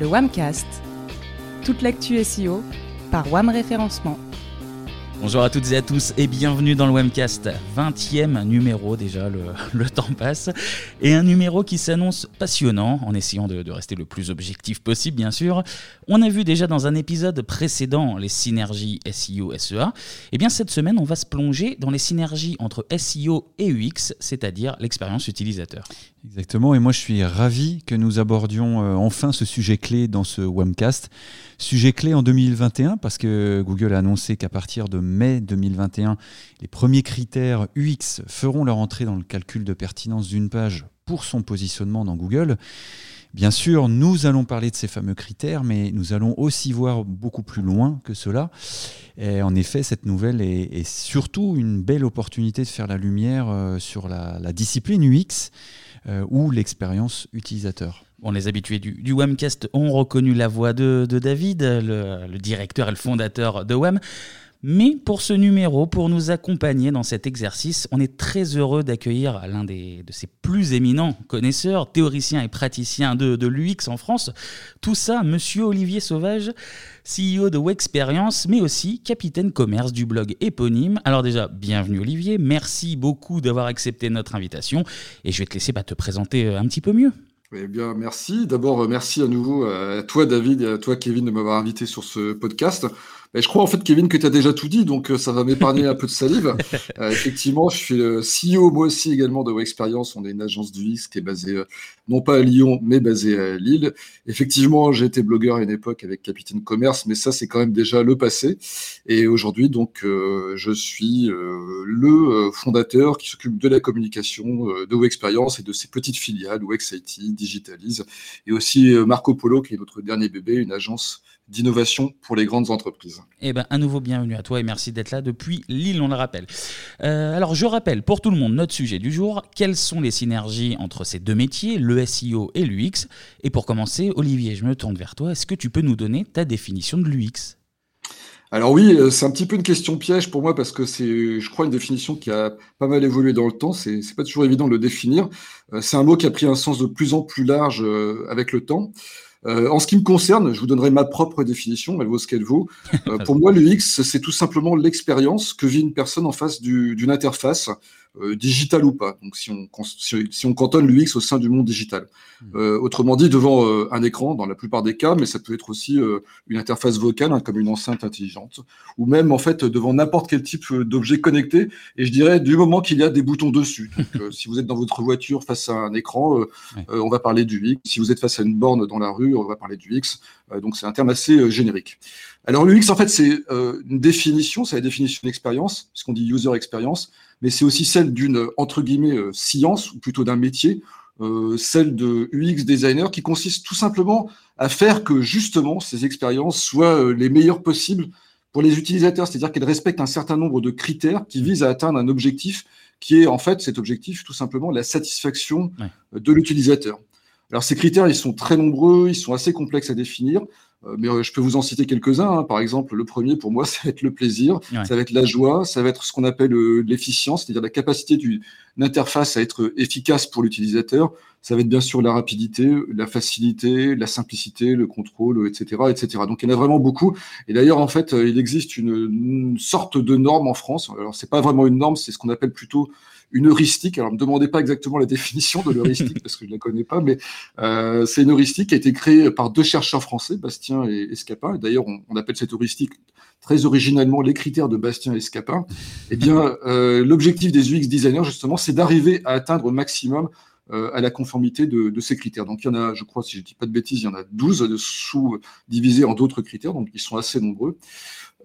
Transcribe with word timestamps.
le 0.00 0.06
WAMcast, 0.06 0.66
toute 1.62 1.82
l'actu 1.82 2.24
SEO 2.24 2.62
par 3.10 3.30
WAM 3.30 3.50
Référencement. 3.50 4.18
Bonjour 5.20 5.42
à 5.42 5.50
toutes 5.50 5.70
et 5.72 5.76
à 5.76 5.82
tous 5.82 6.14
et 6.16 6.26
bienvenue 6.26 6.74
dans 6.74 6.86
le 6.86 6.92
Webcast. 6.92 7.50
20e 7.76 8.42
numéro 8.44 8.96
déjà, 8.96 9.28
le, 9.74 9.90
temps 9.90 10.08
passe. 10.16 10.48
Et 11.02 11.12
un 11.12 11.22
numéro 11.22 11.62
qui 11.62 11.76
s'annonce 11.76 12.26
passionnant 12.38 12.98
en 13.04 13.12
essayant 13.12 13.46
de, 13.46 13.70
rester 13.70 13.94
le 13.94 14.06
plus 14.06 14.30
objectif 14.30 14.80
possible 14.80 15.18
bien 15.18 15.30
sûr. 15.30 15.62
On 16.08 16.22
a 16.22 16.30
vu 16.30 16.44
déjà 16.44 16.66
dans 16.66 16.86
un 16.86 16.94
épisode 16.94 17.42
précédent 17.42 18.16
les 18.16 18.30
synergies 18.30 19.00
SEO-SEA. 19.04 19.92
Et 20.32 20.38
bien 20.38 20.48
cette 20.48 20.70
semaine 20.70 20.98
on 20.98 21.04
va 21.04 21.16
se 21.16 21.26
plonger 21.26 21.76
dans 21.78 21.90
les 21.90 21.98
synergies 21.98 22.56
entre 22.58 22.86
SEO 22.96 23.52
et 23.58 23.70
UX, 23.70 24.14
c'est-à-dire 24.18 24.76
l'expérience 24.80 25.28
utilisateur. 25.28 25.84
Exactement, 26.26 26.74
et 26.74 26.78
moi 26.78 26.92
je 26.92 26.98
suis 26.98 27.24
ravi 27.24 27.82
que 27.86 27.94
nous 27.94 28.18
abordions 28.18 28.82
euh, 28.82 28.94
enfin 28.94 29.32
ce 29.32 29.46
sujet 29.46 29.78
clé 29.78 30.06
dans 30.06 30.22
ce 30.22 30.42
Webcast. 30.42 31.08
Sujet 31.56 31.94
clé 31.94 32.12
en 32.12 32.22
2021 32.22 32.98
parce 32.98 33.16
que 33.16 33.62
Google 33.66 33.94
a 33.94 33.98
annoncé 33.98 34.36
qu'à 34.36 34.50
partir 34.50 34.88
de 34.88 34.98
mai 34.98 35.40
2021, 35.40 36.18
les 36.60 36.68
premiers 36.68 37.02
critères 37.02 37.68
UX 37.74 38.22
feront 38.26 38.64
leur 38.64 38.76
entrée 38.76 39.06
dans 39.06 39.16
le 39.16 39.22
calcul 39.22 39.64
de 39.64 39.72
pertinence 39.72 40.28
d'une 40.28 40.50
page 40.50 40.84
pour 41.06 41.24
son 41.24 41.40
positionnement 41.40 42.04
dans 42.04 42.16
Google. 42.16 42.58
Bien 43.32 43.50
sûr, 43.50 43.88
nous 43.88 44.26
allons 44.26 44.44
parler 44.44 44.70
de 44.70 44.76
ces 44.76 44.88
fameux 44.88 45.14
critères, 45.14 45.64
mais 45.64 45.90
nous 45.92 46.12
allons 46.12 46.34
aussi 46.36 46.72
voir 46.72 47.04
beaucoup 47.04 47.44
plus 47.44 47.62
loin 47.62 48.00
que 48.04 48.12
cela. 48.12 48.50
En 49.20 49.54
effet, 49.54 49.82
cette 49.84 50.04
nouvelle 50.04 50.40
est, 50.40 50.86
surtout 50.86 51.54
une 51.56 51.80
belle 51.80 52.04
opportunité 52.04 52.62
de 52.62 52.68
faire 52.68 52.88
la 52.88 52.96
lumière 52.96 53.48
euh, 53.48 53.78
sur 53.78 54.08
la 54.08 54.52
discipline 54.52 55.04
UX 55.04 55.50
euh, 56.08 56.24
ou 56.30 56.50
l'expérience 56.50 57.28
utilisateur. 57.32 58.04
Bon, 58.20 58.30
les 58.30 58.48
habitués 58.48 58.78
du, 58.78 58.92
du 58.92 59.12
Webcast 59.12 59.68
ont 59.72 59.92
reconnu 59.92 60.34
la 60.34 60.48
voix 60.48 60.72
de, 60.72 61.06
David, 61.06 61.62
le, 61.62 62.38
directeur 62.38 62.88
et 62.88 62.90
le 62.90 62.96
fondateur 62.96 63.64
de 63.64 63.74
Web. 63.74 63.98
Mais 64.62 64.94
pour 65.02 65.22
ce 65.22 65.32
numéro, 65.32 65.86
pour 65.86 66.10
nous 66.10 66.30
accompagner 66.30 66.90
dans 66.90 67.02
cet 67.02 67.26
exercice, 67.26 67.88
on 67.92 68.00
est 68.00 68.18
très 68.18 68.58
heureux 68.58 68.82
d'accueillir 68.82 69.46
l'un 69.46 69.64
de 69.64 70.02
ses 70.10 70.26
plus 70.26 70.74
éminents 70.74 71.14
connaisseurs, 71.28 71.90
théoriciens 71.90 72.42
et 72.42 72.48
praticiens 72.48 73.14
de, 73.14 73.46
l'UX 73.46 73.88
en 73.88 73.96
France. 73.96 74.30
Tout 74.82 74.94
ça, 74.94 75.22
monsieur 75.22 75.64
Olivier 75.64 76.00
Sauvage, 76.00 76.52
CEO 77.04 77.48
de 77.48 77.56
Wexperience, 77.56 78.48
mais 78.48 78.60
aussi 78.60 79.00
capitaine 79.00 79.50
commerce 79.50 79.92
du 79.92 80.04
blog 80.04 80.36
éponyme. 80.42 81.00
Alors 81.06 81.22
déjà, 81.22 81.48
bienvenue 81.48 82.00
Olivier, 82.00 82.36
merci 82.36 82.96
beaucoup 82.96 83.40
d'avoir 83.40 83.64
accepté 83.64 84.10
notre 84.10 84.34
invitation 84.34 84.84
et 85.24 85.32
je 85.32 85.38
vais 85.38 85.46
te 85.46 85.54
laisser 85.54 85.72
bah, 85.72 85.84
te 85.84 85.94
présenter 85.94 86.46
euh, 86.46 86.60
un 86.60 86.66
petit 86.66 86.82
peu 86.82 86.92
mieux. 86.92 87.12
Eh 87.56 87.66
bien, 87.66 87.94
merci. 87.94 88.46
D'abord, 88.46 88.82
euh, 88.82 88.88
merci 88.88 89.22
à 89.22 89.26
nouveau 89.26 89.64
à 89.64 90.02
toi, 90.02 90.26
David, 90.26 90.62
et 90.62 90.66
à 90.66 90.78
toi, 90.78 90.96
Kevin, 90.96 91.24
de 91.24 91.30
m'avoir 91.30 91.58
invité 91.58 91.86
sur 91.86 92.04
ce 92.04 92.32
podcast 92.34 92.86
je 93.34 93.46
crois 93.46 93.62
en 93.62 93.66
fait, 93.68 93.82
Kevin, 93.84 94.08
que 94.08 94.16
tu 94.16 94.26
as 94.26 94.30
déjà 94.30 94.52
tout 94.52 94.68
dit, 94.68 94.84
donc 94.84 95.10
euh, 95.10 95.16
ça 95.16 95.30
va 95.30 95.44
m'épargner 95.44 95.86
un 95.86 95.94
peu 95.94 96.06
de 96.06 96.12
salive. 96.12 96.56
Euh, 96.98 97.10
effectivement, 97.10 97.68
je 97.68 97.76
suis 97.76 97.96
le 97.96 98.20
CEO, 98.20 98.70
moi 98.70 98.86
aussi 98.86 99.12
également, 99.12 99.44
de 99.44 99.58
Experience. 99.60 100.16
On 100.16 100.24
est 100.24 100.32
une 100.32 100.42
agence 100.42 100.72
du 100.72 100.82
X 100.82 101.08
qui 101.08 101.18
est 101.18 101.22
basée 101.22 101.54
euh, 101.54 101.64
non 102.08 102.20
pas 102.20 102.36
à 102.36 102.42
Lyon, 102.42 102.78
mais 102.82 103.00
basée 103.00 103.38
à 103.38 103.56
Lille. 103.56 103.94
Effectivement, 104.26 104.92
j'ai 104.92 105.06
été 105.06 105.22
blogueur 105.22 105.56
à 105.56 105.62
une 105.62 105.70
époque 105.70 106.04
avec 106.04 106.22
Capitaine 106.22 106.62
Commerce, 106.62 107.06
mais 107.06 107.14
ça, 107.14 107.32
c'est 107.32 107.46
quand 107.46 107.58
même 107.58 107.72
déjà 107.72 108.02
le 108.02 108.16
passé. 108.16 108.58
Et 109.06 109.26
aujourd'hui, 109.26 109.70
donc, 109.70 110.00
je 110.02 110.72
suis 110.72 111.30
le 111.30 112.50
fondateur 112.52 113.16
qui 113.18 113.30
s'occupe 113.30 113.58
de 113.58 113.68
la 113.68 113.80
communication 113.80 114.66
de 114.88 115.04
Experience 115.04 115.60
et 115.60 115.62
de 115.62 115.72
ses 115.72 115.88
petites 115.88 116.16
filiales, 116.16 116.62
WexIT, 116.62 117.32
Digitalise, 117.32 118.04
et 118.46 118.52
aussi 118.52 118.92
Marco 119.06 119.34
Polo, 119.34 119.62
qui 119.62 119.74
est 119.74 119.78
notre 119.78 120.02
dernier 120.02 120.28
bébé, 120.28 120.54
une 120.56 120.72
agence 120.72 121.22
d'innovation 121.50 122.14
pour 122.22 122.36
les 122.36 122.46
grandes 122.46 122.70
entreprises. 122.70 123.20
Eh 123.40 123.52
bien, 123.52 123.66
à 123.70 123.78
nouveau, 123.78 124.00
bienvenue 124.00 124.36
à 124.36 124.42
toi 124.42 124.60
et 124.60 124.62
merci 124.62 124.92
d'être 124.92 125.10
là 125.10 125.20
depuis 125.20 125.64
Lille, 125.68 126.00
on 126.00 126.08
le 126.08 126.14
rappelle. 126.14 126.46
Euh, 127.02 127.36
alors, 127.36 127.54
je 127.54 127.66
rappelle 127.66 128.02
pour 128.02 128.20
tout 128.20 128.30
le 128.30 128.36
monde 128.36 128.54
notre 128.54 128.72
sujet 128.72 128.98
du 128.98 129.10
jour. 129.12 129.42
Quelles 129.54 129.76
sont 129.76 130.00
les 130.00 130.12
synergies 130.12 130.76
entre 130.78 131.04
ces 131.04 131.18
deux 131.18 131.34
métiers, 131.34 131.78
le 131.78 132.06
SEO 132.06 132.52
et 132.54 132.64
l'UX 132.64 133.08
Et 133.42 133.50
pour 133.50 133.66
commencer, 133.66 134.12
Olivier, 134.14 134.54
je 134.54 134.64
me 134.64 134.76
tourne 134.76 134.94
vers 134.94 135.14
toi. 135.14 135.32
Est-ce 135.32 135.46
que 135.46 135.56
tu 135.56 135.70
peux 135.70 135.80
nous 135.80 135.96
donner 135.96 136.24
ta 136.24 136.44
définition 136.44 136.98
de 136.98 137.08
l'UX 137.08 137.56
alors 138.52 138.72
oui, 138.72 138.96
euh, 138.96 139.10
c'est 139.10 139.24
un 139.24 139.30
petit 139.30 139.46
peu 139.46 139.54
une 139.54 139.62
question 139.62 139.96
piège 139.96 140.28
pour 140.28 140.42
moi 140.42 140.56
parce 140.56 140.72
que 140.72 140.84
c'est, 140.84 141.38
je 141.38 141.50
crois, 141.50 141.66
une 141.66 141.70
définition 141.70 142.16
qui 142.16 142.32
a 142.32 142.52
pas 142.80 142.88
mal 142.88 143.04
évolué 143.04 143.32
dans 143.32 143.46
le 143.46 143.52
temps. 143.52 143.72
C'est, 143.72 144.02
c'est 144.02 144.16
pas 144.16 144.24
toujours 144.24 144.44
évident 144.44 144.64
de 144.64 144.72
le 144.72 144.80
définir. 144.80 145.28
Euh, 145.72 145.80
c'est 145.80 145.96
un 145.96 146.02
mot 146.02 146.16
qui 146.16 146.26
a 146.26 146.32
pris 146.32 146.46
un 146.46 146.56
sens 146.56 146.76
de 146.78 146.86
plus 146.86 147.14
en 147.14 147.22
plus 147.22 147.44
large 147.44 147.84
avec 148.28 148.50
le 148.50 148.64
temps. 148.64 148.90
Euh, 149.46 149.68
en 149.70 149.78
ce 149.78 149.86
qui 149.86 149.96
me 149.96 150.02
concerne, 150.02 150.52
je 150.52 150.60
vous 150.60 150.66
donnerai 150.66 150.90
ma 150.90 151.04
propre 151.04 151.44
définition, 151.44 152.00
elle 152.00 152.08
vaut 152.08 152.18
ce 152.18 152.26
qu'elle 152.26 152.44
vaut. 152.44 152.68
Euh, 153.08 153.18
pour 153.18 153.36
moi, 153.36 153.52
l'UX, 153.52 154.02
c'est 154.02 154.20
tout 154.20 154.32
simplement 154.32 154.76
l'expérience 154.76 155.54
que 155.54 155.66
vit 155.66 155.80
une 155.80 155.94
personne 155.94 156.26
en 156.26 156.32
face 156.32 156.60
d'une 156.60 157.10
interface 157.10 157.70
euh, 158.20 158.34
digital 158.34 158.84
ou 158.84 158.90
pas. 158.90 159.16
Donc 159.22 159.36
si 159.36 159.52
on, 159.52 159.68
si, 159.84 160.46
on 160.46 160.52
cantonne 160.52 160.84
l'UX 160.88 161.14
au 161.14 161.20
sein 161.20 161.38
du 161.38 161.48
monde 161.48 161.64
digital. 161.64 162.08
Hmm. 162.42 162.56
Euh, 162.56 162.80
autrement 162.80 163.14
dit, 163.14 163.28
devant 163.28 163.64
euh, 163.64 163.88
un 163.92 164.02
écran, 164.02 164.34
dans 164.34 164.46
la 164.46 164.56
plupart 164.56 164.82
des 164.82 164.96
cas, 164.96 165.14
mais 165.14 165.26
ça 165.26 165.38
peut 165.38 165.54
être 165.54 165.70
aussi 165.70 165.96
une 166.48 166.58
interface 166.58 166.98
vocale, 166.98 167.32
hein, 167.32 167.38
comme 167.38 167.60
une 167.60 167.68
enceinte 167.68 168.02
intelligente, 168.02 168.60
ou 168.98 169.06
même 169.06 169.30
en 169.30 169.38
fait 169.38 169.64
devant 169.64 169.94
n'importe 169.94 170.28
quel 170.28 170.42
type 170.42 170.72
d'objet 170.72 171.20
connecté. 171.20 171.68
Et 171.96 172.04
je 172.04 172.10
dirais 172.10 172.40
du 172.40 172.56
moment 172.56 172.80
qu'il 172.80 172.98
y 172.98 173.04
a 173.04 173.10
des 173.10 173.22
boutons 173.22 173.50
dessus. 173.50 173.92
Donc, 174.14 174.32
si 174.32 174.48
vous 174.48 174.58
êtes 174.58 174.66
dans 174.66 174.74
votre 174.74 175.02
voiture 175.02 175.44
face 175.44 175.68
à 175.68 175.74
un 175.74 175.94
écran, 175.94 176.40
on 176.88 177.08
va 177.08 177.20
parler 177.20 177.44
du 177.44 177.58
UX. 177.58 177.78
Si 177.84 178.00
vous 178.00 178.10
êtes 178.10 178.18
face 178.18 178.40
à 178.40 178.42
une 178.42 178.56
borne 178.56 178.88
dans 178.88 178.98
la 178.98 179.10
rue, 179.10 179.36
on 179.36 179.44
va 179.44 179.54
parler 179.54 179.76
du 179.76 179.96
UX. 179.96 180.18
donc 180.60 180.76
c'est 180.76 180.86
un 180.86 180.92
terme 180.92 181.10
assez 181.10 181.48
générique. 181.48 181.98
Alors 182.50 182.64
l'UX, 182.64 182.90
en 182.90 182.96
fait, 182.96 183.08
c'est 183.08 183.44
une 183.48 184.00
définition, 184.00 184.64
c'est 184.64 184.74
la 184.74 184.82
définition 184.82 185.20
d'expérience, 185.22 185.88
ce 185.94 186.02
qu'on 186.02 186.12
dit 186.12 186.28
user 186.28 186.52
experience 186.52 187.12
mais 187.42 187.50
c'est 187.50 187.64
aussi 187.64 187.84
celle 187.84 188.12
d'une, 188.12 188.48
entre 188.56 188.82
guillemets, 188.82 189.16
euh, 189.16 189.32
science, 189.32 189.92
ou 189.92 189.98
plutôt 189.98 190.24
d'un 190.24 190.36
métier, 190.36 190.82
euh, 191.20 191.56
celle 191.56 191.94
de 191.96 192.28
UX 192.32 192.64
designer, 192.64 193.10
qui 193.10 193.22
consiste 193.22 193.66
tout 193.66 193.74
simplement 193.74 194.30
à 194.58 194.68
faire 194.68 195.04
que 195.04 195.20
justement 195.20 195.80
ces 195.80 196.04
expériences 196.04 196.60
soient 196.60 197.02
euh, 197.02 197.12
les 197.12 197.28
meilleures 197.28 197.62
possibles 197.62 198.08
pour 198.52 198.62
les 198.62 198.78
utilisateurs, 198.78 199.28
c'est-à-dire 199.28 199.52
qu'elles 199.52 199.64
respectent 199.64 200.00
un 200.00 200.06
certain 200.06 200.36
nombre 200.36 200.60
de 200.60 200.70
critères 200.70 201.24
qui 201.28 201.42
visent 201.42 201.62
à 201.62 201.68
atteindre 201.68 201.98
un 201.98 202.08
objectif 202.08 202.64
qui 202.98 203.22
est 203.22 203.26
en 203.26 203.38
fait 203.38 203.60
cet 203.60 203.78
objectif 203.78 204.24
tout 204.24 204.32
simplement 204.32 204.70
la 204.72 204.82
satisfaction 204.82 205.70
de 206.12 206.32
l'utilisateur. 206.32 206.98
Alors 207.52 207.62
ces 207.62 207.76
critères, 207.76 208.08
ils 208.08 208.14
sont 208.14 208.32
très 208.32 208.56
nombreux, 208.56 209.08
ils 209.08 209.14
sont 209.14 209.32
assez 209.32 209.52
complexes 209.52 209.88
à 209.88 209.94
définir. 209.94 210.42
Euh, 210.86 210.96
mais 210.98 211.08
euh, 211.08 211.22
je 211.22 211.32
peux 211.32 211.40
vous 211.40 211.56
en 211.56 211.62
citer 211.62 211.86
quelques-uns. 211.86 212.30
Hein. 212.30 212.42
Par 212.44 212.60
exemple, 212.60 212.94
le 212.94 213.04
premier, 213.04 213.36
pour 213.36 213.52
moi, 213.52 213.64
ça 213.66 213.80
va 213.84 213.90
être 213.90 214.02
le 214.02 214.12
plaisir, 214.12 214.60
ça 214.84 214.94
va 214.94 215.02
être 215.02 215.10
la 215.10 215.24
joie, 215.24 215.64
ça 215.64 215.82
va 215.82 215.90
être 215.90 216.04
ce 216.04 216.12
qu'on 216.12 216.24
appelle 216.24 216.52
euh, 216.52 216.82
l'efficience, 216.86 217.44
c'est-à-dire 217.44 217.62
la 217.62 217.70
capacité 217.70 218.16
d'une 218.16 218.40
interface 218.80 219.36
à 219.36 219.42
être 219.42 219.72
efficace 219.76 220.26
pour 220.26 220.42
l'utilisateur. 220.42 221.12
Ça 221.42 221.54
va 221.54 221.62
être 221.62 221.68
bien 221.68 221.80
sûr 221.80 222.02
la 222.02 222.12
rapidité, 222.12 222.70
la 222.94 223.06
facilité, 223.06 223.94
la 223.94 224.06
simplicité, 224.06 224.74
le 224.74 224.86
contrôle, 224.86 225.48
etc., 225.48 225.82
etc. 225.88 226.24
Donc 226.28 226.42
il 226.42 226.48
y 226.48 226.52
en 226.52 226.54
a 226.54 226.58
vraiment 226.58 226.78
beaucoup. 226.78 227.16
Et 227.48 227.54
d'ailleurs, 227.54 227.78
en 227.78 227.88
fait, 227.88 228.12
il 228.12 228.38
existe 228.38 228.76
une, 228.76 228.90
une 228.90 229.58
sorte 229.58 229.96
de 229.96 230.16
norme 230.16 230.48
en 230.48 230.54
France. 230.54 230.90
Alors 230.98 231.14
c'est 231.14 231.30
pas 231.30 231.40
vraiment 231.40 231.66
une 231.66 231.78
norme, 231.78 231.96
c'est 231.96 232.12
ce 232.12 232.18
qu'on 232.18 232.28
appelle 232.28 232.52
plutôt 232.52 232.90
une 233.32 233.48
heuristique. 233.48 233.98
Alors, 233.98 234.10
ne 234.10 234.14
me 234.14 234.20
demandez 234.20 234.48
pas 234.48 234.60
exactement 234.60 234.98
la 234.98 235.06
définition 235.16 235.62
de 235.62 235.70
l'heuristique 235.70 236.22
parce 236.22 236.36
que 236.36 236.44
je 236.44 236.50
ne 236.50 236.54
la 236.54 236.58
connais 236.58 236.84
pas, 236.84 237.00
mais 237.00 237.18
euh, 237.58 238.06
c'est 238.06 238.22
une 238.22 238.30
heuristique 238.30 238.70
qui 238.70 238.74
a 238.74 238.78
été 238.78 238.92
créée 238.92 239.30
par 239.30 239.50
deux 239.50 239.62
chercheurs 239.62 240.02
français, 240.02 240.36
Bastien 240.36 240.84
et 240.84 241.08
Escapin. 241.12 241.56
D'ailleurs, 241.56 241.84
on, 241.86 242.16
appelle 242.16 242.36
cette 242.36 242.52
heuristique 242.52 242.92
très 243.40 243.64
originellement 243.64 244.20
les 244.20 244.34
critères 244.34 244.68
de 244.68 244.76
Bastien 244.76 245.14
et 245.14 245.18
Escapin. 245.18 245.64
Eh 246.10 246.16
bien, 246.16 246.56
euh, 246.66 247.04
l'objectif 247.04 247.52
des 247.52 247.72
UX 247.72 247.88
designers, 247.88 248.24
justement, 248.24 248.56
c'est 248.56 248.72
d'arriver 248.72 249.22
à 249.24 249.30
atteindre 249.30 249.66
au 249.66 249.70
maximum 249.70 250.28
euh, 250.72 250.90
à 250.94 251.00
la 251.00 251.10
conformité 251.10 251.66
de, 251.66 251.90
de, 251.90 252.00
ces 252.00 252.16
critères. 252.16 252.44
Donc 252.44 252.62
il 252.62 252.66
y 252.66 252.70
en 252.70 252.74
a, 252.74 252.94
je 252.94 253.02
crois, 253.02 253.24
si 253.24 253.32
je 253.32 253.38
ne 253.38 253.44
dis 253.44 253.54
pas 253.54 253.66
de 253.66 253.72
bêtises, 253.72 254.02
il 254.02 254.04
y 254.04 254.08
en 254.08 254.14
a 254.14 254.22
12 254.30 254.76
sous-divisés 254.76 256.04
en 256.04 256.14
d'autres 256.14 256.42
critères, 256.42 256.74
donc 256.74 256.90
ils 256.94 257.00
sont 257.00 257.16
assez 257.16 257.40
nombreux. 257.40 257.76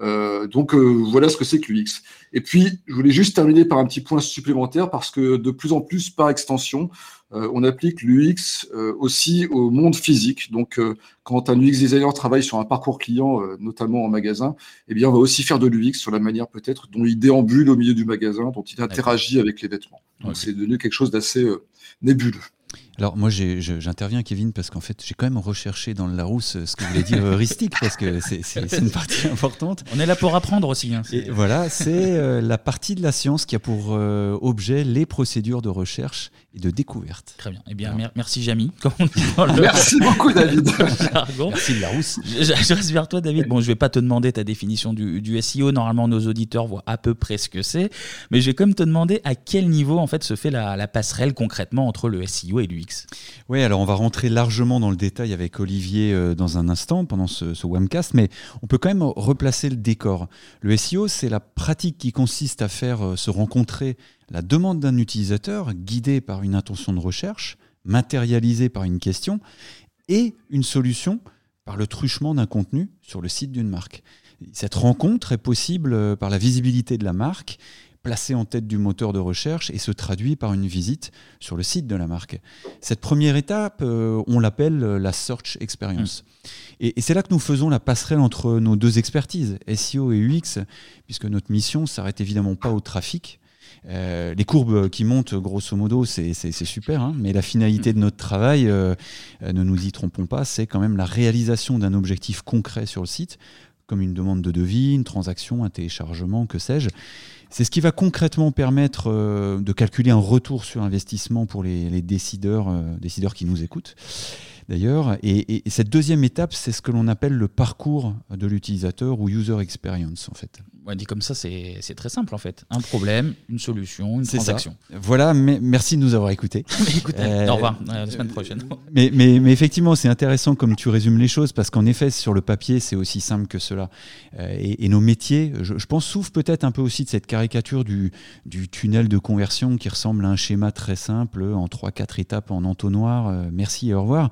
Euh, 0.02 0.48
donc 0.48 0.74
euh, 0.74 1.04
voilà 1.10 1.30
ce 1.30 1.38
que 1.38 1.46
c'est 1.46 1.60
que 1.60 1.72
l'UX. 1.72 2.02
Et 2.34 2.42
puis, 2.42 2.80
je 2.86 2.94
voulais 2.94 3.12
juste 3.12 3.36
terminer 3.36 3.66
par 3.66 3.78
un 3.78 3.86
petit 3.86 4.02
point 4.02 4.20
supplémentaire 4.20 4.90
parce 4.90 5.10
que 5.10 5.38
de 5.38 5.52
plus 5.52 5.72
en 5.72 5.82
plus, 5.82 6.10
par 6.10 6.30
extension, 6.30 6.90
euh, 7.34 7.50
on 7.54 7.64
applique 7.64 8.02
l'UX 8.02 8.68
aussi 9.00 9.48
au 9.48 9.70
monde 9.70 9.96
physique. 9.96 10.52
Donc, 10.52 10.80
quand 11.24 11.50
un 11.50 11.60
UX 11.60 11.80
designer 11.80 12.14
travaille 12.14 12.44
sur 12.44 12.60
un 12.60 12.66
parcours 12.66 13.00
client, 13.00 13.42
notamment 13.60 14.04
en 14.04 14.10
magasin, 14.10 14.56
eh 14.88 14.94
bien, 14.94 15.10
on 15.10 15.14
va 15.14 15.18
aussi 15.18 15.44
faire 15.44 15.60
de 15.60 15.68
l'UX 15.68 15.94
sur 15.94 16.12
la 16.12 16.20
manière 16.20 16.48
peut-être 16.48 16.88
dont 16.90 17.06
il 17.06 17.18
déambule 17.18 17.70
au 17.70 17.76
milieu 17.76 17.94
du 17.94 18.06
magasin, 18.06 18.52
dont 18.52 18.64
il 18.64 18.82
interagit 18.82 19.40
avec 19.40 19.62
les 19.62 19.68
vêtements. 19.68 20.02
Donc, 20.22 20.36
c'est 20.38 20.54
devenu 20.54 20.78
quelque 20.78 20.94
chose 20.94 21.12
d'assez 21.12 21.48
nébuleux. 22.02 22.42
Alors 22.98 23.18
moi 23.18 23.30
j'interviens 23.30 24.24
Kevin 24.24 24.54
parce 24.54 24.70
qu'en 24.70 24.80
fait 24.80 25.04
j'ai 25.06 25.16
quand 25.16 25.26
même 25.26 25.38
recherché 25.38 25.94
dans 25.94 26.08
le 26.08 26.16
Larousse 26.16 26.58
ce 26.64 26.76
que 26.78 26.86
voulait 26.86 27.04
dire 27.04 27.24
heuristique 27.26 27.74
parce 27.80 27.98
que 27.98 28.20
c'est 28.22 28.78
une 28.78 28.90
partie 28.90 29.28
importante. 29.32 29.84
On 29.94 30.00
est 30.00 30.06
là 30.06 30.16
pour 30.16 30.34
apprendre 30.36 30.70
aussi. 30.70 30.96
Hein, 30.96 31.02
et 31.12 31.30
voilà, 31.30 31.70
c'est 31.70 31.92
euh, 31.92 32.42
la 32.42 32.58
partie 32.58 32.96
de 32.96 33.02
la 33.02 33.12
science 33.12 33.46
qui 33.46 33.56
a 33.56 33.60
pour 33.60 33.90
euh, 33.90 34.38
objet 34.42 34.86
les 34.86 35.06
procédures 35.06 35.62
de 35.62 35.68
recherche 35.68 36.32
et 36.56 36.60
de 36.60 36.70
découverte. 36.70 37.36
Très 37.38 37.52
bien. 37.52 37.62
Eh 37.68 37.74
bien, 37.74 37.98
merci 38.16 38.42
Jamy. 38.42 38.72
Merci 39.60 40.00
beaucoup 40.00 40.32
David. 40.32 40.70
Merci 40.80 41.74
le 41.74 41.82
Larousse. 41.82 42.20
Je, 42.24 42.44
je, 42.44 42.74
reste 42.74 42.92
vers 42.92 43.10
toi 43.10 43.20
David. 43.20 43.48
Bon, 43.48 43.60
je 43.60 43.68
vais 43.68 43.76
pas 43.76 43.90
te 43.90 44.00
demander 44.00 44.32
ta 44.32 44.46
définition 44.46 44.94
du, 44.94 45.22
du 45.22 45.42
SEO. 45.42 45.74
Normalement, 45.74 46.08
nos 46.08 46.28
auditeurs 46.28 46.66
voient 46.68 46.84
à 46.86 46.98
peu 46.98 47.14
près 47.14 47.38
ce 47.38 47.50
que 47.50 47.62
c'est, 47.62 47.90
mais 48.32 48.40
je 48.40 48.46
vais 48.46 48.54
quand 48.54 48.66
même 48.66 48.76
te 48.76 48.84
demander 48.84 49.20
à 49.26 49.36
quel 49.36 49.70
niveau 49.70 49.98
en 50.00 50.08
fait 50.08 50.24
se 50.24 50.36
fait 50.36 50.52
la, 50.52 50.78
la 50.78 50.88
passerelle 50.88 51.34
concrètement 51.34 51.88
entre 51.88 52.08
le 52.08 52.26
SEO 52.26 52.55
et 52.64 52.68
l'UX. 52.68 53.08
Oui, 53.50 53.62
alors 53.62 53.80
on 53.80 53.86
va 53.86 53.96
rentrer 53.96 54.30
largement 54.30 54.80
dans 54.80 54.90
le 54.90 54.96
détail 54.96 55.34
avec 55.34 55.60
Olivier 55.60 56.14
euh, 56.14 56.36
dans 56.36 56.58
un 56.58 56.70
instant 56.70 57.06
pendant 57.06 57.28
ce, 57.28 57.66
webcast, 57.66 58.14
mais 58.14 58.30
on 58.62 58.68
peut 58.68 58.78
quand 58.78 58.90
même 58.90 59.04
replacer 59.04 59.70
le 59.70 59.76
décor. 59.76 60.28
Le 60.62 60.76
SEO, 60.78 61.08
c'est 61.08 61.30
la 61.30 61.40
pratique 61.40 61.98
qui 61.98 62.12
consiste 62.12 62.62
à 62.62 62.68
faire 62.68 63.06
euh, 63.06 63.16
se 63.16 63.30
rencontrer 63.30 63.98
la 64.30 64.42
demande 64.42 64.80
d'un 64.80 64.98
utilisateur 64.98 65.74
guidée 65.74 66.22
par 66.22 66.44
une 66.44 66.56
intention 66.56 66.94
de 66.94 67.00
recherche, 67.00 67.58
matérialisée 67.84 68.70
par 68.70 68.84
une 68.84 69.00
question, 69.00 69.40
et 70.08 70.36
une 70.50 70.64
solution 70.64 71.20
par 71.66 71.78
le 71.78 71.88
truchement 71.88 72.36
d'un 72.36 72.46
contenu 72.46 72.90
sur 73.02 73.22
le 73.22 73.28
site 73.28 73.52
d'une 73.52 73.70
marque. 73.70 74.04
Cette 74.54 74.76
rencontre 74.76 75.32
est 75.32 75.38
possible 75.38 75.94
euh, 75.94 76.16
par 76.16 76.30
la 76.30 76.38
visibilité 76.38 76.98
de 76.98 77.06
la 77.06 77.14
marque, 77.14 77.58
placée 78.06 78.36
en 78.36 78.46
tête 78.46 78.68
du 78.68 78.78
moteur 78.78 79.12
de 79.12 79.20
recherche 79.20 79.72
et 79.72 79.80
se 79.80 79.92
traduit 79.92 80.36
par 80.36 80.54
une 80.54 80.68
visite 80.68 81.12
sur 81.40 81.58
le 81.58 81.64
site 81.64 81.88
de 81.88 81.96
la 81.96 82.06
marque. 82.06 82.40
Cette 82.80 83.02
première 83.02 83.36
étape, 83.36 83.82
euh, 83.82 84.24
on 84.28 84.40
l'appelle 84.40 84.84
euh, 84.84 85.00
la 85.00 85.12
search 85.12 85.58
experience. 85.60 86.24
Mmh. 86.24 86.48
Et, 86.82 87.02
c'est 87.02 87.16
là 87.16 87.24
que 87.24 87.34
nous 87.34 87.40
faisons 87.40 87.68
la 87.68 87.80
passerelle 87.80 88.20
entre 88.20 88.60
nos 88.60 88.76
deux 88.76 89.00
expertises, 89.00 89.58
SEO 89.76 90.12
et 90.12 90.20
UX, 90.20 90.60
puisque 91.06 91.26
notre 91.26 91.52
mission 91.52 91.88
s'arrête 91.88 92.22
évidemment 92.22 92.56
pas 92.56 92.70
au 92.70 92.80
trafic, 92.80 93.40
euh, 93.88 94.34
les 94.34 94.46
courbes 94.46 94.90
qui 94.90 95.04
montent, 95.04 95.36
grosso 95.36 95.76
modo, 95.76 96.06
c'est 96.06 96.34
super, 96.52 97.02
hein, 97.02 97.14
mais 97.18 97.34
la 97.34 97.42
finalité 97.42 97.94
de 97.94 98.00
notre 98.00 98.18
travail, 98.18 98.68
euh, 98.68 98.96
ne 99.42 99.64
nous 99.64 99.86
y 99.86 99.92
trompons 99.92 100.26
pas, 100.26 100.46
c'est 100.46 100.68
quand 100.68 100.80
même 100.80 100.98
la 100.98 101.06
réalisation 101.06 101.78
d'un 101.78 101.94
objectif 101.94 102.42
concret 102.42 102.86
sur 102.86 103.02
le 103.02 103.08
site, 103.08 103.38
comme 103.86 104.02
une 104.02 104.14
demande 104.14 104.42
de 104.42 104.52
devis, 104.52 104.94
une 104.94 105.04
transaction, 105.04 105.64
un 105.64 105.70
téléchargement, 105.70 106.48
que 106.48 106.58
sais-je. 106.58 106.90
C'est 107.50 107.64
ce 107.64 107.72
qui 107.72 107.80
va 107.80 107.92
concrètement 107.92 108.52
permettre 108.52 109.10
de 109.10 109.74
calculer 109.74 110.12
un 110.12 110.16
retour 110.16 110.66
sur 110.66 110.84
investissement 110.84 111.46
pour 111.46 111.64
les, 111.64 112.02
décideurs, 112.02 112.68
décideurs 113.00 113.34
qui 113.34 113.46
nous 113.46 113.64
écoutent 113.64 113.96
d'ailleurs. 114.70 115.18
Et, 115.24 115.64
cette 115.68 115.90
deuxième 115.90 116.24
étape, 116.24 116.54
c'est 116.54 116.72
ce 116.72 116.82
que 116.82 116.92
l'on 116.92 117.08
appelle 117.08 117.34
le 117.34 117.48
parcours 117.48 118.16
de 118.30 118.48
l'utilisateur 118.48 119.20
ou 119.20 119.30
user 119.30 119.60
experience 119.60 120.30
en 120.30 120.36
fait. 120.36 120.60
Ouais, 120.86 120.96
dit 120.96 121.06
comme 121.06 121.22
ça, 121.22 121.34
c'est 121.34 121.96
très 121.96 122.10
simple 122.10 122.36
en 122.36 122.38
fait. 122.38 122.64
Un 122.70 122.80
problème, 122.80 123.34
une 123.50 123.58
solution, 123.58 124.20
une 124.20 124.28
transaction. 124.28 124.76
Voilà, 124.92 125.34
mais 125.34 125.60
merci 125.60 125.98
de 125.98 126.02
nous 126.02 126.14
avoir 126.14 126.30
écoutés. 126.30 126.64
euh, 127.18 127.48
au 127.48 127.56
revoir, 127.56 127.80
la 127.88 128.06
semaine 128.06 128.28
prochaine. 128.28 128.62
Mais, 128.94 129.10
mais, 129.12 129.40
mais 129.42 129.52
effectivement, 129.52 129.96
c'est 129.96 130.08
intéressant 130.08 130.56
comme 130.56 130.76
tu 130.78 130.88
résumes 130.88 131.18
les 131.18 131.28
choses 131.28 131.52
parce 131.52 131.70
qu'en 131.70 131.86
effet, 131.86 132.10
sur 132.10 132.34
le 132.34 132.40
papier, 132.40 132.80
c'est 132.80 132.96
aussi 132.96 133.20
simple 133.20 133.48
que 133.48 133.60
cela. 133.60 133.90
Euh, 134.40 134.56
et, 134.58 134.88
nos 134.88 135.02
métiers, 135.02 135.52
je, 135.62 135.86
pense, 135.86 136.06
souffrent 136.06 136.32
peut-être 136.32 136.64
un 136.64 136.72
peu 136.72 136.82
aussi 136.82 137.04
de 137.04 137.10
cette 137.10 137.26
caricature 137.26 137.84
du, 137.84 138.12
du, 138.46 138.70
tunnel 138.70 139.10
de 139.10 139.18
conversion 139.18 139.78
qui 139.78 139.90
ressemble 139.90 140.24
à 140.24 140.30
un 140.30 140.36
schéma 140.36 140.72
très 140.72 140.96
simple 140.96 141.44
en 141.44 141.66
3-4 141.66 142.22
étapes 142.22 142.52
en 142.52 142.64
entonnoir. 142.64 143.28
Euh, 143.28 143.50
merci 143.52 143.90
et 143.90 143.94
au 143.94 144.02
revoir. 144.02 144.30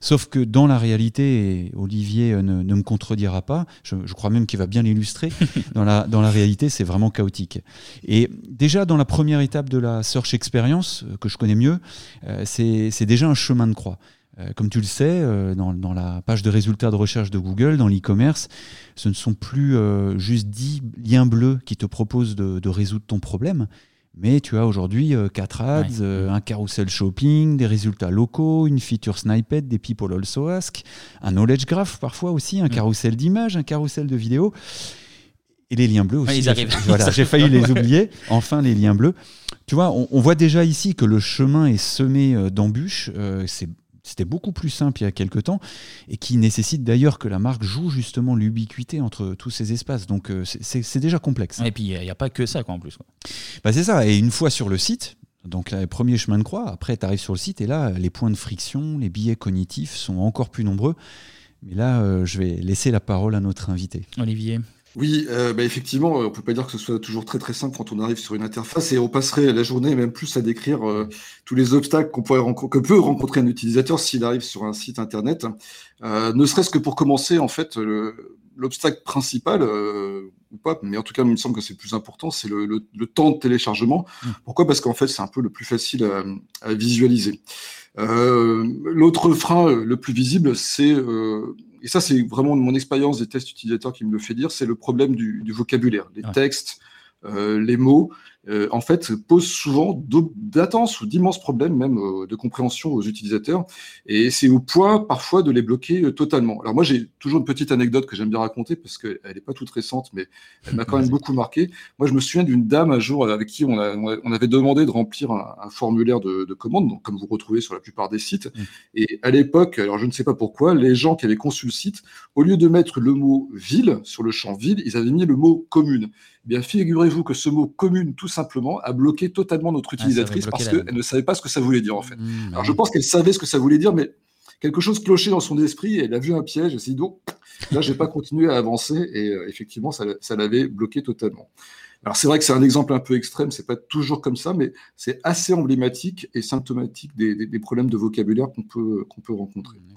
Sauf 0.00 0.26
que 0.26 0.38
dans 0.38 0.66
la 0.66 0.78
réalité, 0.78 1.22
et 1.22 1.72
Olivier 1.74 2.32
euh, 2.32 2.42
ne, 2.42 2.62
me 2.62 2.82
contredira 2.82 3.42
pas, 3.42 3.66
je, 3.82 3.96
crois 4.12 4.30
même 4.30 4.46
qu'il 4.46 4.58
va 4.58 4.66
bien 4.66 4.82
l'illustrer, 4.82 5.32
dans 5.74 5.84
la, 5.84 5.93
dans 6.08 6.20
la 6.20 6.30
réalité, 6.30 6.68
c'est 6.68 6.84
vraiment 6.84 7.10
chaotique. 7.10 7.60
Et 8.06 8.28
déjà, 8.48 8.84
dans 8.84 8.96
la 8.96 9.04
première 9.04 9.40
étape 9.40 9.68
de 9.68 9.78
la 9.78 10.02
search 10.02 10.34
experience, 10.34 11.04
euh, 11.04 11.16
que 11.16 11.28
je 11.28 11.36
connais 11.36 11.54
mieux, 11.54 11.78
euh, 12.26 12.42
c'est 12.44 13.06
déjà 13.06 13.28
un 13.28 13.34
chemin 13.34 13.66
de 13.66 13.74
croix. 13.74 13.98
Comme 14.56 14.68
tu 14.68 14.78
le 14.78 14.84
sais, 14.84 15.22
dans, 15.54 15.72
dans, 15.72 15.92
la 15.94 16.20
page 16.22 16.42
de 16.42 16.50
résultats 16.50 16.90
de 16.90 16.96
recherche 16.96 17.30
de 17.30 17.38
Google, 17.38 17.76
dans 17.76 17.86
l'e-commerce, 17.86 18.48
ce 18.96 19.08
ne 19.08 19.14
sont 19.14 19.32
plus 19.32 19.76
juste 20.16 20.48
10 20.48 20.82
liens 21.04 21.24
bleus 21.24 21.60
qui 21.64 21.76
te 21.76 21.86
proposent 21.86 22.34
de, 22.34 22.58
de 22.58 22.68
résoudre 22.68 23.04
ton 23.06 23.20
problème, 23.20 23.68
mais 24.16 24.40
tu 24.40 24.56
as 24.58 24.66
aujourd'hui 24.66 25.14
4 25.32 25.60
euh, 25.60 25.80
ads, 25.80 26.00
euh, 26.00 26.30
un 26.30 26.40
carousel 26.40 26.88
shopping, 26.88 27.56
des 27.56 27.66
résultats 27.66 28.10
locaux, 28.10 28.66
une 28.66 28.78
feature 28.78 29.18
snippet, 29.18 29.62
des 29.62 29.78
people 29.78 30.12
also 30.12 30.48
ask, 30.48 30.82
un 31.20 31.32
knowledge 31.32 31.66
graph 31.66 31.98
parfois 31.98 32.30
aussi, 32.30 32.60
un 32.60 32.68
carrousel 32.68 33.16
d'images, 33.16 33.56
un 33.56 33.64
carrousel 33.64 34.06
de 34.06 34.16
vidéos. 34.16 34.52
Et 35.70 35.76
les 35.76 35.88
liens 35.88 36.04
bleus 36.04 36.18
aussi. 36.18 36.38
ils 36.38 36.48
arrivent. 36.48 36.74
Voilà, 36.86 37.10
j'ai 37.10 37.24
failli 37.24 37.48
les 37.48 37.70
oublier. 37.70 38.10
Enfin, 38.28 38.62
les 38.62 38.74
liens 38.74 38.94
bleus. 38.94 39.14
Tu 39.66 39.74
vois, 39.74 39.90
on, 39.92 40.20
voit 40.20 40.34
déjà 40.34 40.64
ici 40.64 40.94
que 40.94 41.06
le 41.06 41.20
chemin 41.20 41.66
est 41.66 41.78
semé 41.78 42.34
euh, 42.34 42.50
d'embûches. 42.50 43.10
c'est 43.46 43.68
c'était 44.04 44.26
beaucoup 44.26 44.52
plus 44.52 44.68
simple 44.68 45.00
il 45.00 45.04
y 45.04 45.06
a 45.06 45.12
quelques 45.12 45.44
temps 45.44 45.60
et 46.08 46.18
qui 46.18 46.36
nécessite 46.36 46.84
d'ailleurs 46.84 47.18
que 47.18 47.26
la 47.26 47.38
marque 47.38 47.62
joue 47.62 47.88
justement 47.88 48.36
l'ubiquité 48.36 49.00
entre 49.00 49.34
tous 49.34 49.50
ces 49.50 49.72
espaces. 49.72 50.06
Donc 50.06 50.30
euh, 50.30 50.44
c'est 50.44 51.00
déjà 51.00 51.18
complexe. 51.18 51.60
Et 51.64 51.72
puis 51.72 51.84
il 51.84 52.00
n'y 52.00 52.10
a, 52.10 52.14
pas 52.14 52.28
que 52.28 52.44
ça 52.44 52.62
quoi, 52.62 52.74
en 52.74 52.78
plus. 52.78 52.98
Bah, 53.64 53.72
c'est 53.72 53.84
ça. 53.84 54.06
Et 54.06 54.18
une 54.18 54.30
fois 54.30 54.50
sur 54.50 54.68
le 54.68 54.76
site, 54.76 55.16
donc 55.46 55.70
le 55.70 55.86
premier 55.86 56.18
chemin 56.18 56.38
de 56.38 56.42
croix, 56.42 56.68
après 56.68 56.96
tu 56.98 57.06
arrives 57.06 57.18
sur 57.18 57.32
le 57.32 57.38
site 57.38 57.62
et 57.62 57.66
là 57.66 57.90
les 57.90 58.10
points 58.10 58.30
de 58.30 58.36
friction, 58.36 58.98
les 58.98 59.08
billets 59.08 59.36
cognitifs 59.36 59.94
sont 59.96 60.18
encore 60.18 60.50
plus 60.50 60.64
nombreux. 60.64 60.94
Mais 61.62 61.74
là, 61.74 62.02
euh, 62.02 62.26
je 62.26 62.38
vais 62.38 62.56
laisser 62.56 62.90
la 62.90 63.00
parole 63.00 63.34
à 63.34 63.40
notre 63.40 63.70
invité. 63.70 64.02
Olivier. 64.18 64.60
Oui, 64.96 65.26
euh, 65.28 65.52
bah, 65.52 65.64
effectivement, 65.64 66.18
on 66.18 66.30
peut 66.30 66.42
pas 66.42 66.52
dire 66.52 66.66
que 66.66 66.72
ce 66.72 66.78
soit 66.78 67.00
toujours 67.00 67.24
très 67.24 67.38
très 67.38 67.52
simple 67.52 67.76
quand 67.76 67.90
on 67.90 67.98
arrive 67.98 68.18
sur 68.18 68.34
une 68.34 68.42
interface 68.42 68.92
et 68.92 68.98
on 68.98 69.08
passerait 69.08 69.52
la 69.52 69.62
journée 69.64 69.94
même 69.96 70.12
plus 70.12 70.36
à 70.36 70.40
décrire 70.40 70.88
euh, 70.88 71.08
tous 71.44 71.56
les 71.56 71.74
obstacles 71.74 72.10
qu'on 72.10 72.22
pourrait 72.22 72.40
que 72.70 72.78
peut 72.78 72.98
rencontrer 72.98 73.40
un 73.40 73.46
utilisateur 73.46 73.98
s'il 73.98 74.24
arrive 74.24 74.42
sur 74.42 74.64
un 74.64 74.72
site 74.72 75.00
internet. 75.00 75.46
Euh, 76.04 76.32
ne 76.32 76.46
serait-ce 76.46 76.70
que 76.70 76.78
pour 76.78 76.94
commencer, 76.94 77.38
en 77.38 77.48
fait, 77.48 77.76
l'obstacle 78.56 79.02
principal 79.04 79.62
ou 79.62 80.56
pas, 80.58 80.78
mais 80.82 80.96
en 80.96 81.02
tout 81.02 81.12
cas, 81.12 81.24
il 81.24 81.30
me 81.30 81.36
semble 81.36 81.56
que 81.56 81.60
c'est 81.60 81.74
le 81.74 81.78
plus 81.78 81.94
important, 81.94 82.30
c'est 82.30 82.48
le, 82.48 82.80
temps 83.06 83.32
de 83.32 83.38
téléchargement. 83.38 84.06
Mmh. 84.22 84.28
Pourquoi? 84.44 84.66
Parce 84.66 84.80
qu'en 84.80 84.94
fait, 84.94 85.08
c'est 85.08 85.22
un 85.22 85.26
peu 85.26 85.40
le 85.40 85.50
plus 85.50 85.64
facile 85.64 86.04
à, 86.04 86.22
à 86.68 86.74
visualiser. 86.74 87.40
L'autre 87.96 89.32
frein 89.34 89.72
le 89.72 89.96
plus 89.96 90.12
visible, 90.12 90.54
c'est 90.54 90.94
et 91.84 91.88
ça 91.88 92.00
c'est 92.00 92.22
vraiment 92.22 92.56
mon 92.56 92.74
expérience 92.74 93.18
des 93.18 93.26
tests 93.26 93.50
utilisateurs 93.50 93.92
qui 93.92 94.04
me 94.04 94.12
le 94.12 94.18
fait 94.18 94.34
dire, 94.34 94.50
c'est 94.50 94.66
le 94.66 94.74
problème 94.74 95.14
du, 95.14 95.42
du 95.44 95.52
vocabulaire, 95.52 96.10
les 96.16 96.22
textes, 96.32 96.80
euh, 97.24 97.60
les 97.60 97.76
mots, 97.76 98.10
euh, 98.48 98.68
en 98.70 98.80
fait, 98.80 99.14
pose 99.14 99.46
souvent 99.46 100.02
d'intenses 100.36 101.00
ou 101.00 101.06
d'immenses 101.06 101.40
problèmes 101.40 101.76
même 101.76 101.98
euh, 101.98 102.26
de 102.26 102.36
compréhension 102.36 102.92
aux 102.92 103.02
utilisateurs. 103.02 103.64
Et 104.06 104.30
c'est 104.30 104.48
au 104.48 104.60
point 104.60 105.00
parfois 105.00 105.42
de 105.42 105.50
les 105.50 105.62
bloquer 105.62 106.12
totalement. 106.14 106.60
Alors 106.60 106.74
moi, 106.74 106.84
j'ai 106.84 107.08
toujours 107.18 107.40
une 107.40 107.44
petite 107.44 107.72
anecdote 107.72 108.06
que 108.06 108.16
j'aime 108.16 108.30
bien 108.30 108.40
raconter 108.40 108.76
parce 108.76 108.98
qu'elle 108.98 109.18
n'est 109.34 109.40
pas 109.40 109.52
toute 109.52 109.70
récente, 109.70 110.10
mais 110.12 110.26
elle 110.66 110.74
m'a 110.74 110.84
quand 110.84 110.98
même 110.98 111.08
beaucoup 111.10 111.32
marqué. 111.32 111.70
Moi, 111.98 112.08
je 112.08 112.12
me 112.12 112.20
souviens 112.20 112.44
d'une 112.44 112.66
dame 112.66 112.90
un 112.90 113.00
jour 113.00 113.28
avec 113.28 113.48
qui 113.48 113.64
on, 113.64 113.74
on 113.76 114.32
avait 114.32 114.48
demandé 114.48 114.84
de 114.84 114.90
remplir 114.90 115.30
un, 115.30 115.70
formulaire 115.70 116.20
de, 116.20 116.44
de, 116.44 116.54
commande, 116.54 116.88
donc, 116.88 117.02
comme 117.02 117.16
vous 117.16 117.26
retrouvez 117.26 117.60
sur 117.60 117.74
la 117.74 117.80
plupart 117.80 118.08
des 118.08 118.18
sites. 118.18 118.46
Mmh. 118.46 118.62
Et 118.94 119.18
à 119.22 119.30
l'époque, 119.30 119.78
alors 119.78 119.98
je 119.98 120.06
ne 120.06 120.10
sais 120.10 120.24
pas 120.24 120.34
pourquoi, 120.34 120.74
les 120.74 120.94
gens 120.94 121.16
qui 121.16 121.24
avaient 121.24 121.36
conçu 121.36 121.66
le 121.66 121.72
site, 121.72 122.02
au 122.34 122.42
lieu 122.42 122.56
de 122.56 122.68
mettre 122.68 123.00
le 123.00 123.14
mot 123.14 123.48
ville 123.52 124.00
sur 124.02 124.22
le 124.22 124.30
champ 124.30 124.54
ville, 124.54 124.82
ils 124.84 124.96
avaient 124.96 125.10
mis 125.10 125.24
le 125.24 125.36
mot 125.36 125.66
commune. 125.70 126.10
Eh 126.44 126.48
bien, 126.48 126.62
figurez-vous 126.62 127.24
que 127.24 127.32
ce 127.32 127.48
mot 127.48 127.66
commune, 127.66 128.14
tout 128.14 128.28
simplement, 128.34 128.80
a 128.80 128.92
bloqué 128.92 129.30
totalement 129.30 129.72
notre 129.72 129.90
ah, 129.92 129.94
utilisatrice 129.94 130.46
parce 130.46 130.68
qu'elle 130.68 130.92
ne 130.92 131.02
savait 131.02 131.22
pas 131.22 131.34
ce 131.34 131.42
que 131.42 131.48
ça 131.48 131.60
voulait 131.60 131.80
dire, 131.80 131.96
en 131.96 132.02
fait. 132.02 132.16
Mmh, 132.16 132.52
Alors, 132.52 132.64
je 132.64 132.72
pense 132.72 132.90
qu'elle 132.90 133.02
savait 133.02 133.32
ce 133.32 133.38
que 133.38 133.46
ça 133.46 133.58
voulait 133.58 133.78
dire, 133.78 133.94
mais 133.94 134.12
quelque 134.60 134.80
chose 134.80 135.02
clochait 135.02 135.30
dans 135.30 135.40
son 135.40 135.62
esprit 135.62 135.96
et 135.96 136.04
elle 136.04 136.14
a 136.14 136.18
vu 136.18 136.34
un 136.34 136.42
piège. 136.42 136.72
Elle 136.72 136.80
s'est 136.80 136.90
dit, 136.90 136.96
donc, 136.96 137.18
là, 137.70 137.80
je 137.80 137.92
n'ai 137.92 137.96
pas 137.96 138.06
continué 138.06 138.48
à 138.48 138.56
avancer 138.56 139.08
et 139.12 139.28
euh, 139.28 139.48
effectivement, 139.48 139.92
ça, 139.92 140.04
l'avait 140.36 140.66
bloqué 140.66 141.02
totalement. 141.02 141.48
Alors, 142.04 142.16
c'est 142.16 142.26
vrai 142.26 142.38
que 142.38 142.44
c'est 142.44 142.52
un 142.52 142.62
exemple 142.62 142.92
un 142.92 143.00
peu 143.00 143.16
extrême, 143.16 143.50
c'est 143.50 143.66
pas 143.66 143.76
toujours 143.76 144.20
comme 144.20 144.36
ça, 144.36 144.52
mais 144.52 144.72
c'est 144.96 145.20
assez 145.22 145.54
emblématique 145.54 146.28
et 146.34 146.42
symptomatique 146.42 147.16
des, 147.16 147.58
problèmes 147.60 147.88
de 147.88 147.96
vocabulaire 147.96 148.48
qu'on 148.54 148.62
peut, 148.62 149.04
qu'on 149.08 149.22
peut 149.22 149.32
rencontrer. 149.32 149.78
Mmh, 149.78 149.94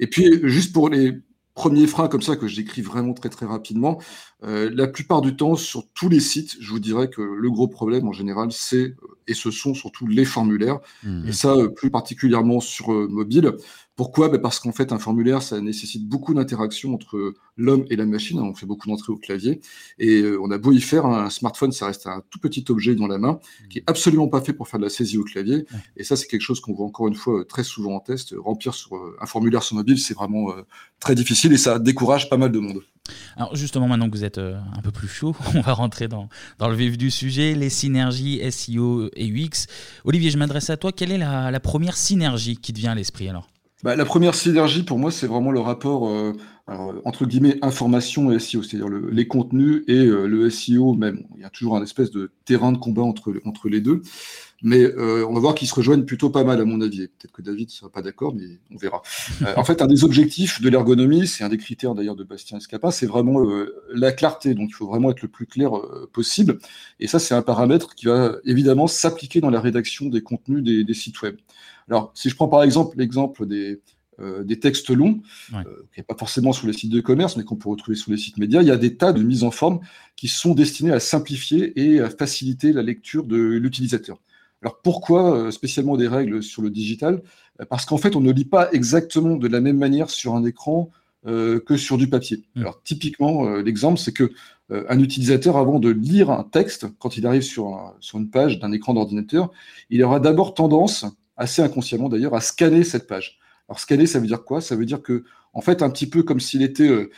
et 0.00 0.06
puis, 0.06 0.40
juste 0.44 0.72
pour 0.72 0.88
les 0.88 1.20
premiers 1.58 1.88
freins 1.88 2.06
comme 2.06 2.22
ça 2.22 2.36
que 2.36 2.46
j'écris 2.46 2.82
vraiment 2.82 3.14
très 3.14 3.28
très 3.28 3.44
rapidement, 3.44 4.00
la 4.42 4.86
plupart 4.86 5.20
du 5.20 5.36
temps, 5.36 5.56
sur 5.56 5.88
tous 5.94 6.08
les 6.08 6.20
sites, 6.20 6.56
je 6.60 6.70
vous 6.70 6.78
dirais 6.78 7.10
que 7.10 7.20
le 7.20 7.50
gros 7.50 7.66
problème 7.68 8.06
en 8.06 8.12
général, 8.12 8.52
c'est 8.52 8.94
et 9.26 9.34
ce 9.34 9.50
sont 9.50 9.74
surtout 9.74 10.06
les 10.06 10.24
formulaires. 10.24 10.78
Mmh. 11.02 11.28
Et 11.28 11.32
ça, 11.32 11.56
plus 11.74 11.90
particulièrement 11.90 12.60
sur 12.60 12.90
mobile. 12.90 13.52
Pourquoi? 13.98 14.28
Ben 14.28 14.40
Parce 14.40 14.60
qu'en 14.60 14.70
fait, 14.70 14.92
un 14.92 15.00
formulaire, 15.00 15.42
ça 15.42 15.60
nécessite 15.60 16.08
beaucoup 16.08 16.32
d'interaction 16.32 16.94
entre 16.94 17.34
l'homme 17.56 17.84
et 17.90 17.96
la 17.96 18.06
machine. 18.06 18.38
On 18.38 18.54
fait 18.54 18.64
beaucoup 18.64 18.86
d'entrées 18.86 19.12
au 19.12 19.16
clavier. 19.16 19.60
Et 19.98 20.20
euh, 20.20 20.40
on 20.40 20.52
a 20.52 20.58
beau 20.58 20.70
y 20.70 20.80
faire, 20.80 21.04
un 21.04 21.30
smartphone, 21.30 21.72
ça 21.72 21.86
reste 21.86 22.06
un 22.06 22.22
tout 22.30 22.38
petit 22.38 22.64
objet 22.68 22.94
dans 22.94 23.08
la 23.08 23.18
main 23.18 23.40
qui 23.68 23.78
est 23.80 23.84
absolument 23.88 24.28
pas 24.28 24.40
fait 24.40 24.52
pour 24.52 24.68
faire 24.68 24.78
de 24.78 24.84
la 24.84 24.88
saisie 24.88 25.18
au 25.18 25.24
clavier. 25.24 25.66
Et 25.96 26.04
ça, 26.04 26.14
c'est 26.14 26.28
quelque 26.28 26.42
chose 26.42 26.60
qu'on 26.60 26.74
voit 26.74 26.86
encore 26.86 27.08
une 27.08 27.16
fois 27.16 27.44
très 27.44 27.64
souvent 27.64 27.96
en 27.96 27.98
test. 27.98 28.36
Remplir 28.38 28.72
sur 28.72 28.94
euh, 28.94 29.16
un 29.20 29.26
formulaire 29.26 29.64
sur 29.64 29.74
mobile, 29.74 29.98
c'est 29.98 30.14
vraiment 30.14 30.52
euh, 30.52 30.62
très 31.00 31.16
difficile 31.16 31.52
et 31.52 31.58
ça 31.58 31.80
décourage 31.80 32.30
pas 32.30 32.36
mal 32.36 32.52
de 32.52 32.60
monde. 32.60 32.82
Alors 33.36 33.54
justement, 33.56 33.88
maintenant 33.88 34.08
que 34.08 34.16
vous 34.16 34.24
êtes 34.24 34.38
un 34.38 34.82
peu 34.82 34.90
plus 34.90 35.08
chaud, 35.08 35.34
on 35.54 35.60
va 35.60 35.72
rentrer 35.72 36.08
dans, 36.08 36.28
dans 36.58 36.68
le 36.68 36.76
vif 36.76 36.98
du 36.98 37.10
sujet, 37.10 37.54
les 37.54 37.70
synergies 37.70 38.40
SEO 38.50 39.10
et 39.14 39.28
UX. 39.28 39.66
Olivier, 40.04 40.30
je 40.30 40.38
m'adresse 40.38 40.70
à 40.70 40.76
toi. 40.76 40.92
Quelle 40.92 41.12
est 41.12 41.18
la, 41.18 41.60
première 41.60 41.96
synergie 41.96 42.56
qui 42.56 42.72
te 42.72 42.78
vient 42.78 42.92
à 42.92 42.94
l'esprit 42.94 43.28
alors? 43.28 43.48
Bah, 43.84 43.94
la 43.94 44.04
première 44.04 44.34
synergie, 44.34 44.82
pour 44.82 44.98
moi, 44.98 45.12
c'est 45.12 45.28
vraiment 45.28 45.52
le 45.52 45.60
rapport 45.60 46.08
euh, 46.08 46.32
entre 47.04 47.24
guillemets 47.24 47.58
information 47.62 48.30
et 48.30 48.38
SEO, 48.38 48.62
c'est-à-dire 48.62 48.88
les 48.88 49.26
contenus 49.26 49.84
et 49.88 49.98
euh, 49.98 50.26
le 50.26 50.50
SEO 50.50 50.94
même. 50.94 51.24
Il 51.36 51.42
y 51.42 51.44
a 51.44 51.50
toujours 51.50 51.76
un 51.76 51.82
espèce 51.82 52.10
de 52.10 52.30
terrain 52.44 52.72
de 52.72 52.78
combat 52.78 53.02
entre, 53.02 53.32
entre 53.44 53.68
les 53.68 53.80
deux. 53.80 54.02
Mais 54.62 54.82
euh, 54.82 55.24
on 55.28 55.34
va 55.34 55.40
voir 55.40 55.54
qu'ils 55.54 55.68
se 55.68 55.74
rejoignent 55.74 56.04
plutôt 56.04 56.30
pas 56.30 56.42
mal, 56.42 56.60
à 56.60 56.64
mon 56.64 56.80
avis. 56.80 57.06
Peut-être 57.06 57.32
que 57.32 57.42
David 57.42 57.68
ne 57.68 57.72
sera 57.72 57.90
pas 57.90 58.02
d'accord, 58.02 58.34
mais 58.34 58.58
on 58.72 58.76
verra. 58.76 59.02
en 59.56 59.64
fait, 59.64 59.82
un 59.82 59.86
des 59.86 60.04
objectifs 60.04 60.60
de 60.60 60.68
l'ergonomie, 60.68 61.26
c'est 61.26 61.44
un 61.44 61.48
des 61.48 61.58
critères 61.58 61.94
d'ailleurs 61.94 62.16
de 62.16 62.24
Bastien 62.24 62.58
Escapa, 62.58 62.90
c'est 62.90 63.06
vraiment 63.06 63.40
la 63.92 64.12
clarté. 64.12 64.54
Donc, 64.54 64.70
il 64.70 64.74
faut 64.74 64.88
vraiment 64.88 65.10
être 65.10 65.22
le 65.22 65.28
plus 65.28 65.46
clair 65.46 65.70
possible. 66.12 66.58
Et 66.98 67.06
ça, 67.06 67.18
c'est 67.18 67.34
un 67.34 67.42
paramètre 67.42 67.94
qui 67.94 68.06
va 68.06 68.36
évidemment 68.44 68.88
s'appliquer 68.88 69.40
dans 69.40 69.50
la 69.50 69.60
rédaction 69.60 70.06
des 70.06 70.22
contenus 70.22 70.64
des, 70.64 70.82
des 70.82 70.94
sites 70.94 71.22
web. 71.22 71.36
Alors, 71.88 72.10
si 72.14 72.28
je 72.28 72.34
prends 72.34 72.48
par 72.48 72.62
exemple 72.62 72.98
l'exemple 72.98 73.46
des, 73.46 73.80
euh, 74.20 74.42
des 74.42 74.58
textes 74.58 74.90
longs, 74.90 75.20
euh, 75.54 75.62
qui 75.94 76.00
n'est 76.00 76.04
pas 76.04 76.16
forcément 76.16 76.52
sur 76.52 76.66
les 76.66 76.72
sites 76.72 76.90
de 76.90 77.00
commerce, 77.00 77.36
mais 77.36 77.44
qu'on 77.44 77.54
peut 77.54 77.68
retrouver 77.68 77.96
sur 77.96 78.10
les 78.10 78.16
sites 78.16 78.36
médias, 78.38 78.62
il 78.62 78.66
y 78.66 78.72
a 78.72 78.76
des 78.76 78.96
tas 78.96 79.12
de 79.12 79.22
mises 79.22 79.44
en 79.44 79.52
forme 79.52 79.78
qui 80.16 80.26
sont 80.26 80.54
destinées 80.54 80.90
à 80.90 80.98
simplifier 80.98 81.80
et 81.80 82.00
à 82.00 82.10
faciliter 82.10 82.72
la 82.72 82.82
lecture 82.82 83.24
de 83.24 83.36
l'utilisateur. 83.36 84.18
Alors 84.62 84.80
pourquoi 84.82 85.36
euh, 85.36 85.50
spécialement 85.50 85.96
des 85.96 86.08
règles 86.08 86.42
sur 86.42 86.62
le 86.62 86.70
digital? 86.70 87.22
Parce 87.68 87.84
qu'en 87.86 87.98
fait, 87.98 88.16
on 88.16 88.20
ne 88.20 88.32
lit 88.32 88.44
pas 88.44 88.70
exactement 88.72 89.36
de 89.36 89.48
la 89.48 89.60
même 89.60 89.78
manière 89.78 90.10
sur 90.10 90.34
un 90.34 90.44
écran 90.44 90.90
que 91.24 91.76
sur 91.76 91.98
du 91.98 92.08
papier. 92.08 92.44
Mm. 92.54 92.60
Alors 92.60 92.80
typiquement, 92.84 93.56
l'exemple, 93.56 93.98
c'est 93.98 94.12
que 94.12 94.30
un 94.70 94.98
utilisateur, 95.00 95.56
avant 95.56 95.80
de 95.80 95.90
lire 95.90 96.30
un 96.30 96.44
texte, 96.44 96.86
quand 97.00 97.16
il 97.16 97.26
arrive 97.26 97.42
sur, 97.42 97.94
sur 98.00 98.18
une 98.18 98.30
page 98.30 98.60
d'un 98.60 98.70
écran 98.70 98.94
d'ordinateur, 98.94 99.50
il 99.90 100.02
aura 100.04 100.20
d'abord 100.20 100.54
tendance 100.54 101.04
assez 101.38 101.62
inconsciemment 101.62 102.08
d'ailleurs, 102.08 102.34
à 102.34 102.40
scanner 102.40 102.84
cette 102.84 103.06
page. 103.06 103.38
Alors 103.68 103.80
scanner, 103.80 104.06
ça 104.06 104.18
veut 104.18 104.26
dire 104.26 104.44
quoi? 104.44 104.60
Ça 104.60 104.76
veut 104.76 104.84
dire 104.84 105.02
que, 105.02 105.24
en 105.52 105.60
fait, 105.60 105.82
un 105.82 105.90
petit 105.90 106.08
peu 106.08 106.22
comme 106.22 106.40
s'il 106.40 106.62
était 106.62 106.88
euh, 106.88 107.10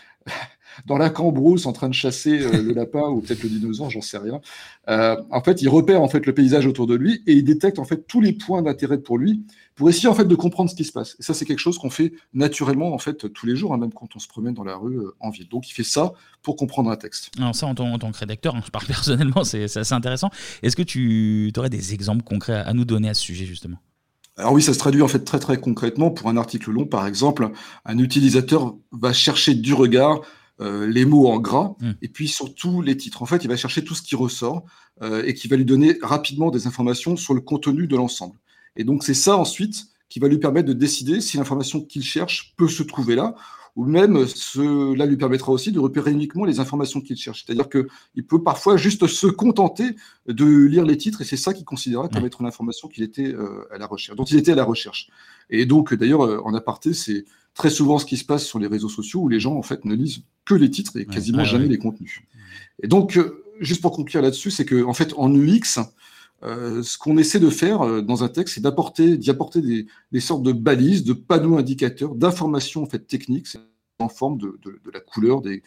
dans 0.87 0.99
la 0.99 1.11
cambrousse 1.11 1.67
en 1.67 1.73
train 1.73 1.89
de 1.89 1.95
chasser 1.95 2.41
euh, 2.41 2.63
le 2.63 2.73
lapin 2.73 3.09
ou 3.09 3.21
peut-être 3.21 3.43
le 3.43 3.49
dinosaure, 3.49 3.91
j'en 3.91 4.01
sais 4.01 4.19
rien. 4.19 4.41
Euh, 4.89 5.17
en 5.31 5.43
fait, 5.43 5.63
il 5.63 5.69
repère 5.69 6.03
en 6.03 6.09
fait 6.09 6.27
le 6.27 6.35
paysage 6.35 6.67
autour 6.67 6.87
de 6.87 6.95
lui 6.95 7.23
et 7.27 7.35
il 7.35 7.45
détecte 7.45 7.79
en 7.79 7.85
fait 7.85 8.07
tous 8.07 8.21
les 8.21 8.33
points 8.33 8.63
d'intérêt 8.63 8.99
pour 8.99 9.19
lui 9.19 9.45
pour 9.75 9.89
essayer 9.89 10.09
en 10.09 10.15
fait 10.15 10.27
de 10.27 10.35
comprendre 10.35 10.69
ce 10.69 10.75
qui 10.75 10.85
se 10.85 10.93
passe. 10.93 11.17
Et 11.19 11.23
ça, 11.23 11.33
c'est 11.33 11.45
quelque 11.45 11.59
chose 11.59 11.79
qu'on 11.79 11.91
fait 11.91 12.13
naturellement 12.35 12.93
en 12.93 12.99
fait 12.99 13.33
tous 13.33 13.47
les 13.47 13.57
jours, 13.57 13.73
hein, 13.73 13.79
même 13.79 13.93
quand 13.93 14.09
on 14.15 14.19
se 14.19 14.29
promène 14.29 14.55
dans 14.55 14.65
la 14.65 14.77
rue 14.77 14.99
en 15.21 15.31
ville. 15.31 15.49
Donc, 15.49 15.71
il 15.71 15.73
fait 15.73 15.85
ça 15.85 16.13
pour 16.43 16.57
comprendre 16.57 16.91
un 16.91 16.97
texte. 16.97 17.31
Alors 17.39 17.55
ça, 17.55 17.67
en 17.67 17.75
tant, 17.75 18.13
que 18.13 18.19
rédacteur, 18.19 18.55
hein, 18.57 18.63
je 18.65 18.71
parle 18.71 18.87
personnellement, 18.87 19.45
c'est 19.45 19.65
assez 19.65 19.95
intéressant. 19.95 20.31
Est-ce 20.63 20.77
que 20.77 20.83
tu 20.83 21.53
aurais 21.57 21.71
des 21.71 21.95
exemples 21.95 22.25
concrets 22.25 22.55
à 22.55 22.73
nous 22.75 22.85
donner 22.85 23.09
à 23.09 23.15
ce 23.15 23.23
sujet 23.23 23.47
justement? 23.47 23.79
Alors 24.37 24.53
oui, 24.53 24.63
ça 24.63 24.73
se 24.73 24.79
traduit 24.79 25.03
en 25.03 25.09
fait 25.09 25.21
très 25.21 25.39
très 25.39 25.61
concrètement. 25.61 26.11
Pour 26.11 26.29
un 26.29 26.37
article 26.37 26.71
long, 26.71 26.87
par 26.87 27.07
exemple, 27.07 27.51
un 27.85 27.99
utilisateur 27.99 28.75
va 28.91 29.13
chercher 29.13 29.55
du 29.55 29.75
regard 29.75 30.23
euh, 30.61 30.87
les 30.87 31.05
mots 31.05 31.29
en 31.29 31.39
gras 31.39 31.75
hmm. 31.81 31.93
et 32.03 32.09
puis 32.09 32.29
surtout 32.29 32.83
les 32.83 32.97
titres. 32.97 33.23
En 33.23 33.27
fait, 33.27 33.45
il 33.45 33.49
va 33.49 33.57
chercher 33.57 33.83
tout 33.83 33.95
ce 33.95 34.03
qui 34.03 34.15
ressort 34.15 34.65
euh, 35.03 35.23
et 35.25 35.35
qui 35.35 35.49
va 35.49 35.57
lui 35.57 35.65
donner 35.65 35.97
rapidement 36.03 36.51
des 36.51 36.67
informations 36.67 37.17
sur 37.17 37.35
le 37.35 37.41
contenu 37.41 37.87
de 37.87 37.97
l'ensemble. 37.97 38.37
Et 38.77 38.85
donc 38.85 39.03
c'est 39.03 39.15
ça 39.15 39.37
ensuite 39.37 39.87
qui 40.09 40.19
va 40.19 40.29
lui 40.29 40.39
permettre 40.39 40.69
de 40.69 40.73
décider 40.73 41.21
si 41.21 41.37
l'information 41.37 41.81
qu'il 41.81 42.03
cherche 42.03 42.55
peut 42.57 42.69
se 42.69 42.83
trouver 42.83 43.15
là 43.15 43.35
ou 43.77 43.85
même 43.85 44.27
cela 44.27 45.07
lui 45.07 45.17
permettra 45.17 45.53
aussi 45.53 45.73
de 45.73 45.79
repérer 45.79 46.13
uniquement 46.13 46.45
les 46.45 46.61
informations 46.61 47.01
qu'il 47.01 47.17
cherche. 47.17 47.45
C'est-à-dire 47.45 47.69
qu'il 47.69 48.27
peut 48.27 48.43
parfois 48.43 48.77
juste 48.77 49.07
se 49.07 49.27
contenter 49.27 49.97
de 50.27 50.65
lire 50.65 50.85
les 50.85 50.97
titres 50.97 51.23
et 51.23 51.25
c'est 51.25 51.37
ça 51.37 51.55
qu'il 51.55 51.65
considérera 51.65 52.09
comme 52.09 52.25
être 52.25 52.41
une 52.41 52.47
information 52.47 52.89
qu'il 52.89 53.05
était 53.05 53.33
euh, 53.33 53.67
à 53.73 53.79
la 53.79 53.87
recherche, 53.87 54.17
dont 54.17 54.25
il 54.25 54.37
était 54.37 54.53
à 54.53 54.57
la 54.57 54.65
recherche. 54.65 55.09
Et 55.51 55.67
donc 55.67 55.95
d'ailleurs, 55.95 56.23
euh, 56.23 56.41
en 56.45 56.55
aparté, 56.55 56.95
c'est 56.95 57.25
très 57.55 57.71
souvent 57.71 57.99
ce 57.99 58.07
qui 58.07 58.17
se 58.17 58.25
passe 58.25 58.45
sur 58.45 58.59
les 58.59 58.67
réseaux 58.67 58.89
sociaux 58.89 59.21
où 59.21 59.29
les 59.29 59.41
gens 59.41 59.55
en 59.55 59.63
fait 59.63 59.85
ne 59.85 59.95
lisent 59.95 60.23
que 60.45 60.55
les 60.55 60.71
titres 60.71 60.97
et 60.97 61.07
quasiment 61.07 61.45
jamais 61.45 61.67
les 61.67 61.79
contenus. 61.79 62.23
Et 62.83 62.89
donc, 62.89 63.17
euh, 63.17 63.45
juste 63.61 63.83
pour 63.83 63.93
conclure 63.93 64.23
là-dessus, 64.23 64.51
c'est 64.51 64.65
qu'en 64.65 64.89
en 64.89 64.95
fait 64.95 65.13
en 65.17 65.33
UX, 65.35 65.81
euh, 66.43 66.83
ce 66.83 66.97
qu'on 66.97 67.19
essaie 67.19 67.41
de 67.41 67.51
faire 67.51 67.83
euh, 67.83 68.03
dans 68.03 68.25
un 68.25 68.29
texte, 68.29 68.55
c'est 68.55 68.61
d'apporter, 68.61 69.17
d'y 69.17 69.31
apporter 69.31 69.61
des, 69.61 70.21
sortes 70.21 70.43
de 70.43 70.53
balises, 70.53 71.05
de 71.05 71.13
panneaux 71.13 71.59
indicateurs, 71.59 72.15
d'informations 72.15 72.83
en 72.83 72.87
fait 72.87 73.07
techniques, 73.07 73.49
en 73.99 74.09
forme 74.09 74.39
de, 74.39 74.59
la 74.93 75.01
couleur 75.01 75.43
des 75.43 75.63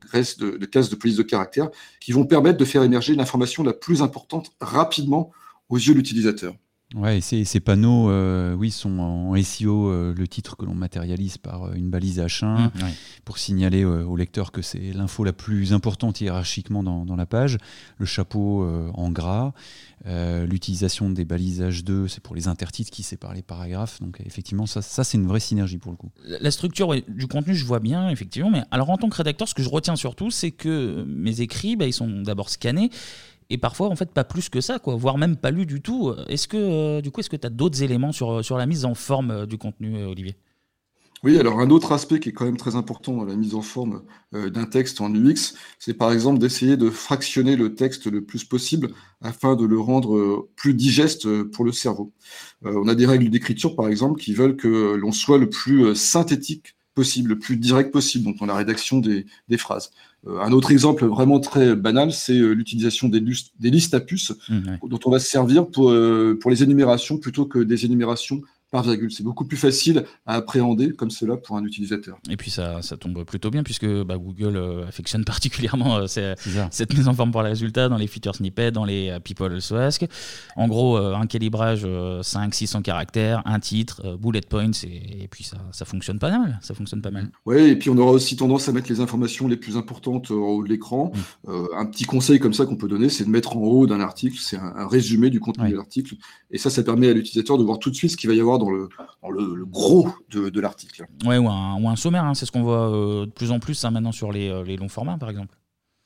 graisses 0.00 0.38
de, 0.38 0.56
de 0.56 0.66
cases 0.66 0.88
de 0.88 0.96
police 0.96 1.16
de 1.16 1.22
caractère, 1.22 1.70
qui 2.00 2.12
vont 2.12 2.24
permettre 2.24 2.58
de 2.58 2.64
faire 2.64 2.82
émerger 2.82 3.14
l'information 3.14 3.62
la 3.62 3.74
plus 3.74 4.02
importante 4.02 4.52
rapidement 4.60 5.30
aux 5.68 5.76
yeux 5.76 5.92
de 5.92 5.98
l'utilisateur. 5.98 6.54
Ouais, 6.94 7.20
ces, 7.20 7.44
ces 7.44 7.60
panneaux, 7.60 8.10
euh, 8.10 8.54
oui, 8.54 8.70
sont 8.70 8.98
en 8.98 9.42
SEO, 9.42 9.88
euh, 9.88 10.14
le 10.16 10.28
titre 10.28 10.56
que 10.56 10.66
l'on 10.66 10.74
matérialise 10.74 11.38
par 11.38 11.64
euh, 11.64 11.72
une 11.74 11.88
balise 11.88 12.18
H1 12.18 12.66
mmh, 12.66 12.70
pour 13.24 13.38
signaler 13.38 13.84
au 13.84 14.16
lecteur 14.16 14.52
que 14.52 14.62
c'est 14.62 14.92
l'info 14.92 15.24
la 15.24 15.32
plus 15.32 15.72
importante 15.72 16.20
hiérarchiquement 16.20 16.82
dans, 16.82 17.04
dans, 17.04 17.16
la 17.16 17.26
page. 17.26 17.58
Le 17.98 18.06
chapeau 18.06 18.66
en 18.94 19.10
gras, 19.10 19.52
l'utilisation 20.04 21.10
des 21.10 21.24
balises 21.24 21.62
H2, 21.62 22.08
c'est 22.08 22.22
pour 22.22 22.34
les 22.34 22.48
intertitres 22.48 22.90
qui 22.90 23.02
séparent 23.02 23.34
les 23.34 23.42
paragraphes. 23.42 24.00
Donc 24.00 24.20
effectivement, 24.24 24.66
ça, 24.66 24.82
ça 24.82 25.04
c'est 25.04 25.18
une 25.18 25.26
vraie 25.26 25.40
synergie 25.40 25.78
pour 25.78 25.92
le 25.92 25.96
coup. 25.96 26.10
La 26.24 26.50
structure 26.50 26.94
du 27.08 27.26
contenu, 27.26 27.54
je 27.54 27.64
vois 27.64 27.80
bien, 27.80 28.10
effectivement. 28.10 28.50
Mais 28.50 28.62
alors 28.70 28.90
en 28.90 28.98
tant 28.98 29.08
que 29.08 29.16
rédacteur, 29.16 29.48
ce 29.48 29.54
que 29.54 29.62
je 29.62 29.68
retiens 29.68 29.96
surtout, 29.96 30.30
c'est 30.30 30.50
que 30.50 31.04
mes 31.06 31.40
écrits, 31.40 31.76
bah, 31.76 31.86
ils 31.86 31.92
sont 31.92 32.22
d'abord 32.22 32.50
scannés 32.50 32.90
et 33.52 33.58
parfois 33.58 33.88
en 33.88 33.96
fait 33.96 34.10
pas 34.10 34.24
plus 34.24 34.48
que 34.48 34.60
ça 34.60 34.78
quoi 34.78 34.96
voire 34.96 35.18
même 35.18 35.36
pas 35.36 35.50
lu 35.50 35.66
du 35.66 35.80
tout 35.80 36.12
est-ce 36.28 36.48
que 36.48 36.56
euh, 36.56 37.00
du 37.00 37.10
coup 37.10 37.20
est-ce 37.20 37.30
que 37.30 37.36
tu 37.36 37.46
as 37.46 37.50
d'autres 37.50 37.82
éléments 37.82 38.10
sur, 38.10 38.32
euh, 38.32 38.42
sur 38.42 38.56
la 38.56 38.66
mise 38.66 38.84
en 38.84 38.94
forme 38.94 39.30
euh, 39.30 39.46
du 39.46 39.58
contenu 39.58 40.04
Olivier? 40.04 40.34
Oui, 41.22 41.38
alors 41.38 41.60
un 41.60 41.70
autre 41.70 41.92
aspect 41.92 42.18
qui 42.18 42.30
est 42.30 42.32
quand 42.32 42.46
même 42.46 42.56
très 42.56 42.74
important 42.74 43.16
dans 43.16 43.24
la 43.24 43.36
mise 43.36 43.54
en 43.54 43.62
forme 43.62 44.02
d'un 44.32 44.64
texte 44.64 45.00
en 45.00 45.14
UX, 45.14 45.54
c'est 45.78 45.94
par 45.94 46.10
exemple 46.10 46.40
d'essayer 46.40 46.76
de 46.76 46.90
fractionner 46.90 47.54
le 47.54 47.76
texte 47.76 48.08
le 48.08 48.24
plus 48.24 48.42
possible 48.42 48.88
afin 49.20 49.54
de 49.54 49.64
le 49.64 49.78
rendre 49.78 50.48
plus 50.56 50.74
digeste 50.74 51.28
pour 51.52 51.64
le 51.64 51.70
cerveau. 51.70 52.12
on 52.64 52.88
a 52.88 52.96
des 52.96 53.06
règles 53.06 53.30
d'écriture, 53.30 53.76
par 53.76 53.86
exemple, 53.86 54.20
qui 54.20 54.34
veulent 54.34 54.56
que 54.56 54.96
l'on 54.96 55.12
soit 55.12 55.38
le 55.38 55.48
plus 55.48 55.94
synthétique 55.94 56.74
possible, 56.94 57.30
le 57.30 57.38
plus 57.38 57.56
direct 57.56 57.92
possible, 57.92 58.24
donc 58.24 58.38
dans 58.38 58.46
la 58.46 58.54
rédaction 58.54 58.98
des, 58.98 59.26
des 59.48 59.58
phrases. 59.58 59.90
Euh, 60.26 60.40
un 60.40 60.52
autre 60.52 60.70
exemple 60.70 61.06
vraiment 61.06 61.40
très 61.40 61.74
banal, 61.74 62.12
c'est 62.12 62.38
euh, 62.38 62.52
l'utilisation 62.52 63.08
des, 63.08 63.20
des, 63.20 63.70
listes 63.70 63.94
à 63.94 64.00
puces, 64.00 64.32
mmh, 64.48 64.76
dont 64.88 65.00
on 65.04 65.10
va 65.10 65.18
se 65.18 65.28
servir 65.28 65.66
pour, 65.66 65.90
euh, 65.90 66.38
pour 66.40 66.50
les 66.50 66.62
énumérations 66.62 67.18
plutôt 67.18 67.46
que 67.46 67.58
des 67.58 67.84
énumérations 67.84 68.42
par 68.72 68.82
virgule. 68.82 69.12
C'est 69.12 69.22
beaucoup 69.22 69.44
plus 69.44 69.58
facile 69.58 70.04
à 70.26 70.34
appréhender 70.36 70.92
comme 70.92 71.10
cela 71.10 71.36
pour 71.36 71.56
un 71.56 71.64
utilisateur. 71.64 72.18
Et 72.30 72.38
puis 72.38 72.50
ça, 72.50 72.80
ça 72.80 72.96
tombe 72.96 73.22
plutôt 73.24 73.50
bien 73.50 73.62
puisque 73.62 73.86
bah, 73.86 74.16
Google 74.16 74.56
euh, 74.56 74.88
affectionne 74.88 75.24
particulièrement 75.26 75.98
euh, 75.98 76.06
cette 76.06 76.96
mise 76.96 77.06
en 77.06 77.14
forme 77.14 77.30
pour 77.30 77.42
les 77.42 77.50
résultats 77.50 77.90
dans 77.90 77.98
les 77.98 78.06
feature 78.06 78.34
snippets, 78.34 78.72
dans 78.72 78.86
les 78.86 79.10
euh, 79.10 79.20
people 79.20 79.52
also 79.52 79.76
ask. 79.76 80.06
En 80.56 80.68
gros, 80.68 80.96
un 80.96 81.26
calibrage 81.26 81.84
500-600 81.84 82.80
caractères, 82.82 83.42
un 83.44 83.60
titre, 83.60 84.16
bullet 84.16 84.40
points 84.40 84.70
et, 84.84 85.28
puis 85.30 85.44
ça, 85.44 85.58
ça, 85.72 85.84
fonctionne 85.84 86.18
pas 86.18 86.30
mal. 86.30 86.58
Ça 86.62 86.74
fonctionne 86.74 87.02
pas 87.02 87.10
mal. 87.10 87.30
Oui, 87.44 87.58
et 87.58 87.76
puis 87.76 87.90
on 87.90 87.98
aura 87.98 88.12
aussi 88.12 88.36
tendance 88.36 88.68
à 88.68 88.72
mettre 88.72 88.88
les 88.88 89.00
informations 89.00 89.48
les 89.48 89.56
plus 89.56 89.76
importantes 89.76 90.30
en 90.30 90.34
haut 90.34 90.64
de 90.64 90.68
l'écran. 90.68 91.12
Mm. 91.46 91.52
un 91.76 91.86
petit 91.86 92.04
conseil 92.04 92.38
comme 92.38 92.54
ça 92.54 92.64
qu'on 92.64 92.76
peut 92.76 92.88
donner, 92.88 93.10
c'est 93.10 93.24
de 93.24 93.30
mettre 93.30 93.56
en 93.56 93.60
haut 93.60 93.86
d'un 93.86 94.00
article, 94.00 94.38
c'est 94.40 94.56
un, 94.56 94.88
résumé 94.88 95.28
du 95.28 95.40
contenu 95.40 95.70
de 95.70 95.76
l'article. 95.76 96.14
Et 96.50 96.56
ça, 96.56 96.70
ça 96.70 96.82
permet 96.82 97.08
à 97.08 97.12
l'utilisateur 97.12 97.58
de 97.58 97.64
voir 97.64 97.78
tout 97.78 97.90
de 97.90 97.96
suite 97.96 98.12
ce 98.12 98.16
qu'il 98.16 98.30
va 98.30 98.34
y 98.34 98.40
avoir 98.40 98.58
dans 98.64 99.30
le, 99.30 99.54
le, 99.54 99.64
gros 99.64 100.08
de, 100.30 100.60
l'article. 100.60 101.06
Ouais, 101.24 101.38
ou 101.38 101.48
un, 101.48 101.80
ou 101.80 101.88
un 101.88 101.96
sommaire, 101.96 102.24
hein, 102.24 102.34
c'est 102.34 102.46
ce 102.46 102.52
qu'on 102.52 102.62
voit 102.62 102.90
euh, 102.90 103.26
de 103.26 103.30
plus 103.30 103.50
en 103.50 103.60
plus 103.60 103.84
hein, 103.84 103.90
maintenant 103.90 104.12
sur 104.12 104.32
les, 104.32 104.48
euh, 104.48 104.64
les, 104.64 104.76
longs 104.76 104.88
formats, 104.88 105.18
par 105.18 105.30
exemple. 105.30 105.56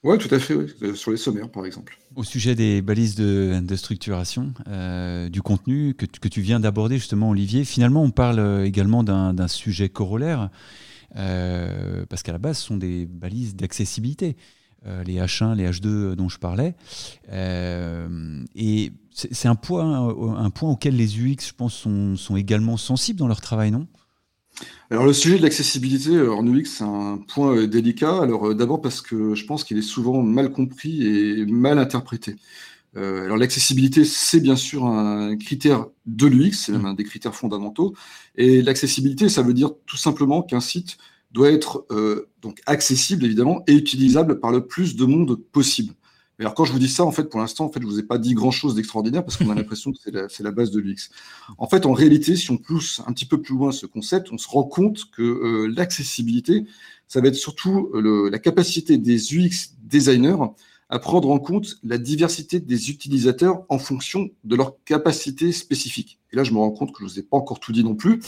Oui, 0.02 0.18
tout 0.18 0.32
à 0.32 0.38
fait, 0.38 0.54
euh, 0.54 0.94
sur 0.94 1.10
les 1.10 1.16
sommaires, 1.16 1.50
par 1.50 1.66
exemple. 1.66 1.98
Au 2.14 2.22
sujet 2.22 2.54
des 2.54 2.82
balises 2.82 3.14
de, 3.16 3.60
de 3.60 3.76
structuration 3.76 4.52
du 5.30 5.42
contenu 5.42 5.94
que, 5.94 6.06
que 6.06 6.28
tu 6.28 6.40
viens 6.40 6.60
d'aborder, 6.60 6.96
justement, 6.96 7.30
Olivier, 7.30 7.64
finalement, 7.64 8.02
on 8.02 8.10
parle 8.10 8.64
également 8.64 9.02
d'un 9.02 9.48
sujet 9.48 9.88
corollaire. 9.88 10.50
parce 11.14 12.22
qu'à 12.22 12.32
la 12.32 12.38
base, 12.38 12.58
ce 12.58 12.66
sont 12.66 12.76
des 12.76 13.06
balises 13.06 13.56
d'accessibilité. 13.56 14.36
les 15.04 15.16
H1, 15.16 15.56
les 15.56 15.68
H2 15.68 16.14
dont 16.14 16.28
je 16.28 16.38
parlais. 16.38 16.74
et 17.32 18.92
c'est 19.16 19.48
un 19.48 19.54
point, 19.54 20.08
un 20.36 20.50
point 20.50 20.70
auquel 20.70 20.94
les 20.94 21.18
UX, 21.18 21.48
je 21.48 21.54
pense, 21.54 21.74
sont, 21.74 22.16
sont 22.16 22.36
également 22.36 22.76
sensibles 22.76 23.18
dans 23.18 23.28
leur 23.28 23.40
travail, 23.40 23.70
non? 23.70 23.86
Alors 24.90 25.04
le 25.04 25.12
sujet 25.12 25.36
de 25.38 25.42
l'accessibilité 25.42 26.10
euh, 26.10 26.32
en 26.32 26.46
UX, 26.46 26.64
c'est 26.66 26.84
un 26.84 27.18
point 27.18 27.56
euh, 27.56 27.66
délicat. 27.66 28.22
Alors 28.22 28.48
euh, 28.48 28.54
d'abord 28.54 28.80
parce 28.80 29.02
que 29.02 29.34
je 29.34 29.44
pense 29.44 29.64
qu'il 29.64 29.76
est 29.78 29.82
souvent 29.82 30.22
mal 30.22 30.52
compris 30.52 31.06
et 31.06 31.46
mal 31.46 31.78
interprété. 31.78 32.36
alors 32.94 33.36
l'accessibilité, 33.36 34.04
c'est 34.04 34.40
bien 34.40 34.56
sûr 34.56 34.86
un 34.86 35.36
critère 35.36 35.86
de 36.06 36.26
l'UX, 36.26 36.52
c'est 36.52 36.72
même 36.72 36.86
un 36.86 36.94
des 36.94 37.04
critères 37.04 37.34
fondamentaux. 37.34 37.94
Et 38.36 38.62
l'accessibilité, 38.62 39.28
ça 39.28 39.42
veut 39.42 39.54
dire 39.54 39.70
tout 39.86 39.98
simplement 39.98 40.42
qu'un 40.42 40.60
site 40.60 40.96
doit 41.32 41.50
être 41.50 41.86
donc 42.40 42.60
accessible 42.66 43.24
évidemment 43.26 43.62
et 43.66 43.74
utilisable 43.74 44.40
par 44.40 44.50
le 44.50 44.66
plus 44.66 44.96
de 44.96 45.04
monde 45.04 45.36
possible 45.52 45.92
alors 46.38 46.54
quand 46.54 46.64
je 46.66 46.72
vous 46.72 46.78
dis 46.78 46.88
ça, 46.88 47.04
en 47.04 47.12
fait, 47.12 47.24
pour 47.24 47.40
l'instant, 47.40 47.64
en 47.64 47.70
fait, 47.70 47.80
je 47.80 47.86
vous 47.86 47.98
ai 47.98 48.02
pas 48.02 48.18
dit 48.18 48.34
grand-chose 48.34 48.74
d'extraordinaire 48.74 49.24
parce 49.24 49.36
qu'on 49.38 49.48
a 49.50 49.54
l'impression 49.54 49.92
que 49.92 49.98
c'est 50.28 50.42
la, 50.42 50.50
base 50.50 50.70
de 50.70 50.80
l'UX. 50.80 51.10
En 51.56 51.68
fait, 51.68 51.86
en 51.86 51.92
réalité, 51.92 52.36
si 52.36 52.50
on 52.50 52.58
pousse 52.58 53.00
un 53.06 53.12
petit 53.12 53.24
peu 53.24 53.40
plus 53.40 53.54
loin 53.54 53.72
ce 53.72 53.86
concept, 53.86 54.28
on 54.32 54.38
se 54.38 54.48
rend 54.48 54.64
compte 54.64 55.10
que 55.10 55.22
euh, 55.22 55.72
l'accessibilité, 55.74 56.66
ça 57.08 57.20
va 57.20 57.28
être 57.28 57.36
surtout 57.36 57.90
euh, 57.94 58.28
la 58.30 58.38
capacité 58.38 58.98
des 58.98 59.34
UX 59.34 59.74
designers 59.82 60.36
à 60.88 60.98
prendre 60.98 61.30
en 61.30 61.38
compte 61.38 61.76
la 61.82 61.98
diversité 61.98 62.60
des 62.60 62.90
utilisateurs 62.90 63.64
en 63.68 63.78
fonction 63.78 64.28
de 64.44 64.56
leurs 64.56 64.76
capacités 64.84 65.50
spécifiques. 65.52 66.20
Et 66.32 66.36
là, 66.36 66.44
je 66.44 66.52
me 66.52 66.58
rends 66.58 66.70
compte 66.70 66.92
que 66.92 66.98
je 67.00 67.04
ne 67.04 67.08
vous 67.08 67.18
ai 67.18 67.22
pas 67.22 67.36
encore 67.36 67.58
tout 67.58 67.72
dit 67.72 67.82
non 67.82 67.94
plus. 67.94 68.20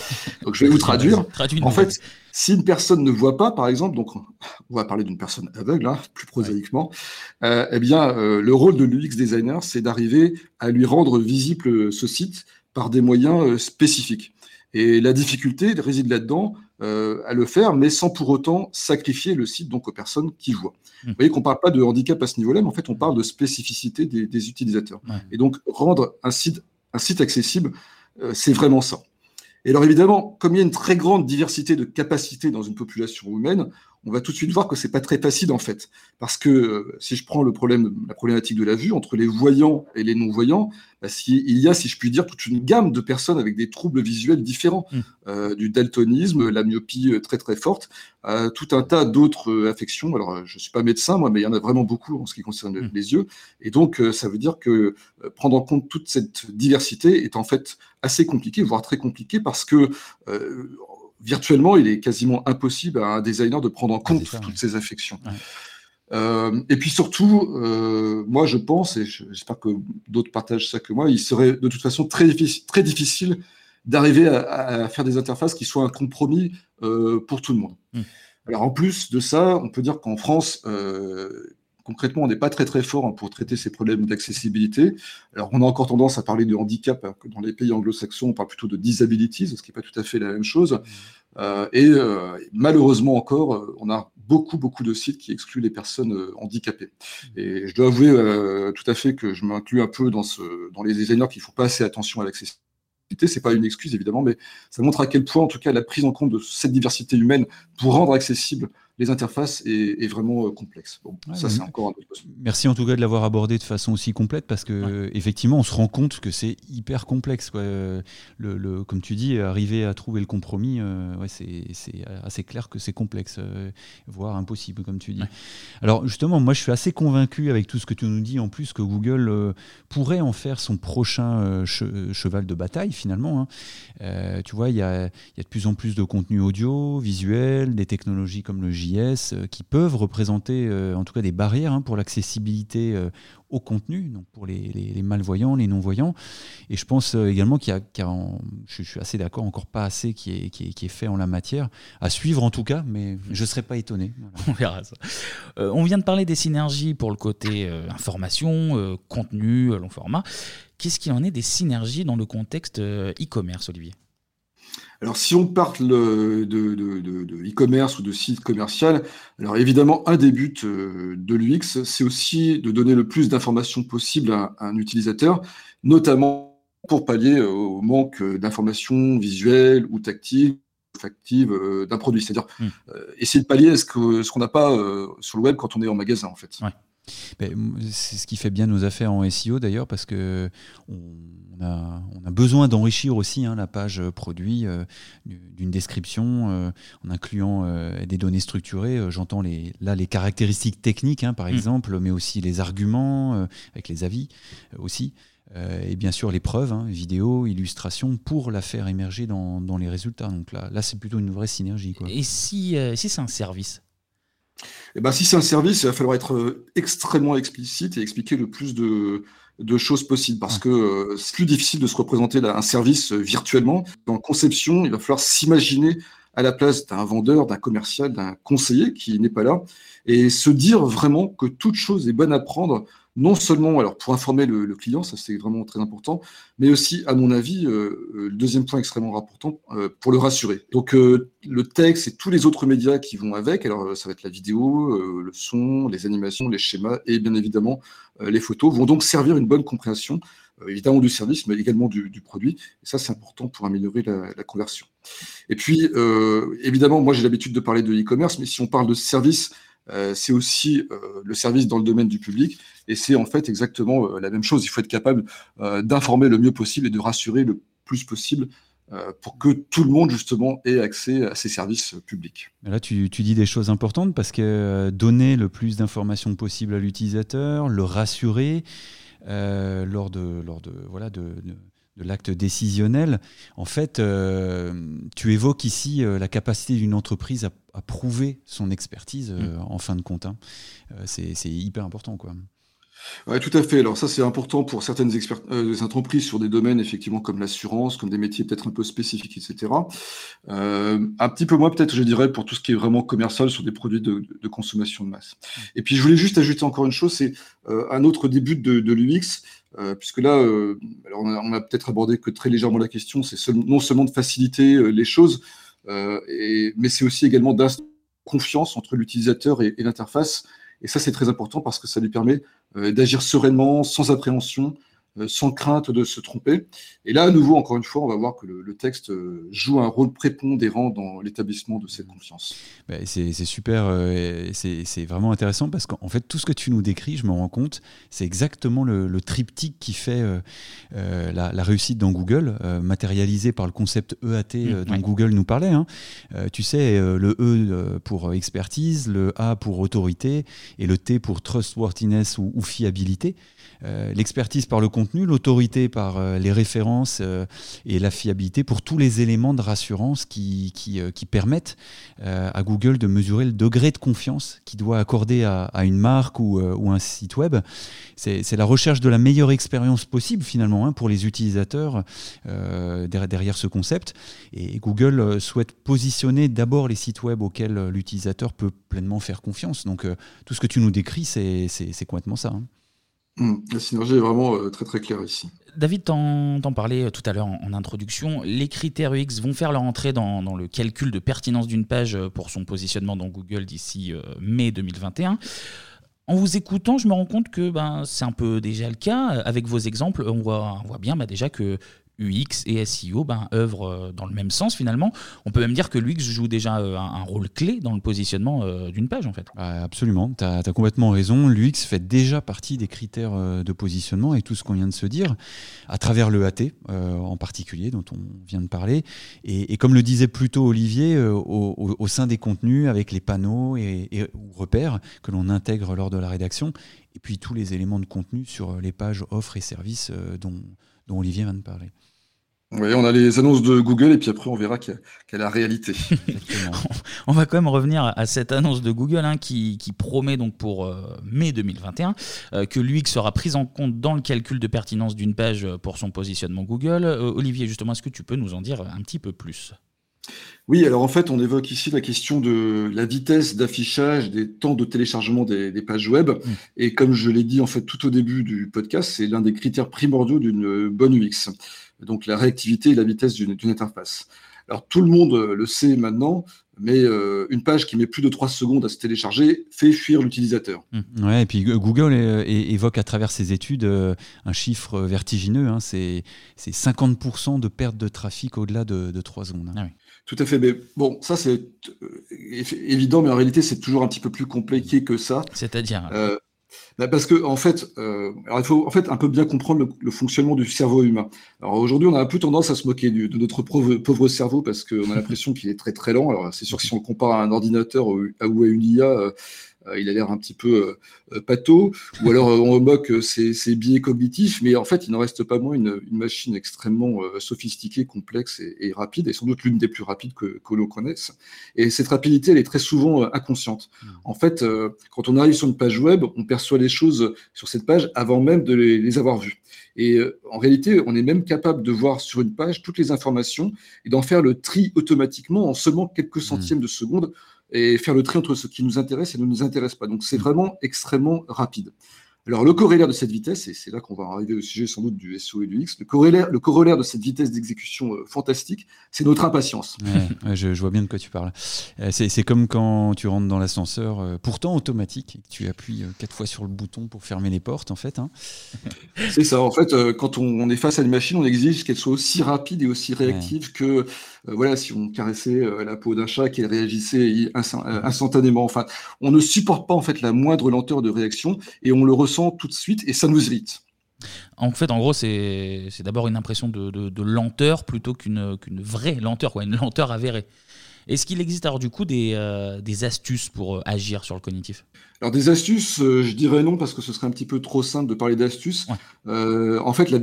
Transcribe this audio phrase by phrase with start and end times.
[0.43, 1.25] Donc, je vais vous traduire.
[1.63, 2.01] en fait,
[2.33, 4.25] si une personne ne voit pas, par exemple, donc on
[4.75, 6.91] va parler d'une personne aveugle, hein, plus prosaïquement,
[7.45, 11.93] euh, eh bien, euh, le rôle de l'UX designer, c'est d'arriver à lui rendre visible
[11.93, 14.33] ce site par des moyens euh, spécifiques.
[14.75, 19.47] Et la difficulté réside là-dedans euh, à le faire, mais sans pour autant sacrifier le
[19.47, 20.75] site donc aux personnes qui voient.
[21.05, 21.09] Mmh.
[21.09, 22.95] Vous voyez qu'on ne parle pas de handicap à ce niveau-là, mais en fait on
[22.95, 25.01] parle de spécificité des, utilisateurs.
[25.33, 27.73] Et donc rendre un site, un site accessible,
[28.23, 29.03] euh, c'est vraiment ça.
[29.65, 32.75] Et alors évidemment, comme il y a une très grande diversité de capacités dans une
[32.75, 33.69] population humaine,
[34.09, 36.49] on va tout de suite voir que c'est pas très facile en fait, parce que
[36.49, 40.03] euh, si je prends le problème, la problématique de la vue entre les voyants et
[40.03, 40.71] les non-voyants,
[41.03, 43.69] bah, il y a, si je puis dire, toute une gamme de personnes avec des
[43.69, 45.01] troubles visuels différents, mmh.
[45.29, 47.91] euh, du daltonisme, la myopie euh, très très forte,
[48.55, 50.15] tout un tas d'autres affections.
[50.15, 52.35] Alors je suis pas médecin moi, mais il y en a vraiment beaucoup en ce
[52.35, 52.91] qui concerne mmh.
[52.93, 53.27] les yeux,
[53.61, 54.95] et donc ça veut dire que
[55.35, 59.65] prendre en compte toute cette diversité est en fait assez compliqué, voire très compliqué, parce
[59.65, 59.91] que
[61.21, 65.21] virtuellement, il est quasiment impossible à un designer de prendre en compte toutes ces affections.
[66.13, 69.69] Euh, et puis surtout, euh, moi je pense, et j'espère que
[70.09, 73.43] d'autres partagent ça que moi, il serait de toute façon très difficile, très difficile
[73.85, 77.75] d'arriver à, faire des interfaces qui soient un compromis euh, pour tout le monde.
[77.93, 78.01] Mmh.
[78.47, 80.63] Alors en plus de ça, on peut dire qu'en France,
[81.89, 84.95] concrètement, on n'est pas très très fort hein, pour traiter ces problèmes d'accessibilité.
[85.35, 88.29] Alors, on a encore tendance à parler de handicap, hein, que dans les pays anglo-saxons,
[88.29, 90.75] on parle plutôt de disabilities, ce qui n'est pas tout à fait la même chose.
[90.75, 90.79] Mmh.
[91.39, 95.71] Euh, et euh, malheureusement encore, euh, on a beaucoup beaucoup de sites qui excluent les
[95.71, 96.91] personnes handicapées.
[97.37, 98.13] Et je dois avouer
[98.75, 101.65] tout à fait que je m'inclus un peu dans les designers qui ne font pas
[101.65, 102.69] assez attention à l'accessibilité
[103.27, 104.37] c'est pas une excuse évidemment, mais
[104.71, 107.17] ça montre à quel point, en tout cas, la prise en compte de cette diversité
[107.17, 107.47] humaine
[107.79, 111.01] pour rendre accessible les interfaces est, vraiment euh, complexe.
[111.35, 114.13] ça, c'est encore un autre Merci en tout cas de l'avoir abordé de façon aussi
[114.13, 117.53] complète parce que effectivement, on se rend compte que c'est hyper complexe.
[117.55, 118.03] Le,
[118.39, 121.65] le, comme tu dis, arriver à trouver le compromis, euh, ouais, c'est
[122.25, 123.71] assez clair que c'est complexe, euh,
[124.09, 125.23] voire impossible, comme tu dis.
[125.81, 128.49] Alors justement, moi, je suis assez convaincu avec tout ce que tu nous dis en
[128.49, 129.55] plus que Google
[129.89, 133.49] pourrait en faire son prochain cheval de bataille finalement.
[134.01, 134.43] Hein.
[134.45, 137.77] tu vois, il y a, y a, de plus en plus de contenu audio, visuel,
[137.77, 141.73] des technologies comme le J euh, qui peuvent représenter euh, en tout cas des barrières
[141.73, 143.11] hein, pour l'accessibilité euh,
[143.51, 146.15] au contenu, donc pour les, malvoyants, les non-voyants.
[146.71, 147.81] Et je pense également qu'il y a,
[148.67, 151.69] je, suis assez d'accord, encore pas assez qui est, qui, est, fait en la matière,
[152.01, 154.13] à suivre en tout cas, mais je ne serais pas étonné.
[154.49, 154.97] On verra ça.
[155.57, 160.23] on vient de parler des synergies pour le côté information, contenu, long format.
[160.77, 163.93] Qu'est-ce qu'il en est des synergies dans le contexte e-commerce, Olivier?
[165.01, 169.05] Alors, si on parle de, e-commerce ou de site commercial,
[169.39, 173.85] alors évidemment, un des buts euh, de l'UX, c'est aussi de donner le plus d'informations
[173.85, 175.43] possible à, un utilisateur,
[175.85, 180.59] notamment pour pallier euh, au manque d'informations visuelles ou tactiles
[181.05, 182.21] actives euh, d'un produit.
[182.21, 182.67] C'est-à-dire mmh.
[183.19, 184.77] essayer de pallier ce qu'on ce n'a pas
[185.21, 186.59] sur le web quand on est en magasin, en fait.
[187.07, 190.51] C'est ce qui fait bien nos affaires en SEO d'ailleurs, parce que
[190.89, 194.85] on a, on a besoin d'enrichir aussi hein, la page produit euh,
[195.27, 196.71] d'une description euh,
[197.07, 199.11] en incluant euh, des données structurées.
[199.11, 201.55] J'entends les, là les caractéristiques techniques, hein, par mmh.
[201.55, 204.29] exemple, mais aussi les arguments avec les avis
[204.79, 205.15] aussi.
[205.57, 209.89] et bien sûr les preuves, hein, vidéos, illustrations, pour la faire émerger dans, dans les
[209.89, 210.29] résultats.
[210.29, 211.95] Donc là, là c'est plutôt une vraie synergie.
[211.95, 212.09] Quoi.
[212.11, 213.83] Et si, si c'est un service?
[214.97, 218.51] Eh ben, si c'est un service, il va falloir être extrêmement explicite et expliquer le
[218.51, 219.25] plus de,
[219.79, 223.85] choses possibles parce que euh, c'est plus difficile de se représenter un service euh, virtuellement.
[224.07, 225.99] Dans conception, il va falloir s'imaginer
[226.35, 229.63] à la place d'un vendeur, d'un commercial, d'un conseiller qui n'est pas là,
[230.07, 232.87] et se dire vraiment que toute chose est bonne à prendre
[233.19, 236.21] non seulement alors pour informer le, client, ça c'est vraiment très important,
[236.59, 240.19] mais aussi, à mon avis, euh, euh, le deuxième point extrêmement important, euh, pour le
[240.19, 240.61] rassurer.
[240.71, 244.23] Donc le texte et tous les autres médias qui vont avec, alors ça va être
[244.23, 247.81] la vidéo, le son, les animations, les schémas et bien évidemment
[248.21, 250.21] les photos, vont donc servir une bonne compréhension
[250.67, 252.57] évidemment du service, mais également du, produit.
[252.83, 254.87] Et ça, c'est important pour améliorer la, conversion.
[255.49, 255.89] Et puis,
[256.63, 259.51] évidemment, moi j'ai l'habitude de parler de e-commerce, mais si on parle de service,
[260.15, 262.59] c'est aussi euh, le service dans le domaine du public.
[262.87, 264.65] Et c'est en fait exactement euh, la même chose.
[264.65, 265.25] Il faut être capable
[265.83, 268.49] d'informer le mieux possible et de rassurer le plus possible
[269.21, 272.49] pour que tout le monde justement ait accès à ces services publics.
[272.63, 277.69] Là, tu, dis des choses importantes parce que donner le plus d'informations possible à l'utilisateur,
[277.69, 278.65] le rassurer
[279.27, 281.35] lors de, lors de, voilà, de
[282.05, 283.21] l'acte décisionnel.
[283.57, 284.73] En fait, euh,
[285.17, 287.51] tu évoques ici euh, la capacité d'une entreprise à,
[287.87, 289.61] prouver son expertise euh, mm.
[289.61, 290.27] en fin de compte.
[290.27, 290.37] Hein.
[291.07, 292.17] c'est hyper important.
[292.17, 292.35] Quoi.
[293.29, 293.79] Oui, tout à fait.
[293.79, 295.13] Alors ça, c'est important pour certaines
[295.83, 299.73] entreprises sur des domaines effectivement comme l'assurance, comme des métiers peut-être un peu spécifiques, etc.
[300.49, 303.63] un petit peu moins peut-être, je dirais, pour tout ce qui est vraiment commercial sur
[303.63, 305.37] des produits de, consommation de masse.
[305.37, 305.61] Mm.
[305.77, 307.35] Et puis, je voulais juste ajouter encore une chose, c'est
[307.69, 309.43] un autre début de, de l'UX,
[309.77, 313.53] euh, puisque là, euh, alors on a, peut-être abordé que très légèrement la question, c'est
[313.53, 315.43] non seulement de faciliter euh, les choses,
[315.87, 317.89] mais c'est aussi également d'instaurer
[318.25, 320.45] confiance entre l'utilisateur et, l'interface.
[320.83, 322.43] Et ça, c'est très important parce que ça lui permet
[322.75, 324.75] d'agir sereinement, sans appréhension,
[325.27, 326.67] sans crainte de se tromper.
[327.05, 329.81] Et là, à nouveau, encore une fois, on va voir que le, texte euh, joue
[329.81, 332.55] un rôle prépondérant dans l'établissement de cette confiance.
[332.89, 336.83] Bah, c'est super, euh, c'est vraiment intéressant parce qu'en fait, tout ce que tu nous
[336.83, 340.23] décris, je me rends compte, c'est exactement le, triptyque qui fait
[340.93, 345.69] la, réussite dans Google, matérialisé par le concept EAT mmh, dont Google nous parlait.
[345.69, 345.87] Hein.
[346.53, 350.45] tu sais, le E pour expertise, le A pour autorité
[350.79, 353.35] et le T pour trustworthiness ou fiabilité.
[353.85, 357.47] Euh, l'expertise par le contenu, l'autorité par euh, les références euh,
[357.87, 361.77] et la fiabilité pour tous les éléments de rassurance qui, qui, permettent
[362.23, 366.59] à Google de mesurer le degré de confiance qu'il doit accorder à, une marque ou,
[366.59, 367.57] un site web.
[368.17, 372.05] C'est la recherche de la meilleure expérience possible finalement hein, pour les utilisateurs
[372.47, 374.15] derrière ce concept.
[374.53, 379.85] Et Google souhaite positionner d'abord les sites web auxquels l'utilisateur peut pleinement faire confiance.
[379.85, 380.07] Donc
[380.47, 382.53] tout ce que tu nous décris, c'est complètement ça.
[382.55, 382.65] Hein.
[383.39, 385.49] Hmm, la synergie est vraiment euh, très très claire ici.
[385.77, 388.43] David, t'en parlais euh, tout à l'heure en, introduction.
[388.43, 392.29] Les critères UX vont faire leur entrée dans, le calcul de pertinence d'une page euh,
[392.29, 395.39] pour son positionnement dans Google d'ici mai 2021.
[396.27, 399.29] En vous écoutant, je me rends compte que ben, c'est un peu déjà le cas.
[399.29, 401.79] Avec vos exemples, on voit, on voit bien ben, déjà que
[402.19, 405.13] UX et SEO ben, œuvrent euh, dans le même sens finalement.
[405.47, 408.65] On peut même dire que l'UX joue déjà euh, un, rôle clé dans le positionnement
[408.65, 409.47] euh, d'une page en fait.
[409.57, 411.49] absolument, tu as, complètement raison.
[411.49, 413.33] L'UX fait déjà partie des critères
[413.65, 415.37] de positionnement et tout ce qu'on vient de se dire,
[415.89, 419.03] à travers le AT en particulier dont on vient de parler.
[419.45, 424.29] Et, comme le disait plus tôt Olivier, au, sein des contenus avec les panneaux et,
[424.55, 426.73] repères que l'on intègre lors de la rédaction,
[427.15, 430.63] et puis tous les éléments de contenu sur les pages offres et services dont
[431.11, 431.91] Olivier vient de parler.
[432.71, 435.01] Oui, on a les annonces de Google et puis après on verra quelle
[435.33, 435.93] est la réalité.
[437.27, 440.85] on va quand même revenir à cette annonce de Google hein, qui, promet donc pour
[440.85, 442.15] euh, mai 2021
[442.53, 445.97] euh, que l'UX sera prise en compte dans le calcul de pertinence d'une page pour
[445.97, 447.05] son positionnement Google.
[447.05, 449.73] Euh, Olivier, justement, est-ce que tu peux nous en dire un petit peu plus?
[450.69, 454.75] Oui, alors en fait, on évoque ici la question de la vitesse d'affichage des temps
[454.75, 456.29] de téléchargement des, pages web.
[456.29, 456.41] Mmh.
[456.77, 459.55] Et comme je l'ai dit en fait tout au début du podcast, c'est l'un des
[459.55, 461.49] critères primordiaux d'une bonne UX
[462.01, 464.29] donc la réactivité et la vitesse d'une interface.
[464.69, 466.45] Alors tout le monde euh, le sait maintenant,
[466.79, 470.21] mais euh, une page qui met plus de 3 secondes à se télécharger fait fuir
[470.21, 470.85] l'utilisateur.
[470.93, 471.25] Mmh.
[471.25, 476.23] Ouais, et puis Google évoque à travers ses études euh, un chiffre vertigineux, hein, c'est
[476.59, 479.71] 50% de perte de trafic au-delà de, 3 secondes.
[479.71, 479.75] Hein.
[479.77, 479.87] Ah
[480.27, 480.59] Tout à fait.
[480.59, 481.63] Mais bon, ça c'est
[482.31, 485.43] évident, mais en réalité c'est toujours un petit peu plus compliqué que ça.
[485.55, 486.39] C'est-à-dire bah,
[487.07, 490.57] parce que en fait, euh, il faut en fait un peu bien comprendre le, fonctionnement
[490.57, 491.29] du cerveau humain.
[491.63, 494.83] Alors aujourd'hui, on a un peu tendance à se moquer de notre pauvre, cerveau parce
[494.83, 496.29] qu'on a l'impression qu'il est très très lent.
[496.31, 499.31] Alors c'est sûr que si on compare à un ordinateur ou, à une IA, euh,
[499.97, 500.99] il a l'air un petit peu
[501.47, 501.93] pâteau,
[502.25, 505.59] ou alors on moque ses, ses, biais cognitifs, mais en fait, il n'en reste pas
[505.59, 510.35] moins une, machine extrêmement sophistiquée, complexe et, rapide, et sans doute l'une des plus rapides
[510.35, 511.33] que, que l'on connaisse.
[511.77, 513.91] Et cette rapidité, elle est très souvent inconsciente.
[514.03, 514.07] Mmh.
[514.25, 514.65] En fait,
[515.11, 518.41] quand on arrive sur une page web, on perçoit les choses sur cette page avant
[518.41, 519.63] même de les, les avoir vues.
[519.97, 520.21] Et
[520.51, 523.73] en réalité, on est même capable de voir sur une page toutes les informations
[524.05, 526.41] et d'en faire le tri automatiquement en seulement quelques mmh.
[526.41, 527.33] centièmes de seconde
[527.71, 530.07] et faire le tri entre ce qui nous intéresse et ne nous intéresse pas.
[530.07, 531.93] Donc c'est vraiment extrêmement rapide.
[532.49, 535.03] Alors, le corollaire de cette vitesse, et c'est là qu'on va arriver au sujet sans
[535.03, 538.25] doute du SO et du X, le corollaire, le corollaire de cette vitesse d'exécution euh,
[538.27, 539.99] fantastique, c'est notre impatience.
[540.55, 541.53] je, vois bien de quoi tu parles.
[542.01, 546.05] Euh, c'est comme quand tu rentres dans l'ascenseur, euh, pourtant automatique, et que tu appuies
[546.19, 548.19] quatre fois sur le bouton pour fermer les portes, en fait.
[548.19, 548.31] Hein.
[549.31, 552.15] c'est ça, en fait, quand on, est face à une machine, on exige qu'elle soit
[552.15, 554.07] aussi rapide et aussi réactive que
[554.47, 558.65] voilà, si on caressait la peau d'un chat, qu'elle réagissait instantanément.
[558.65, 558.87] Enfin,
[559.21, 562.38] on ne supporte pas en fait la moindre lenteur de réaction et on le ressent
[562.51, 563.83] tout de suite et ça nous irrite.
[564.57, 569.65] En fait, en gros, c'est d'abord une impression de, lenteur plutôt qu'une vraie lenteur, quoi,
[569.65, 570.47] une lenteur avérée.
[571.09, 574.85] Est-ce qu'il existe alors du coup des, euh, astuces pour euh, agir sur le cognitif?
[575.23, 577.83] Alors des astuces, euh, je dirais non parce que ce serait un petit peu trop
[577.83, 578.87] simple de parler d'astuces.
[579.27, 580.15] en fait,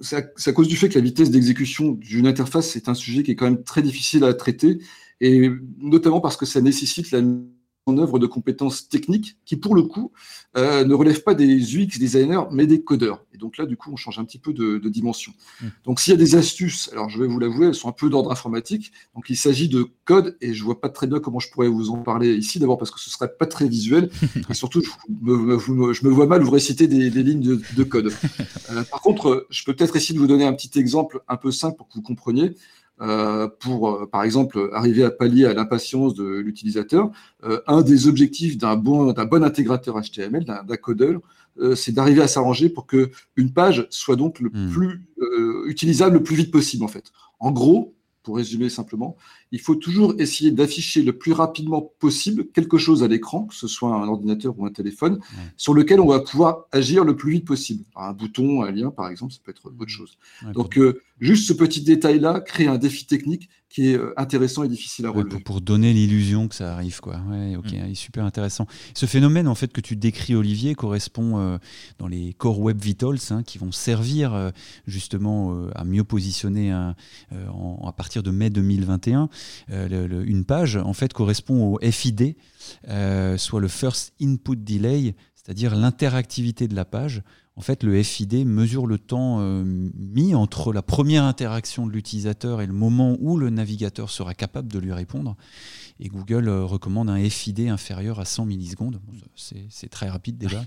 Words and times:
c'est 0.00 0.48
à, 0.48 0.52
cause 0.52 0.68
du 0.68 0.76
fait 0.76 0.90
que 0.90 0.94
la 0.96 1.00
vitesse 1.00 1.30
d'exécution 1.30 1.92
d'une 1.92 2.26
interface 2.26 2.68
c'est 2.68 2.88
un 2.88 2.94
sujet 2.94 3.24
qui 3.24 3.32
est 3.32 3.36
quand 3.36 3.46
même 3.46 3.64
très 3.64 3.82
difficile 3.82 4.22
à 4.22 4.32
traiter 4.32 4.78
et 5.20 5.50
notamment 5.78 6.20
parce 6.20 6.36
que 6.36 6.46
ça 6.46 6.60
nécessite 6.60 7.10
la 7.10 7.20
œuvre 7.96 8.18
de 8.18 8.26
compétences 8.26 8.88
techniques 8.88 9.38
qui, 9.46 9.56
pour 9.56 9.74
le 9.74 9.82
coup, 9.84 10.12
euh, 10.56 10.84
ne 10.84 10.92
relèvent 10.92 11.22
pas 11.22 11.34
des 11.34 11.76
UX 11.76 11.98
designers, 11.98 12.44
mais 12.50 12.66
des 12.66 12.82
codeurs. 12.82 13.24
Et 13.32 13.38
donc 13.38 13.56
là, 13.56 13.64
du 13.64 13.76
coup, 13.76 13.90
on 13.92 13.96
change 13.96 14.18
un 14.18 14.24
petit 14.24 14.38
peu 14.38 14.52
de, 14.52 14.88
dimension. 14.88 15.32
Mmh. 15.60 15.66
Donc 15.84 16.00
s'il 16.00 16.12
y 16.12 16.14
a 16.14 16.18
des 16.18 16.34
astuces, 16.34 16.90
alors 16.92 17.08
je 17.08 17.20
vais 17.20 17.26
vous 17.26 17.38
l'avouer, 17.38 17.68
elles 17.68 17.74
sont 17.74 17.88
un 17.88 17.92
peu 17.92 18.10
d'ordre 18.10 18.32
informatique. 18.32 18.92
Donc 19.14 19.26
il 19.30 19.36
s'agit 19.36 19.68
de 19.68 19.88
code, 20.04 20.36
et 20.40 20.54
je 20.54 20.64
vois 20.64 20.80
pas 20.80 20.88
très 20.88 21.06
bien 21.06 21.20
comment 21.20 21.38
je 21.38 21.50
pourrais 21.50 21.68
vous 21.68 21.90
en 21.90 21.98
parler 21.98 22.34
ici, 22.34 22.58
d'abord 22.58 22.78
parce 22.78 22.90
que 22.90 23.00
ce 23.00 23.10
serait 23.10 23.30
pas 23.38 23.46
très 23.46 23.68
visuel, 23.68 24.10
et 24.50 24.54
surtout, 24.54 24.82
je 24.82 24.90
me, 25.22 25.92
je 25.92 26.04
me 26.04 26.10
vois 26.10 26.26
mal 26.26 26.42
vous 26.42 26.50
réciter 26.50 26.88
des, 26.88 27.10
des 27.10 27.22
lignes 27.22 27.60
de, 27.76 27.84
code. 27.84 28.12
Euh, 28.70 28.84
par 28.84 29.00
contre, 29.00 29.46
je 29.48 29.64
peux 29.64 29.74
peut-être 29.74 29.96
essayer 29.96 30.14
de 30.14 30.20
vous 30.20 30.26
donner 30.26 30.44
un 30.44 30.52
petit 30.52 30.78
exemple 30.78 31.22
un 31.26 31.36
peu 31.36 31.50
simple 31.50 31.76
pour 31.76 31.88
que 31.88 31.94
vous 31.94 32.02
compreniez. 32.02 32.54
Euh, 33.00 33.48
pour, 33.60 33.90
euh, 33.90 34.06
par 34.06 34.24
exemple, 34.24 34.70
arriver 34.72 35.04
à 35.04 35.10
pallier 35.10 35.46
à 35.46 35.54
l'impatience 35.54 36.14
de 36.14 36.24
l'utilisateur. 36.24 37.10
Euh, 37.44 37.60
un 37.66 37.82
des 37.82 38.08
objectifs 38.08 38.58
d'un 38.58 38.76
bon, 38.76 39.12
bon 39.12 39.44
intégrateur 39.44 40.00
HTML, 40.00 40.44
d'un 40.44 40.76
codeur, 40.76 41.20
c'est 41.74 41.90
d'arriver 41.90 42.22
à 42.22 42.28
s'arranger 42.28 42.68
pour 42.68 42.86
que 42.86 43.10
une 43.34 43.52
page 43.52 43.88
soit 43.90 44.14
donc 44.14 44.38
le 44.38 44.48
hmm. 44.48 44.70
plus 44.70 45.02
utilisable 45.66 46.18
le 46.18 46.22
plus 46.22 46.36
vite 46.36 46.52
possible, 46.52 46.84
en 46.84 46.88
fait. 46.88 47.10
En 47.40 47.50
gros, 47.50 47.96
pour 48.22 48.36
résumer 48.36 48.68
simplement, 48.68 49.16
il 49.52 49.60
faut 49.60 49.74
toujours 49.74 50.14
essayer 50.18 50.50
d'afficher 50.50 51.02
le 51.02 51.12
plus 51.12 51.32
rapidement 51.32 51.92
possible 51.98 52.46
quelque 52.52 52.78
chose 52.78 53.02
à 53.02 53.08
l'écran, 53.08 53.44
que 53.46 53.54
ce 53.54 53.68
soit 53.68 53.94
un 53.94 54.08
ordinateur 54.08 54.58
ou 54.58 54.66
un 54.66 54.72
téléphone, 54.72 55.20
sur 55.56 55.74
lequel 55.74 56.00
on 56.00 56.08
va 56.08 56.20
pouvoir 56.20 56.66
agir 56.72 57.04
le 57.04 57.16
plus 57.16 57.32
vite 57.32 57.44
possible. 57.44 57.84
Un 57.96 58.12
bouton, 58.12 58.62
un 58.62 58.70
lien, 58.70 58.90
par 58.90 59.08
exemple, 59.08 59.32
ça 59.32 59.40
peut 59.44 59.50
être 59.50 59.66
autre 59.66 59.88
chose. 59.88 60.18
Donc, 60.54 60.78
juste 61.20 61.48
ce 61.48 61.52
petit 61.52 61.82
détail-là 61.82 62.40
crée 62.40 62.66
un 62.66 62.78
défi 62.78 63.06
technique 63.06 63.48
qui 63.68 63.90
est 63.90 63.98
euh, 63.98 64.14
intéressant 64.16 64.64
et 64.64 64.68
difficile 64.68 65.04
à 65.06 65.10
relever. 65.10 65.40
pour, 65.40 65.60
donner 65.60 65.92
l'illusion 65.92 66.48
que 66.48 66.54
ça 66.54 66.72
arrive, 66.72 67.00
quoi. 67.00 67.20
Ouais, 67.28 67.56
ok, 67.56 67.72
mm. 67.72 67.94
super 67.94 68.24
intéressant. 68.24 68.66
Ce 68.94 69.04
phénomène, 69.04 69.46
en 69.46 69.54
fait, 69.54 69.72
que 69.72 69.80
tu 69.80 69.94
décris, 69.94 70.34
Olivier, 70.34 70.74
correspond 70.74 71.38
euh, 71.38 71.58
dans 71.98 72.08
les 72.08 72.32
Core 72.32 72.60
Web 72.60 72.80
Vitals, 72.80 73.18
hein, 73.30 73.42
qui 73.42 73.58
vont 73.58 73.72
servir 73.72 74.32
euh, 74.32 74.50
justement 74.86 75.68
à 75.74 75.84
mieux 75.84 76.04
positionner 76.04 76.72
à 76.72 76.94
partir 77.96 78.22
de 78.22 78.30
mai 78.30 78.50
2021. 78.50 79.28
Une 79.68 80.44
page, 80.44 80.76
en 80.76 80.92
fait, 80.92 81.12
correspond 81.12 81.74
au 81.74 81.78
FID, 81.80 82.36
soit 83.36 83.60
le 83.60 83.68
First 83.68 84.12
Input 84.20 84.56
Delay, 84.56 85.14
c'est-à-dire 85.34 85.74
l'interactivité 85.74 86.68
de 86.68 86.74
la 86.74 86.84
page 86.84 87.22
en 87.58 87.60
fait, 87.60 87.82
le 87.82 88.00
FID 88.00 88.46
mesure 88.46 88.86
le 88.86 88.98
temps 88.98 89.40
euh, 89.40 89.64
mis 89.64 90.36
entre 90.36 90.72
la 90.72 90.80
première 90.80 91.24
interaction 91.24 91.88
de 91.88 91.92
l'utilisateur 91.92 92.62
et 92.62 92.68
le 92.68 92.72
moment 92.72 93.16
où 93.18 93.36
le 93.36 93.50
navigateur 93.50 94.10
sera 94.10 94.32
capable 94.32 94.72
de 94.72 94.78
lui 94.78 94.92
répondre. 94.92 95.36
Et 95.98 96.06
Google 96.06 96.46
euh, 96.46 96.64
recommande 96.64 97.10
un 97.10 97.18
FID 97.28 97.68
inférieur 97.68 98.20
à 98.20 98.24
100 98.24 98.46
millisecondes. 98.46 99.00
C'est 99.34 99.88
très 99.88 100.08
rapide 100.08 100.38
déjà. 100.38 100.64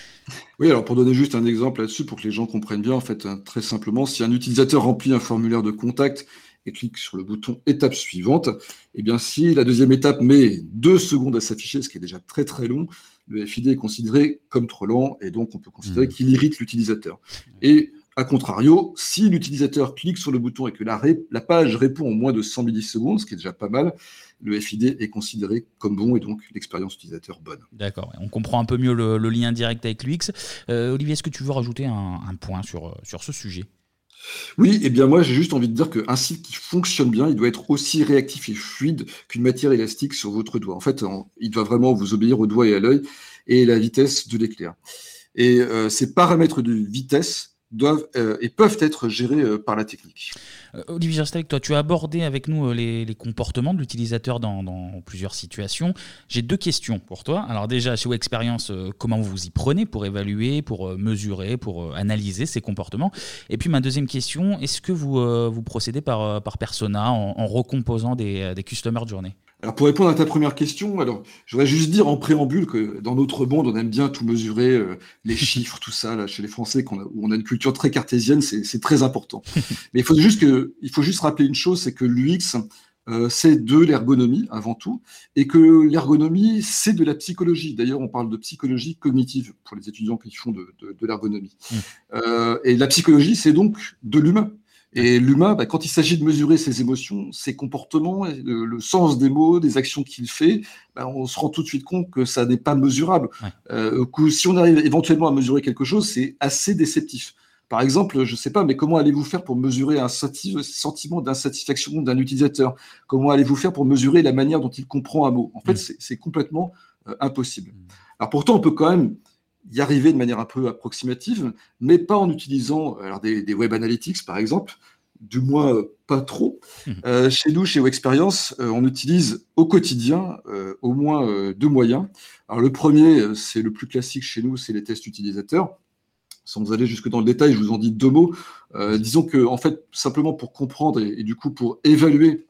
oui, 0.58 0.68
alors 0.68 0.84
pour 0.84 0.94
donner 0.94 1.14
juste 1.14 1.34
un 1.34 1.46
exemple 1.46 1.80
là-dessus, 1.80 2.04
pour 2.04 2.18
que 2.18 2.24
les 2.24 2.32
gens 2.32 2.44
comprennent 2.44 2.82
bien, 2.82 2.92
en 2.92 3.00
fait, 3.00 3.24
hein, 3.24 3.40
très 3.42 3.62
simplement, 3.62 4.04
si 4.04 4.22
un 4.22 4.30
utilisateur 4.30 4.82
remplit 4.82 5.14
un 5.14 5.20
formulaire 5.20 5.62
de 5.62 5.70
contact 5.70 6.26
et 6.66 6.72
clique 6.72 6.98
sur 6.98 7.16
le 7.16 7.24
bouton 7.24 7.60
étape 7.66 7.94
suivante, 7.94 8.48
eh 8.94 9.02
bien 9.02 9.18
si 9.18 9.54
la 9.54 9.64
deuxième 9.64 9.92
étape 9.92 10.20
met 10.20 10.60
deux 10.64 10.98
secondes 10.98 11.36
à 11.36 11.40
s'afficher, 11.40 11.82
ce 11.82 11.88
qui 11.88 11.98
est 11.98 12.00
déjà 12.00 12.18
très 12.18 12.44
très 12.44 12.68
long, 12.68 12.86
le 13.28 13.44
FID 13.44 13.68
est 13.68 13.76
considéré 13.76 14.40
comme 14.48 14.66
trop 14.66 14.86
lent 14.86 15.18
et 15.20 15.30
donc 15.30 15.54
on 15.54 15.58
peut 15.58 15.70
considérer 15.70 16.06
mmh. 16.06 16.10
qu'il 16.10 16.30
irrite 16.30 16.58
l'utilisateur. 16.58 17.18
Et 17.62 17.92
a 18.18 18.24
contrario, 18.24 18.94
si 18.96 19.28
l'utilisateur 19.28 19.94
clique 19.94 20.16
sur 20.16 20.32
le 20.32 20.38
bouton 20.38 20.66
et 20.66 20.72
que 20.72 20.84
la, 20.84 21.00
la, 21.30 21.40
page 21.42 21.76
répond 21.76 22.08
en 22.08 22.14
moins 22.14 22.32
de 22.32 22.40
100 22.40 22.62
millisecondes, 22.62 23.20
ce 23.20 23.26
qui 23.26 23.34
est 23.34 23.36
déjà 23.36 23.52
pas 23.52 23.68
mal, 23.68 23.92
le 24.40 24.58
FID 24.58 24.96
est 25.00 25.10
considéré 25.10 25.66
comme 25.78 25.96
bon 25.96 26.16
et 26.16 26.20
donc 26.20 26.40
l'expérience 26.54 26.94
utilisateur 26.94 27.40
bonne. 27.40 27.60
D'accord, 27.72 28.12
on 28.18 28.28
comprend 28.28 28.58
un 28.58 28.64
peu 28.64 28.78
mieux 28.78 28.94
le, 28.94 29.18
lien 29.28 29.52
direct 29.52 29.84
avec 29.84 30.02
l'UX. 30.02 30.32
Euh, 30.70 30.94
Olivier, 30.94 31.12
est-ce 31.12 31.22
que 31.22 31.28
tu 31.28 31.42
veux 31.42 31.52
rajouter 31.52 31.84
un, 31.84 32.20
un 32.26 32.34
point 32.36 32.62
sur, 32.62 32.98
sur 33.02 33.22
ce 33.22 33.32
sujet? 33.32 33.64
Oui, 34.58 34.76
et 34.76 34.86
eh 34.86 34.90
bien 34.90 35.06
moi 35.06 35.22
j'ai 35.22 35.34
juste 35.34 35.52
envie 35.52 35.68
de 35.68 35.74
dire 35.74 35.90
qu'un 35.90 36.16
site 36.16 36.42
qui 36.42 36.54
fonctionne 36.54 37.10
bien, 37.10 37.28
il 37.28 37.36
doit 37.36 37.48
être 37.48 37.70
aussi 37.70 38.02
réactif 38.04 38.48
et 38.48 38.54
fluide 38.54 39.06
qu'une 39.28 39.42
matière 39.42 39.72
élastique 39.72 40.14
sur 40.14 40.30
votre 40.30 40.58
doigt. 40.58 40.74
En 40.74 40.80
fait, 40.80 41.04
il 41.38 41.50
doit 41.50 41.64
vraiment 41.64 41.92
vous 41.94 42.14
obéir 42.14 42.40
au 42.40 42.46
doigt 42.46 42.66
et 42.66 42.74
à 42.74 42.80
l'œil 42.80 43.02
et 43.46 43.64
la 43.64 43.78
vitesse 43.78 44.28
de 44.28 44.38
l'éclair. 44.38 44.74
Et 45.34 45.60
euh, 45.60 45.88
ces 45.88 46.14
paramètres 46.14 46.62
de 46.62 46.72
vitesse 46.72 47.55
doivent 47.72 48.06
euh, 48.16 48.36
et 48.40 48.48
peuvent 48.48 48.76
être 48.80 49.08
gérés 49.08 49.40
euh, 49.40 49.58
par 49.58 49.76
la 49.76 49.84
technique. 49.84 50.32
Olivier, 50.88 51.24
je 51.24 51.32
avec 51.32 51.48
toi. 51.48 51.58
Tu 51.58 51.74
as 51.74 51.78
abordé 51.78 52.22
avec 52.22 52.48
nous 52.48 52.72
les, 52.72 53.06
comportements 53.18 53.74
de 53.74 53.78
l'utilisateur 53.78 54.40
dans, 54.40 55.02
plusieurs 55.04 55.34
situations. 55.34 55.94
J'ai 56.28 56.42
deux 56.42 56.56
questions 56.56 56.98
pour 56.98 57.24
toi. 57.24 57.44
Alors 57.48 57.66
déjà, 57.66 57.96
chez 57.96 58.10
Experience, 58.12 58.70
comment 58.98 59.20
vous 59.20 59.46
y 59.46 59.50
prenez 59.50 59.86
pour 59.86 60.06
évaluer, 60.06 60.62
pour 60.62 60.96
mesurer, 60.96 61.56
pour 61.56 61.94
analyser 61.96 62.46
ces 62.46 62.60
comportements 62.60 63.10
Et 63.50 63.56
puis 63.56 63.68
ma 63.68 63.80
deuxième 63.80 64.06
question, 64.06 64.58
est-ce 64.60 64.80
que 64.80 64.92
vous, 64.92 65.50
vous 65.50 65.62
procédez 65.62 66.00
par, 66.00 66.42
par 66.42 66.58
persona 66.58 67.10
en, 67.10 67.46
recomposant 67.46 68.16
des, 68.16 68.54
des 68.54 68.62
customer 68.62 69.00
journées 69.06 69.34
alors 69.66 69.74
pour 69.74 69.88
répondre 69.88 70.08
à 70.10 70.14
ta 70.14 70.24
première 70.24 70.54
question, 70.54 71.00
alors 71.00 71.24
je 71.44 71.56
voudrais 71.56 71.66
juste 71.66 71.90
dire 71.90 72.06
en 72.06 72.16
préambule 72.16 72.66
que 72.66 73.00
dans 73.00 73.16
notre 73.16 73.46
monde, 73.46 73.66
on 73.66 73.74
aime 73.74 73.90
bien 73.90 74.08
tout 74.08 74.24
mesurer, 74.24 74.70
euh, 74.70 74.94
les 75.24 75.34
chiffres, 75.34 75.80
tout 75.80 75.90
ça. 75.90 76.14
Là, 76.14 76.28
chez 76.28 76.40
les 76.40 76.46
Français, 76.46 76.84
qu'on 76.84 77.00
a, 77.00 77.02
où 77.02 77.26
on 77.26 77.32
a 77.32 77.34
une 77.34 77.42
culture 77.42 77.72
très 77.72 77.90
cartésienne, 77.90 78.40
c'est 78.42 78.80
très 78.80 79.02
important. 79.02 79.42
Mais 79.92 79.98
il 79.98 80.04
faut 80.04 80.14
juste 80.14 80.40
que, 80.40 80.76
il 80.82 80.90
faut 80.90 81.02
juste 81.02 81.18
rappeler 81.18 81.48
une 81.48 81.56
chose, 81.56 81.82
c'est 81.82 81.94
que 81.94 82.04
l'UX, 82.04 82.54
euh, 83.08 83.28
c'est 83.28 83.56
de 83.56 83.78
l'ergonomie 83.78 84.46
avant 84.52 84.76
tout, 84.76 85.02
et 85.34 85.48
que 85.48 85.58
l'ergonomie, 85.58 86.62
c'est 86.62 86.92
de 86.92 87.02
la 87.02 87.16
psychologie. 87.16 87.74
D'ailleurs, 87.74 87.98
on 87.98 88.06
parle 88.06 88.30
de 88.30 88.36
psychologie 88.36 88.94
cognitive 88.94 89.52
pour 89.64 89.76
les 89.76 89.88
étudiants 89.88 90.16
qui 90.16 90.30
font 90.30 90.52
de, 90.52 90.76
de, 90.80 91.06
l'ergonomie. 91.08 91.56
Mmh. 91.72 91.74
Euh, 92.14 92.60
et 92.62 92.76
la 92.76 92.86
psychologie, 92.86 93.34
c'est 93.34 93.52
donc 93.52 93.76
de 94.04 94.20
l'humain. 94.20 94.52
Et 94.96 95.20
l'humain, 95.20 95.54
bah, 95.54 95.66
quand 95.66 95.84
il 95.84 95.88
s'agit 95.88 96.16
de 96.16 96.24
mesurer 96.24 96.56
ses 96.56 96.80
émotions, 96.80 97.30
ses 97.30 97.54
comportements, 97.54 98.24
le, 98.24 98.80
sens 98.80 99.18
des 99.18 99.28
mots, 99.28 99.60
des 99.60 99.76
actions 99.76 100.02
qu'il 100.02 100.28
fait, 100.28 100.62
bah, 100.94 101.06
on 101.06 101.26
se 101.26 101.38
rend 101.38 101.50
tout 101.50 101.62
de 101.62 101.68
suite 101.68 101.84
compte 101.84 102.10
que 102.10 102.24
ça 102.24 102.46
n'est 102.46 102.56
pas 102.56 102.74
mesurable. 102.74 103.28
Euh, 103.70 104.06
si 104.30 104.48
on 104.48 104.56
arrive 104.56 104.78
éventuellement 104.78 105.28
à 105.28 105.32
mesurer 105.32 105.60
quelque 105.60 105.84
chose, 105.84 106.08
c'est 106.08 106.36
assez 106.40 106.74
déceptif. 106.74 107.34
Par 107.68 107.82
exemple, 107.82 108.24
je 108.24 108.32
ne 108.32 108.36
sais 108.36 108.50
pas, 108.50 108.64
mais 108.64 108.74
comment 108.74 108.96
allez-vous 108.96 109.24
faire 109.24 109.44
pour 109.44 109.56
mesurer 109.56 109.98
un 109.98 110.08
sentiment 110.08 111.20
d'insatisfaction 111.20 112.00
d'un 112.00 112.16
utilisateur? 112.16 112.74
Comment 113.06 113.30
allez-vous 113.30 113.56
faire 113.56 113.74
pour 113.74 113.84
mesurer 113.84 114.22
la 114.22 114.32
manière 114.32 114.60
dont 114.60 114.70
il 114.70 114.86
comprend 114.86 115.26
un 115.26 115.30
mot? 115.30 115.50
En 115.52 115.60
fait, 115.60 115.74
mm. 115.74 115.96
c'est 115.98 116.16
complètement 116.16 116.72
impossible. 117.20 117.74
Alors 118.18 118.30
pourtant, 118.30 118.54
on 118.54 118.60
peut 118.60 118.70
quand 118.70 118.88
même 118.88 119.16
y 119.72 119.80
arriver 119.80 120.12
de 120.12 120.18
manière 120.18 120.38
un 120.38 120.44
peu 120.44 120.68
approximative, 120.68 121.52
mais 121.80 121.98
pas 121.98 122.16
en 122.16 122.30
utilisant 122.30 122.96
alors 122.98 123.20
des, 123.20 123.54
web 123.54 123.72
analytics, 123.72 124.24
par 124.24 124.38
exemple, 124.38 124.74
du 125.20 125.40
moins 125.40 125.82
pas 126.06 126.20
trop. 126.20 126.60
Mmh. 126.86 127.30
chez 127.30 127.52
nous, 127.52 127.64
chez 127.64 127.84
Experience, 127.84 128.54
on 128.58 128.86
utilise 128.86 129.46
au 129.56 129.66
quotidien 129.66 130.38
au 130.82 130.92
moins 130.92 131.52
deux 131.52 131.68
moyens. 131.68 132.06
Alors 132.48 132.60
le 132.60 132.70
premier, 132.70 133.34
c'est 133.34 133.62
le 133.62 133.72
plus 133.72 133.86
classique 133.86 134.22
chez 134.22 134.42
nous, 134.42 134.56
c'est 134.56 134.72
les 134.72 134.84
tests 134.84 135.06
utilisateurs 135.06 135.78
sans 136.46 136.72
aller 136.72 136.86
jusque 136.86 137.08
dans 137.08 137.18
le 137.18 137.24
détail, 137.26 137.52
je 137.52 137.58
vous 137.58 137.72
en 137.72 137.78
dis 137.78 137.90
deux 137.90 138.08
mots. 138.08 138.34
Euh, 138.74 138.96
disons 138.96 139.24
que, 139.24 139.44
en 139.44 139.58
fait, 139.58 139.84
simplement 139.92 140.32
pour 140.32 140.52
comprendre 140.52 141.00
et, 141.00 141.22
du 141.24 141.34
coup 141.34 141.50
pour 141.50 141.80
évaluer, 141.84 142.46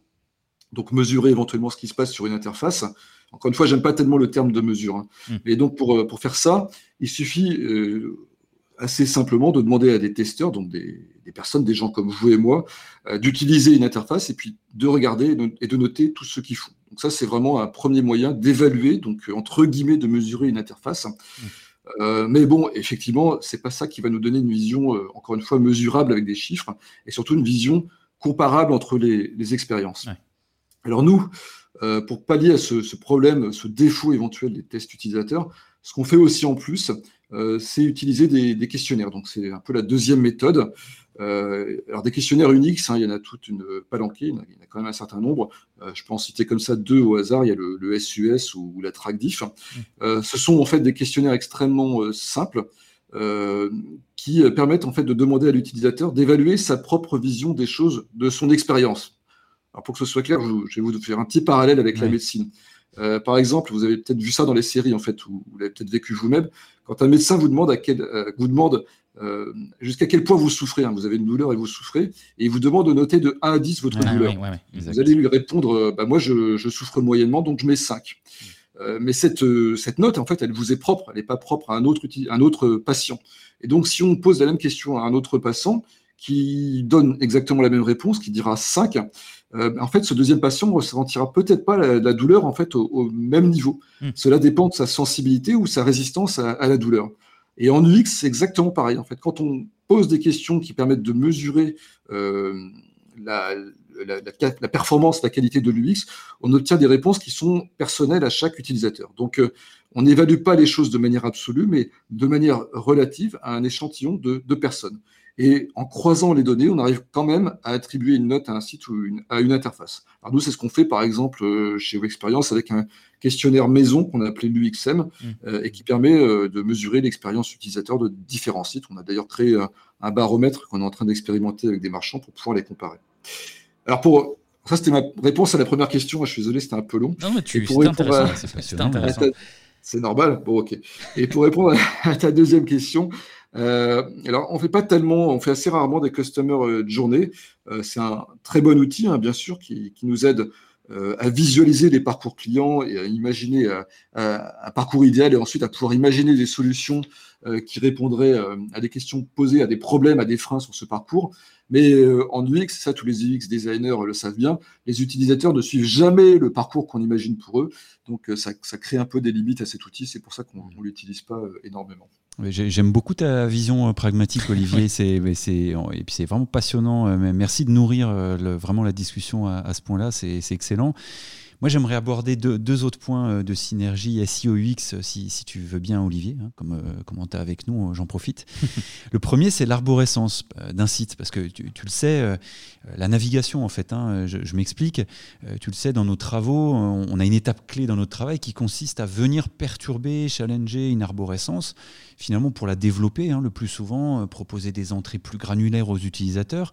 donc 0.72 0.92
mesurer 0.92 1.30
éventuellement 1.30 1.70
ce 1.70 1.76
qui 1.76 1.88
se 1.88 1.94
passe 1.94 2.12
sur 2.12 2.26
une 2.26 2.34
interface. 2.34 2.84
Encore 3.32 3.48
une 3.48 3.54
fois, 3.54 3.66
j'aime 3.66 3.82
pas 3.82 3.92
tellement 3.92 4.18
le 4.18 4.30
terme 4.30 4.52
de 4.52 4.60
mesure. 4.60 4.96
Hein. 4.96 5.08
Hmm. 5.28 5.36
Et 5.46 5.56
donc 5.56 5.76
pour, 5.76 5.96
euh, 5.96 6.06
pour 6.06 6.20
faire 6.20 6.34
ça, 6.34 6.68
il 7.00 7.08
suffit 7.08 7.56
euh, 7.60 8.16
assez 8.78 9.06
simplement 9.06 9.52
de 9.52 9.60
demander 9.60 9.90
à 9.92 9.98
des 9.98 10.12
testeurs, 10.12 10.52
donc 10.52 10.68
des, 10.68 11.06
personnes, 11.34 11.64
des 11.64 11.74
gens 11.74 11.90
comme 11.90 12.08
vous 12.08 12.30
et 12.30 12.36
moi, 12.36 12.64
d'utiliser 13.20 13.74
une 13.74 13.82
interface 13.82 14.30
et 14.30 14.34
puis 14.34 14.56
de 14.74 14.86
regarder 14.86 15.36
et 15.60 15.66
de 15.66 15.76
noter 15.76 16.12
tout 16.12 16.24
ce 16.24 16.40
qu'ils 16.40 16.56
font. 16.56 16.70
Donc 16.90 17.00
ça, 17.00 17.10
c'est 17.10 17.26
vraiment 17.26 17.60
un 17.60 17.66
premier 17.66 18.00
moyen 18.00 18.30
d'évaluer, 18.32 18.98
donc 18.98 19.28
entre 19.34 19.66
guillemets, 19.66 19.96
de 19.96 20.06
mesurer 20.06 20.48
une 20.48 20.56
interface. 20.56 21.04
Hmm. 21.04 21.46
Euh, 22.00 22.26
mais 22.28 22.46
bon, 22.46 22.70
effectivement, 22.74 23.38
c'est 23.40 23.62
pas 23.62 23.70
ça 23.70 23.86
qui 23.86 24.00
va 24.00 24.08
nous 24.08 24.18
donner 24.18 24.38
une 24.38 24.50
vision, 24.50 24.94
euh, 24.94 25.08
encore 25.14 25.34
une 25.34 25.42
fois, 25.42 25.58
mesurable 25.58 26.12
avec 26.12 26.24
des 26.24 26.34
chiffres, 26.34 26.76
et 27.06 27.10
surtout 27.10 27.34
une 27.34 27.44
vision 27.44 27.86
comparable 28.18 28.72
entre 28.72 28.98
les, 28.98 29.54
expériences. 29.54 30.08
Alors 30.82 31.02
nous, 31.02 31.28
euh, 31.82 32.00
pour 32.00 32.24
pallier 32.24 32.52
à 32.52 32.58
ce, 32.58 32.96
problème, 32.96 33.52
ce 33.52 33.68
défaut 33.68 34.12
éventuel 34.12 34.52
des 34.52 34.62
tests 34.62 34.92
utilisateurs, 34.94 35.50
ce 35.82 35.92
qu'on 35.92 36.04
fait 36.04 36.16
aussi 36.16 36.46
en 36.46 36.54
plus, 36.54 36.90
c'est 37.58 37.82
utiliser 37.82 38.28
des, 38.28 38.68
questionnaires. 38.68 39.10
Donc 39.10 39.28
c'est 39.28 39.50
un 39.50 39.60
peu 39.60 39.72
la 39.72 39.82
deuxième 39.82 40.20
méthode. 40.20 40.72
Euh, 41.20 41.78
alors 41.88 42.02
des 42.02 42.10
questionnaires 42.10 42.52
Unix, 42.52 42.90
hein, 42.90 42.96
il 42.96 43.02
y 43.02 43.06
en 43.06 43.10
a 43.10 43.18
toute 43.18 43.48
une 43.48 43.64
palanquée, 43.88 44.26
il 44.26 44.34
y 44.34 44.36
en 44.36 44.38
a, 44.38 44.66
quand 44.68 44.80
même 44.80 44.88
un 44.88 44.92
certain 44.92 45.20
nombre. 45.20 45.48
Euh, 45.82 45.90
je 45.94 46.04
peux 46.04 46.12
en 46.12 46.18
citer 46.18 46.44
comme 46.44 46.58
ça 46.58 46.76
deux 46.76 47.00
au 47.00 47.16
hasard. 47.16 47.44
Il 47.44 47.48
y 47.48 47.52
a 47.52 47.54
le, 47.54 47.98
SUS 47.98 48.54
ou, 48.54 48.80
la 48.82 48.92
TrackDiff. 48.92 49.42
Mmh. 49.42 49.46
Euh, 50.02 50.22
ce 50.22 50.38
sont 50.38 50.58
en 50.58 50.64
fait 50.64 50.80
des 50.80 50.94
questionnaires 50.94 51.32
extrêmement 51.32 52.12
simples 52.12 52.64
qui 54.14 54.42
permettent 54.50 54.84
en 54.84 54.92
fait 54.92 55.04
de 55.04 55.14
demander 55.14 55.48
à 55.48 55.50
l'utilisateur 55.50 56.12
d'évaluer 56.12 56.58
sa 56.58 56.76
propre 56.76 57.16
vision 57.18 57.54
des 57.54 57.64
choses, 57.64 58.06
de 58.12 58.28
son 58.28 58.50
expérience. 58.50 59.15
Alors 59.76 59.84
pour 59.84 59.94
que 59.94 59.98
ce 59.98 60.04
soit 60.04 60.22
clair, 60.22 60.40
je, 60.40 60.80
vais 60.80 60.82
vous 60.82 60.98
faire 61.00 61.20
un 61.20 61.24
petit 61.24 61.42
parallèle 61.42 61.78
avec 61.78 62.00
la 62.00 62.08
médecine. 62.08 62.50
par 63.24 63.36
exemple, 63.36 63.72
vous 63.72 63.84
avez 63.84 63.98
peut-être 63.98 64.20
vu 64.20 64.32
ça 64.32 64.44
dans 64.44 64.54
les 64.54 64.62
séries 64.62 64.94
en 64.94 64.98
fait, 64.98 65.24
ou 65.26 65.44
vous 65.52 65.58
l'avez 65.58 65.70
peut-être 65.70 65.90
vécu 65.90 66.14
vous-même. 66.14 66.48
Quand 66.84 67.02
un 67.02 67.08
médecin 67.08 67.36
vous 67.36 67.48
demande 67.48 67.70
à 67.70 67.76
quel, 67.76 68.02
vous 68.38 68.48
demande 68.48 68.84
euh, 69.22 69.52
jusqu'à 69.80 70.06
quel 70.06 70.24
point 70.24 70.36
vous 70.36 70.50
souffrez. 70.50 70.84
Hein. 70.84 70.92
Vous 70.92 71.06
avez 71.06 71.16
une 71.16 71.24
douleur 71.24 71.52
et 71.52 71.56
vous 71.56 71.66
souffrez, 71.66 72.02
et 72.02 72.12
il 72.44 72.50
vous 72.50 72.58
demande 72.58 72.86
de 72.86 72.92
noter 72.92 73.18
de 73.18 73.38
1 73.40 73.52
à 73.52 73.58
10 73.58 73.82
votre 73.82 73.98
douleur. 73.98 74.34
vous 74.74 75.00
allez 75.00 75.14
lui 75.14 75.26
répondre, 75.26 75.74
euh, 75.74 75.94
bah, 75.96 76.04
moi 76.04 76.18
je, 76.18 76.56
souffre 76.68 77.00
moyennement, 77.00 77.42
donc 77.42 77.60
je 77.60 77.66
mets 77.66 77.76
5. 77.76 78.16
Euh, 78.78 78.98
mais 79.00 79.14
cette, 79.14 79.42
cette 79.76 79.98
note, 79.98 80.18
en 80.18 80.26
fait, 80.26 80.42
elle 80.42 80.52
vous 80.52 80.70
est 80.70 80.76
propre, 80.76 81.04
elle 81.10 81.16
n'est 81.16 81.26
pas 81.26 81.38
propre 81.38 81.70
à 81.70 81.76
un 81.76 81.84
autre, 81.84 82.06
un 82.28 82.40
autre 82.40 82.76
patient. 82.76 83.18
Et 83.62 83.68
donc, 83.68 83.88
si 83.88 84.02
on 84.02 84.16
pose 84.16 84.40
la 84.40 84.46
même 84.46 84.58
question 84.58 84.98
à 84.98 85.02
un 85.02 85.14
autre 85.14 85.38
patient 85.38 85.82
qui 86.16 86.82
donne 86.84 87.16
exactement 87.20 87.62
la 87.62 87.70
même 87.70 87.82
réponse, 87.82 88.18
qui 88.18 88.30
dira 88.30 88.56
5, 88.56 88.98
en 89.54 89.86
fait, 89.86 90.04
ce 90.04 90.12
deuxième 90.12 90.40
patient 90.40 90.66
ne 90.66 90.72
ressentira 90.72 91.32
peut-être 91.32 91.64
pas 91.64 91.78
la, 91.78 92.12
douleur 92.12 92.44
en 92.44 92.52
fait 92.52 92.74
au, 92.74 93.10
même 93.10 93.48
niveau. 93.48 93.80
Hmm. 94.00 94.10
Cela 94.14 94.38
dépend 94.38 94.68
de 94.68 94.74
sa 94.74 94.86
sensibilité 94.86 95.54
ou 95.54 95.66
sa 95.66 95.82
résistance 95.82 96.38
à 96.38 96.66
la 96.66 96.76
douleur. 96.76 97.08
Et 97.58 97.70
en 97.70 97.84
UX, 97.84 98.04
c'est 98.06 98.26
exactement 98.26 98.70
pareil. 98.70 98.98
En 98.98 99.04
fait, 99.04 99.18
quand 99.18 99.40
on 99.40 99.66
pose 99.88 100.08
des 100.08 100.18
questions 100.18 100.60
qui 100.60 100.72
permettent 100.72 101.02
de 101.02 101.12
mesurer 101.12 101.76
euh, 102.10 102.54
la, 103.18 103.54
performance, 104.70 105.22
la 105.22 105.30
qualité 105.30 105.60
de 105.60 105.70
l'UX, 105.70 106.06
on 106.40 106.52
obtient 106.52 106.76
des 106.76 106.86
réponses 106.86 107.18
qui 107.18 107.30
sont 107.30 107.68
personnelles 107.78 108.24
à 108.24 108.30
chaque 108.30 108.58
utilisateur. 108.58 109.12
Donc, 109.16 109.38
euh, 109.38 109.52
on 109.94 110.02
n'évalue 110.02 110.42
pas 110.42 110.54
les 110.54 110.66
choses 110.66 110.90
de 110.90 110.98
manière 110.98 111.24
absolue, 111.24 111.66
mais 111.66 111.90
de 112.10 112.26
manière 112.26 112.66
relative 112.72 113.38
à 113.42 113.54
un 113.54 113.64
échantillon 113.64 114.14
de, 114.14 114.42
de 114.46 114.54
personnes. 114.54 115.00
Et 115.38 115.68
en 115.74 115.84
croisant 115.84 116.32
les 116.32 116.42
données, 116.42 116.70
on 116.70 116.78
arrive 116.78 117.02
quand 117.12 117.24
même 117.24 117.56
à 117.62 117.72
attribuer 117.72 118.16
une 118.16 118.28
note 118.28 118.48
à 118.48 118.52
un 118.52 118.60
site 118.60 118.88
ou 118.88 118.94
à 119.28 119.40
une 119.40 119.52
interface. 119.52 120.04
Alors 120.22 120.32
nous, 120.32 120.40
c'est 120.40 120.50
ce 120.50 120.56
qu'on 120.56 120.70
fait 120.70 120.86
par 120.86 121.02
exemple 121.02 121.44
euh, 121.44 121.78
chez 121.78 121.98
Experience 122.02 122.52
avec 122.52 122.70
un 122.70 122.86
questionnaire 123.20 123.68
maison 123.68 124.04
qu'on 124.04 124.22
a 124.22 124.28
appelé 124.28 124.48
l'UXM 124.48 124.98
mmh. 124.98 125.08
euh, 125.46 125.62
et 125.62 125.70
qui 125.70 125.82
permet 125.82 126.14
euh, 126.14 126.48
de 126.48 126.62
mesurer 126.62 127.02
l'expérience 127.02 127.52
utilisateur 127.52 127.98
de 127.98 128.08
différents 128.08 128.64
sites. 128.64 128.84
On 128.90 128.96
a 128.96 129.02
d'ailleurs 129.02 129.28
créé 129.28 129.54
un 130.00 130.10
baromètre 130.10 130.68
qu'on 130.68 130.80
est 130.80 130.84
en 130.84 130.90
train 130.90 131.04
d'expérimenter 131.04 131.68
avec 131.68 131.82
des 131.82 131.90
marchands 131.90 132.18
pour 132.18 132.32
pouvoir 132.32 132.56
les 132.56 132.62
comparer. 132.62 132.98
Alors 133.84 134.00
pour 134.00 134.36
ça, 134.64 134.76
c'était 134.76 134.90
ma 134.90 135.02
réponse 135.22 135.54
à 135.54 135.58
la 135.58 135.64
première 135.64 135.88
question. 135.88 136.24
Je 136.24 136.32
suis 136.32 136.42
désolé, 136.42 136.60
c'était 136.60 136.74
un 136.74 136.82
peu 136.82 136.98
long. 136.98 137.14
Non, 137.20 137.32
mais 137.34 137.42
tu 137.42 137.66
c'est 137.66 137.86
intéressant. 137.86 139.26
C'est 139.86 140.00
normal. 140.00 140.42
Bon, 140.44 140.58
ok. 140.58 140.76
Et 141.16 141.28
pour 141.28 141.44
répondre 141.44 141.72
à 142.02 142.16
ta 142.16 142.32
deuxième 142.32 142.64
question, 142.64 143.08
euh, 143.56 144.02
alors, 144.26 144.48
on 144.52 144.58
fait 144.58 144.68
pas 144.68 144.82
tellement, 144.82 145.28
on 145.28 145.40
fait 145.40 145.52
assez 145.52 145.70
rarement 145.70 146.00
des 146.00 146.12
customer 146.12 146.54
euh, 146.54 146.82
de 146.82 146.88
journée. 146.88 147.30
Euh, 147.68 147.82
c'est 147.82 148.00
un 148.00 148.26
très 148.42 148.60
bon 148.60 148.78
outil, 148.78 149.06
hein, 149.06 149.18
bien 149.18 149.32
sûr, 149.32 149.58
qui, 149.58 149.92
nous 150.02 150.26
aide 150.26 150.50
à 151.18 151.30
visualiser 151.30 151.90
les 151.90 151.98
parcours 151.98 152.36
clients 152.36 152.80
et 152.82 152.96
à 152.96 153.06
imaginer 153.06 153.66
un 154.14 154.70
parcours 154.72 155.04
idéal 155.04 155.32
et 155.32 155.36
ensuite 155.36 155.64
à 155.64 155.68
pouvoir 155.68 155.94
imaginer 155.94 156.36
des 156.36 156.46
solutions 156.46 157.00
qui 157.66 157.80
répondraient 157.80 158.38
à 158.72 158.80
des 158.80 158.88
questions 158.88 159.26
posées, 159.34 159.62
à 159.62 159.66
des 159.66 159.78
problèmes, 159.78 160.20
à 160.20 160.24
des 160.24 160.36
freins 160.36 160.60
sur 160.60 160.76
ce 160.76 160.84
parcours. 160.84 161.34
Mais 161.70 161.92
en 162.30 162.46
UX, 162.46 162.68
ça, 162.68 162.92
tous 162.92 163.04
les 163.04 163.24
UX 163.24 163.48
designers 163.48 163.96
le 164.06 164.12
savent 164.12 164.36
bien, 164.36 164.60
les 164.86 165.02
utilisateurs 165.02 165.52
ne 165.52 165.60
suivent 165.60 165.86
jamais 165.86 166.38
le 166.38 166.52
parcours 166.52 166.86
qu'on 166.86 167.02
imagine 167.02 167.36
pour 167.36 167.62
eux. 167.62 167.70
Donc, 168.06 168.30
ça, 168.36 168.52
ça, 168.62 168.78
crée 168.78 168.96
un 168.96 169.06
peu 169.06 169.20
des 169.20 169.32
limites 169.32 169.62
à 169.62 169.66
cet 169.66 169.84
outil. 169.86 170.06
C'est 170.06 170.20
pour 170.20 170.34
ça 170.34 170.44
qu'on 170.44 170.68
ne 170.68 170.84
l'utilise 170.84 171.22
pas 171.22 171.42
énormément. 171.64 172.08
J'aime 172.42 172.92
beaucoup 172.92 173.14
ta 173.14 173.46
vision 173.46 173.88
euh, 173.88 173.92
pragmatique, 173.92 174.50
Olivier. 174.50 174.88
c'est, 174.88 175.06
et 175.08 175.20
puis 175.20 176.04
c'est 176.08 176.26
vraiment 176.26 176.44
passionnant. 176.44 177.06
Euh, 177.08 177.16
merci 177.16 177.64
de 177.64 177.70
nourrir 177.70 178.08
euh, 178.10 178.56
vraiment 178.60 178.84
la 178.84 178.92
discussion 178.92 179.46
à, 179.46 179.58
à 179.58 179.72
ce 179.74 179.80
point-là. 179.80 180.10
C'est 180.10 180.42
excellent. 180.50 180.94
Moi, 181.62 181.70
j'aimerais 181.70 181.94
aborder 181.94 182.36
deux, 182.36 182.84
autres 182.84 182.98
points 182.98 183.30
euh, 183.30 183.42
de 183.42 183.54
synergie 183.54 184.24
SIO-UX, 184.26 184.94
euh, 184.94 185.02
si, 185.02 185.30
si, 185.30 185.44
tu 185.46 185.60
veux 185.60 185.78
bien, 185.78 186.02
Olivier, 186.02 186.36
hein, 186.40 186.50
comme, 186.54 186.72
euh, 186.72 187.02
comme 187.06 187.26
tu 187.26 187.36
es 187.36 187.40
avec 187.40 187.66
nous, 187.66 187.94
j'en 187.94 188.06
profite. 188.06 188.44
le 189.12 189.18
premier, 189.18 189.50
c'est 189.50 189.64
l'arborescence 189.64 190.44
d'un 190.72 190.86
site, 190.86 191.16
parce 191.16 191.30
que 191.30 191.40
tu, 191.48 191.64
le 191.64 191.88
sais, 191.88 192.38
la 192.96 193.08
navigation, 193.08 193.64
en 193.64 193.68
fait, 193.68 193.92
hein, 193.92 194.26
je, 194.26 194.56
m'explique, 194.56 195.00
tu 195.60 195.70
le 195.70 195.74
sais, 195.74 195.92
dans 195.92 196.04
nos 196.04 196.16
travaux, 196.16 196.74
on 196.74 197.20
a 197.20 197.24
une 197.24 197.32
étape 197.32 197.66
clé 197.66 197.86
dans 197.86 197.96
notre 197.96 198.10
travail 198.10 198.38
qui 198.38 198.52
consiste 198.52 199.00
à 199.00 199.06
venir 199.06 199.48
perturber, 199.48 200.28
challenger 200.28 200.90
une 200.90 201.02
arborescence, 201.02 201.74
finalement 202.16 202.50
pour 202.50 202.66
la 202.66 202.76
développer, 202.76 203.30
hein, 203.30 203.40
le 203.40 203.50
plus 203.50 203.68
souvent, 203.68 204.26
proposer 204.26 204.72
des 204.72 204.92
entrées 204.92 205.18
plus 205.18 205.38
granulaires 205.38 205.88
aux 205.88 205.98
utilisateurs. 205.98 206.72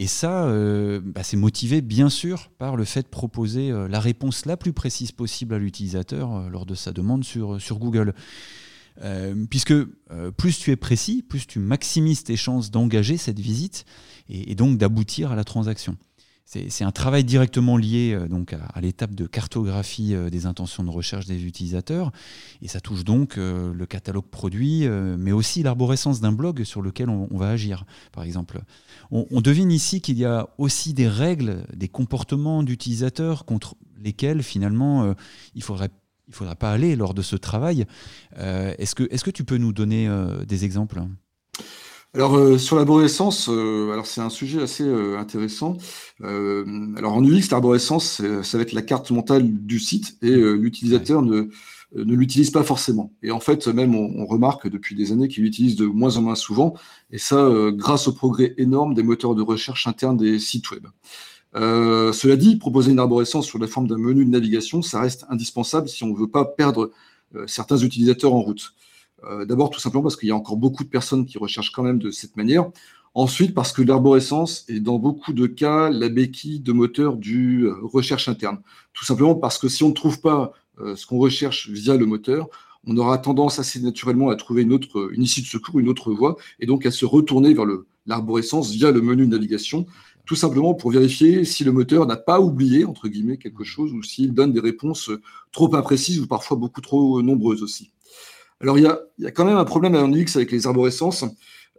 Et 0.00 0.06
ça, 0.06 0.46
euh, 0.46 0.98
bah, 1.04 1.22
c'est 1.22 1.36
motivé 1.36 1.82
bien 1.82 2.08
sûr 2.08 2.48
par 2.56 2.74
le 2.74 2.86
fait 2.86 3.02
de 3.02 3.08
proposer 3.08 3.70
euh, 3.70 3.86
la 3.86 4.00
réponse 4.00 4.46
la 4.46 4.56
plus 4.56 4.72
précise 4.72 5.12
possible 5.12 5.52
à 5.54 5.58
l'utilisateur 5.58 6.34
euh, 6.34 6.48
lors 6.48 6.64
de 6.64 6.74
sa 6.74 6.92
demande 6.92 7.22
sur, 7.22 7.60
sur 7.60 7.78
Google. 7.78 8.14
puisque 9.50 9.74
plus 10.36 10.58
tu 10.58 10.70
es 10.70 10.76
précis, 10.76 11.22
plus 11.22 11.46
tu 11.46 11.58
maximises 11.58 12.24
tes 12.24 12.36
chances 12.36 12.70
d'engager 12.70 13.18
cette 13.18 13.38
visite 13.38 13.84
et 14.28 14.54
donc 14.54 14.78
d'aboutir 14.78 15.32
à 15.32 15.36
la 15.36 15.44
transaction. 15.44 15.96
C'est 16.52 16.82
un 16.82 16.90
travail 16.90 17.22
directement 17.22 17.76
lié 17.76 18.12
euh, 18.12 18.26
donc 18.26 18.54
à, 18.54 18.80
l'étape 18.80 19.14
de 19.14 19.26
cartographie 19.26 20.16
euh, 20.16 20.30
des 20.30 20.46
intentions 20.46 20.82
de 20.82 20.90
recherche 20.90 21.26
des 21.26 21.44
utilisateurs. 21.44 22.10
Et 22.60 22.66
ça 22.66 22.80
touche 22.80 23.04
donc 23.04 23.38
euh, 23.38 23.72
le 23.72 23.86
catalogue 23.86 24.26
produit, 24.26 24.88
mais 24.88 25.30
aussi 25.30 25.62
l'arborescence 25.62 26.20
d'un 26.20 26.32
blog 26.32 26.64
sur 26.64 26.82
lequel 26.82 27.08
on, 27.08 27.28
va 27.36 27.50
agir, 27.50 27.84
par 28.12 28.24
exemple. 28.24 28.62
On, 29.10 29.40
devine 29.40 29.70
ici 29.70 30.00
qu'il 30.00 30.18
y 30.18 30.24
a 30.24 30.48
aussi 30.58 30.92
des 30.92 31.08
règles, 31.08 31.64
des 31.74 31.88
comportements 31.88 32.62
d'utilisateurs 32.62 33.44
contre 33.44 33.76
lesquels 33.98 34.42
finalement 34.42 35.14
il 35.54 35.62
faudrait 35.62 35.90
faudra 36.30 36.54
pas 36.54 36.72
aller 36.72 36.96
lors 36.96 37.14
de 37.14 37.22
ce 37.22 37.36
travail. 37.36 37.86
Est 38.36 38.94
que 38.94 39.30
tu 39.30 39.44
peux 39.44 39.56
nous 39.56 39.72
donner 39.72 40.08
des 40.46 40.64
exemples? 40.64 41.02
Alors 42.12 42.34
euh, 42.34 42.58
sur 42.58 42.74
l'arborescence, 42.74 43.48
euh, 43.48 43.92
alors 43.92 44.04
c'est 44.04 44.20
un 44.20 44.30
sujet 44.30 44.60
assez 44.60 44.82
euh, 44.82 45.16
intéressant. 45.16 45.76
alors 46.20 47.14
en 47.14 47.24
UX, 47.24 47.50
l'arborescence, 47.50 48.20
ça 48.42 48.58
va 48.58 48.62
être 48.62 48.72
la 48.72 48.82
carte 48.82 49.10
mentale 49.12 49.48
du 49.48 49.78
site 49.78 50.16
et 50.22 50.34
l'utilisateur 50.34 51.22
ne, 51.22 51.48
ne 51.94 52.14
l'utilise 52.14 52.50
pas 52.50 52.64
forcément. 52.64 53.12
Et 53.22 53.30
en 53.30 53.40
fait, 53.40 53.68
même 53.68 53.94
on, 53.94 54.26
remarque 54.26 54.68
depuis 54.68 54.96
des 54.96 55.12
années 55.12 55.28
qu'il 55.28 55.44
l'utilise 55.44 55.76
de 55.76 55.86
moins 55.86 56.16
en 56.16 56.22
moins 56.22 56.34
souvent, 56.34 56.74
et 57.10 57.18
ça 57.18 57.48
grâce 57.72 58.08
au 58.08 58.12
progrès 58.12 58.54
énorme 58.58 58.94
des 58.94 59.02
moteurs 59.02 59.34
de 59.34 59.42
recherche 59.42 59.86
internes 59.86 60.18
des 60.18 60.38
sites 60.38 60.70
web. 60.72 60.86
cela 61.54 62.36
dit, 62.36 62.56
proposer 62.56 62.92
une 62.92 62.98
arborescence 62.98 63.46
sur 63.46 63.58
la 63.58 63.66
forme 63.66 63.86
d'un 63.86 63.98
menu 63.98 64.24
de 64.24 64.30
navigation, 64.30 64.82
ça 64.82 65.00
reste 65.00 65.24
indispensable 65.30 65.88
si 65.88 66.04
on 66.04 66.08
ne 66.08 66.18
veut 66.18 66.30
pas 66.30 66.44
perdre 66.44 66.90
certains 67.46 67.78
utilisateurs 67.78 68.34
en 68.34 68.42
route. 68.42 68.74
D'abord, 69.46 69.70
tout 69.70 69.80
simplement 69.80 70.02
parce 70.02 70.16
qu'il 70.16 70.28
y 70.28 70.32
a 70.32 70.36
encore 70.36 70.56
beaucoup 70.56 70.84
de 70.84 70.88
personnes 70.88 71.26
qui 71.26 71.38
recherchent 71.38 71.72
quand 71.72 71.82
même 71.82 71.98
de 71.98 72.10
cette 72.10 72.36
manière. 72.36 72.70
Ensuite, 73.14 73.54
parce 73.54 73.72
que 73.72 73.82
l'arborescence 73.82 74.64
est 74.68 74.80
dans 74.80 74.98
beaucoup 74.98 75.32
de 75.32 75.46
cas 75.46 75.90
la 75.90 76.08
béquille 76.08 76.60
de 76.60 76.72
moteur 76.72 77.16
du 77.16 77.68
recherche 77.82 78.28
interne. 78.28 78.60
Tout 78.92 79.04
simplement 79.04 79.34
parce 79.34 79.58
que 79.58 79.68
si 79.68 79.82
on 79.82 79.88
ne 79.88 79.94
trouve 79.94 80.20
pas 80.20 80.52
ce 80.94 81.06
qu'on 81.06 81.18
recherche 81.18 81.68
via 81.68 81.96
le 81.96 82.06
moteur, 82.06 82.48
on 82.86 82.96
aura 82.96 83.18
tendance 83.18 83.58
assez 83.58 83.80
naturellement 83.80 84.30
à 84.30 84.36
trouver 84.36 84.62
une 84.62 84.72
autre 84.72 85.10
issue 85.16 85.42
de 85.42 85.46
secours, 85.46 85.80
une 85.80 85.88
autre 85.88 86.12
voie, 86.12 86.36
et 86.60 86.66
donc 86.66 86.86
à 86.86 86.90
se 86.90 87.04
retourner 87.04 87.52
vers 87.52 87.66
l'arborescence 88.06 88.70
via 88.70 88.90
le 88.90 89.02
menu 89.02 89.26
de 89.26 89.30
navigation, 89.32 89.86
tout 90.24 90.36
simplement 90.36 90.74
pour 90.74 90.90
vérifier 90.90 91.44
si 91.44 91.64
le 91.64 91.72
moteur 91.72 92.06
n'a 92.06 92.16
pas 92.16 92.40
oublié, 92.40 92.84
entre 92.84 93.08
guillemets, 93.08 93.36
quelque 93.36 93.64
chose, 93.64 93.92
ou 93.92 94.02
s'il 94.02 94.32
donne 94.32 94.52
des 94.52 94.60
réponses 94.60 95.10
trop 95.52 95.74
imprécises 95.74 96.20
ou 96.20 96.26
parfois 96.26 96.56
beaucoup 96.56 96.80
trop 96.80 97.20
nombreuses 97.20 97.62
aussi. 97.62 97.90
Alors 98.60 98.78
il 98.78 98.84
y 98.84 98.86
a, 98.86 99.00
y 99.18 99.26
a 99.26 99.30
quand 99.30 99.44
même 99.44 99.56
un 99.56 99.64
problème 99.64 99.94
en 99.94 100.12
UX 100.12 100.36
avec 100.36 100.52
les 100.52 100.66
arborescences, 100.66 101.24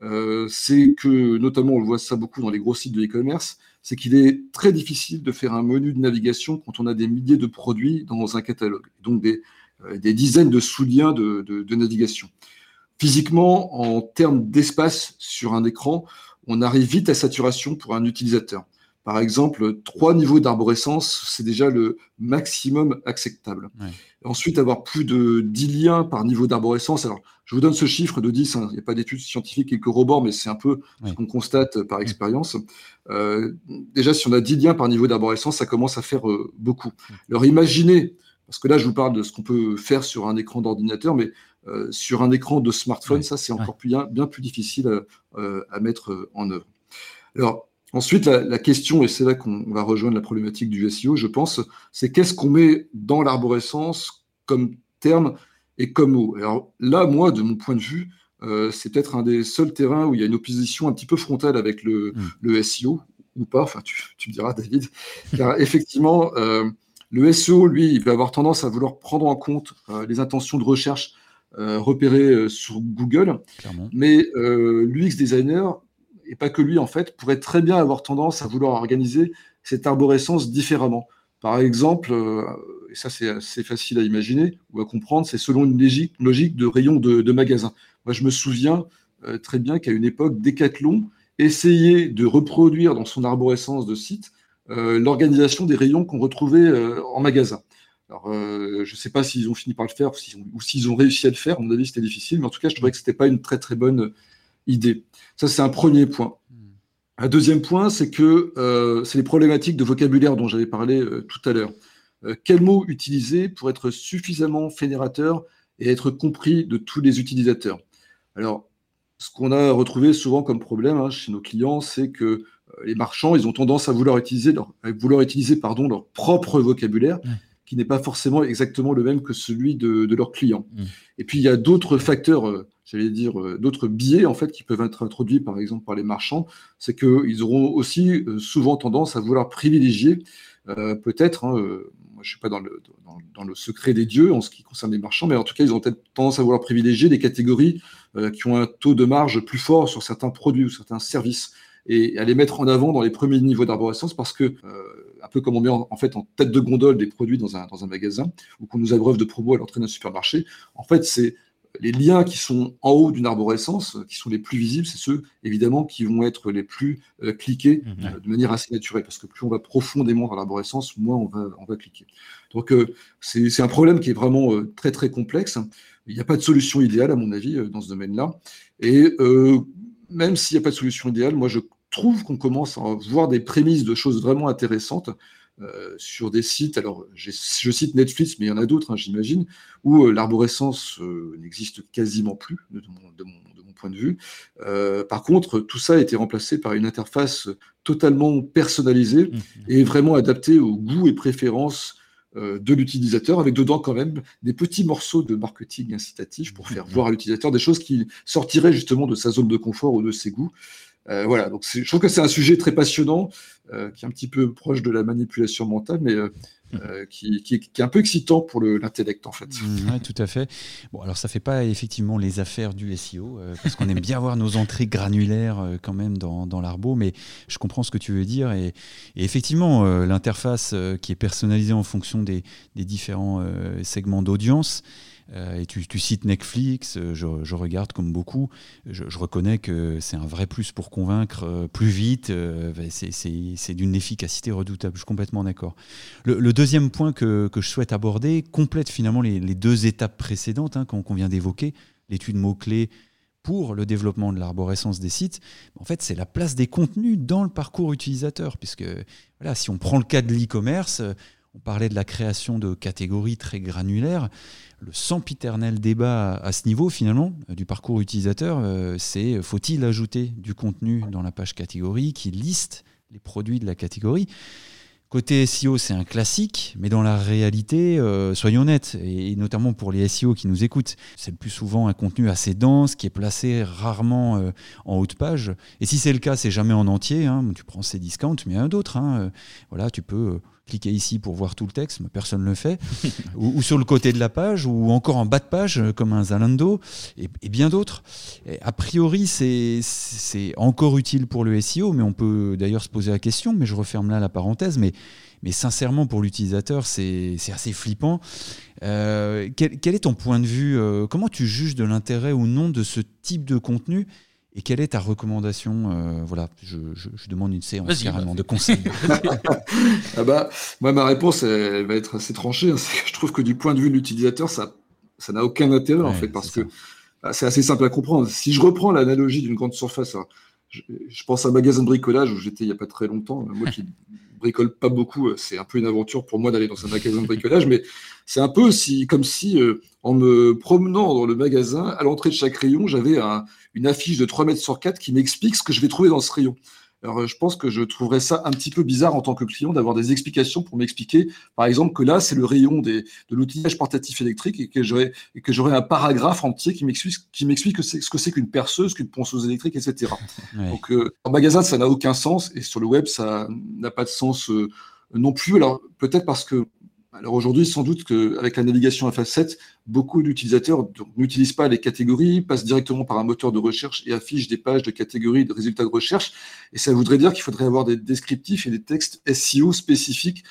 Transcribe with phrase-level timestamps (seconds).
[0.04, 3.96] euh, c'est que, notamment on voit ça beaucoup dans les gros sites de e-commerce, c'est
[3.96, 7.38] qu'il est très difficile de faire un menu de navigation quand on a des milliers
[7.38, 9.42] de produits dans un catalogue, donc des,
[9.86, 12.30] euh, des dizaines de sous-liens de, navigation.
[12.98, 16.06] Physiquement, en termes d'espace sur un écran,
[16.48, 18.66] on arrive vite à saturation pour un utilisateur.
[19.04, 23.70] Par exemple, trois niveaux d'arborescence, c'est déjà le maximum acceptable.
[24.24, 27.06] Ensuite, avoir plus de 10 liens par niveau d'arborescence.
[27.06, 28.68] Alors, je vous donne ce chiffre de 10, hein.
[28.70, 31.82] il n'y a pas d'études scientifiques qui corroborent, mais c'est un peu ce qu'on constate
[31.84, 32.58] par expérience.
[33.10, 36.52] Euh, déjà, si on a 10 liens par niveau d'arborescence, ça commence à faire euh,
[36.60, 36.92] beaucoup.
[37.30, 38.16] Alors, imaginez
[38.52, 41.16] parce que là, je vous parle de ce qu'on peut faire sur un écran d'ordinateur,
[41.16, 41.32] mais
[41.68, 45.06] euh, sur un écran de smartphone, ça, c'est encore bien, plus difficile
[45.38, 46.66] euh, à, mettre en œuvre.
[47.38, 51.28] Alors, ensuite, la, question, et c'est là qu'on va rejoindre la problématique du SEO, je
[51.28, 51.62] pense,
[51.92, 55.36] c'est qu'est-ce qu'on met dans l'arborescence comme terme
[55.78, 56.36] et comme mot?
[56.38, 58.10] Alors là, moi, de mon point de vue,
[58.72, 61.18] c'est peut-être un des seuls terrains où il y a une opposition un petit peu
[61.18, 62.64] frontale avec le, mm.
[62.64, 63.02] SEO,
[63.38, 64.88] ou pas, enfin, tu, tu, me diras, David,
[65.38, 66.32] car effectivement,
[67.12, 70.58] le SEO, lui, il va avoir tendance à vouloir prendre en compte euh, les intentions
[70.58, 71.14] de recherche
[71.60, 73.40] euh, repérées euh, sur Google.
[73.92, 75.82] Mais l'UX designer,
[76.32, 79.86] et pas que lui en fait, pourrait très bien avoir tendance à vouloir organiser cette
[79.86, 81.08] arborescence différemment.
[81.42, 82.14] Par exemple,
[82.90, 85.78] et ça c'est assez facile à imaginer ou à comprendre, c'est selon une
[86.20, 87.74] logique, de rayon de, magasin.
[88.06, 88.86] Moi je me souviens
[89.44, 94.32] très bien qu'à une époque, Decathlon essayait de reproduire dans son arborescence de site
[94.70, 97.62] euh, l'organisation des rayons qu'on retrouvait euh, en magasin.
[98.10, 100.12] Alors, euh, je ne sais pas s'ils ont fini par le faire
[100.54, 101.58] ou s'ils ont réussi à le faire.
[101.58, 103.28] À mon avis, c'était difficile, mais en tout cas, je trouvais que ce n'était pas
[103.28, 104.14] une très très bonne
[104.68, 105.04] idée.
[105.38, 106.36] Ça, c'est un premier point.
[107.18, 108.54] Un deuxième point, c'est que
[109.06, 111.72] c'est les problématiques de vocabulaire dont j'avais parlé tout à l'heure.
[112.44, 115.44] quel mot utiliser pour être suffisamment fédérateur
[115.80, 117.80] et être compris de tous les utilisateurs?
[118.36, 118.72] Alors,
[119.22, 122.44] ce qu'on a retrouvé souvent comme problème hein, chez nos clients, c'est que euh,
[122.86, 127.20] les marchands, ils ont tendance à vouloir utiliser leur, vouloir utiliser, pardon, leur propre vocabulaire,
[127.72, 130.68] qui n'est pas forcément exactement le même que celui de, leurs clients.
[130.74, 130.84] Mm.
[131.20, 134.52] Et puis, il y a d'autres facteurs, euh, j'allais dire, euh, d'autres biais, en fait,
[134.52, 136.48] qui peuvent être introduits, par exemple, par les marchands.
[136.80, 140.20] C'est qu'ils auront aussi souvent tendance à vouloir privilégier,
[140.66, 142.84] peut-être, hein, je ne suis pas dans le,
[143.34, 145.64] dans, le, secret des dieux en ce qui concerne les marchands, mais en tout cas,
[145.64, 147.82] ils ont peut-être tendance à vouloir privilégier des catégories
[148.34, 151.54] qui ont un taux de marge plus fort sur certains produits ou certains services
[151.86, 155.28] et à les mettre en avant dans les premiers niveaux d'arborescence parce que, euh, un
[155.28, 157.84] peu comme on met en, fait en tête de gondole des produits dans un, dans
[157.84, 160.46] un magasin ou qu'on nous abreuve de promos à l'entrée d'un supermarché,
[160.76, 161.36] en fait, c'est
[161.80, 165.24] les liens qui sont en haut d'une arborescence, qui sont les plus visibles, c'est ceux
[165.44, 169.18] évidemment qui vont être les plus euh, cliqués mmh, euh, de manière assez naturelle, parce
[169.18, 172.06] que plus on va profondément dans l'arborescence, moins on va, on va cliquer.
[172.54, 172.74] Donc
[173.22, 175.58] c'est un problème qui est vraiment très très complexe.
[176.08, 178.32] Il n'y a pas de solution idéale à mon avis dans ce domaine-là.
[178.82, 179.16] Et
[180.10, 181.60] même s'il n'y a pas de solution idéale, moi je
[181.92, 185.10] trouve qu'on commence à voir des prémices de choses vraiment intéressantes
[185.62, 186.78] euh, sur des sites.
[186.80, 189.46] Alors, je cite Netflix, mais il y en a d'autres, hein, j'imagine,
[189.84, 194.18] où euh, l'arborescence euh, n'existe quasiment plus, de mon, point de vue.
[195.10, 197.50] par contre, tout ça a été remplacé par une interface
[197.84, 199.64] totalement personnalisée mmh, mmh.
[199.70, 201.98] et vraiment adaptée aux goûts et préférences
[202.36, 206.86] de l'utilisateur, avec dedans quand même des petits morceaux de marketing incitatif pour mmh, faire
[206.86, 210.12] voir à l'utilisateur des choses qui sortiraient justement de sa zone de confort ou de
[210.12, 210.52] ses goûts.
[211.10, 213.30] Euh, voilà, donc je trouve que c'est un sujet très passionnant,
[213.74, 216.30] euh, qui est un petit peu proche de la manipulation mentale, mais euh,
[216.74, 217.08] mm.
[217.10, 219.48] qui, est un peu excitant pour l'intellect en fait.
[219.48, 220.50] Mm, oui, tout à fait.
[220.94, 224.36] Bon, alors ça fait pas effectivement les affaires du SEO, parce qu'on aime bien avoir
[224.36, 227.14] nos entrées granulaires quand même dans, dans l'arbo, mais
[227.48, 228.52] je comprends ce que tu veux dire.
[228.52, 228.74] Et,
[229.16, 232.44] effectivement, l'interface qui est personnalisée en fonction des,
[232.76, 233.44] des différents
[233.84, 234.84] segments d'audience,
[235.34, 238.50] et tu, cites Netflix, euh, je, regarde comme beaucoup.
[238.86, 242.32] Je, reconnais que c'est un vrai plus pour convaincre euh, plus vite.
[242.32, 244.96] Ben, c'est d'une efficacité redoutable.
[244.96, 245.76] Je suis complètement d'accord.
[246.26, 251.14] Le, deuxième point que, je souhaite aborder complète finalement les, deux étapes précédentes hein, qu'on
[251.14, 251.74] vient d'évoquer.
[252.10, 252.90] L'étude mots-clés
[253.42, 255.40] pour le développement de l'arborescence des sites,
[255.80, 258.58] en fait, c'est la place des contenus dans le parcours utilisateur.
[258.58, 258.84] Puisque
[259.40, 261.02] voilà, si on prend le cas de l'e-commerce,
[261.54, 264.30] On parlait de la création de catégories très granulaires.
[264.80, 268.64] Le sempiternel débat à ce niveau, finalement, du parcours utilisateur,
[268.98, 273.76] c'est faut-il ajouter du contenu dans la page catégorie qui liste les produits de la
[273.76, 274.28] catégorie?
[275.12, 279.92] Côté SEO, c'est un classique, mais dans la réalité, euh, soyons honnêtes, et notamment pour
[279.92, 283.10] les SEO qui nous écoutent, c'est le plus souvent un contenu assez dense, qui est
[283.10, 284.52] placé rarement euh,
[284.86, 285.52] en haut de page.
[285.82, 287.26] Et si c'est le cas, c'est jamais en entier.
[287.26, 287.44] Hein.
[287.54, 288.96] Tu prends ces discounts, mais il y en a d'autres.
[288.96, 289.34] Hein.
[289.70, 290.40] Voilà, tu peux
[290.72, 292.80] cliquer ici pour voir tout le texte, mais personne ne le fait,
[293.36, 296.14] ou, sur le côté de la page, ou encore en bas de page, euh, comme
[296.14, 296.80] un Zalando,
[297.18, 298.04] et, bien d'autres.
[298.62, 303.20] A priori, c'est encore utile pour le SEO, mais on peut d'ailleurs se poser la
[303.20, 304.94] question, mais je referme là la parenthèse, mais,
[305.44, 308.22] mais sincèrement, pour l'utilisateur, c'est assez flippant.
[308.84, 312.48] Euh, quel, quel, est ton point de vue euh, Comment tu juges de l'intérêt ou
[312.48, 314.08] non de ce type de contenu
[314.54, 316.78] et quelle est ta recommandation euh, Voilà, je,
[317.30, 318.84] demande une séance carrément de conseils.
[320.18, 320.50] ah bah,
[320.82, 322.72] moi, ma réponse elle, va être assez tranchée.
[322.72, 322.76] Hein.
[323.06, 324.74] je trouve que du point de vue de l'utilisateur, ça
[325.22, 326.62] ça n'a aucun intérêt en fait, parce que
[327.22, 328.28] bah, c'est assez simple à comprendre.
[328.28, 330.26] Si je reprends l'analogie d'une grande surface, hein,
[330.70, 330.82] je,
[331.26, 333.46] pense à un magasin de bricolage où j'étais il n'y a pas très longtemps.
[333.54, 333.86] Moi qui
[334.42, 337.22] bricole pas beaucoup, euh, c'est un peu une aventure pour moi d'aller dans un magasin
[337.22, 337.82] de bricolage, mais
[338.26, 342.30] c'est un peu aussi comme si, euh, en me promenant dans le magasin, à l'entrée
[342.30, 343.20] de chaque rayon, j'avais
[343.74, 346.20] une affiche de 3 mètres sur 4 qui m'explique ce que je vais trouver dans
[346.20, 346.56] ce rayon.
[347.04, 349.44] Alors, euh, je pense que je trouverais ça un petit peu bizarre en tant que
[349.44, 353.36] client d'avoir des explications pour m'expliquer, par exemple, que là, c'est le rayon des, de
[353.36, 355.12] l'outillage portatif électrique et que j'aurais,
[355.44, 359.10] que j'aurais un paragraphe entier qui m'explique, qui m'explique ce que c'est qu'une perceuse, qu'une
[359.10, 360.14] ponceuse électrique, etc.
[360.54, 364.04] Donc, euh, en magasin, ça n'a aucun sens et sur le web, ça n'a pas
[364.04, 364.70] de sens euh,
[365.14, 365.56] non plus.
[365.56, 366.66] Alors, peut-être parce que
[367.14, 370.88] alors aujourd'hui, sans doute qu'avec la navigation à 7 beaucoup d'utilisateurs
[371.18, 374.84] n'utilisent pas les catégories, passent directement par un moteur de recherche et affichent des pages
[374.84, 376.32] de catégories de résultats de recherche.
[376.72, 380.44] Et ça voudrait dire qu'il faudrait avoir des descriptifs et des textes SEO spécifiques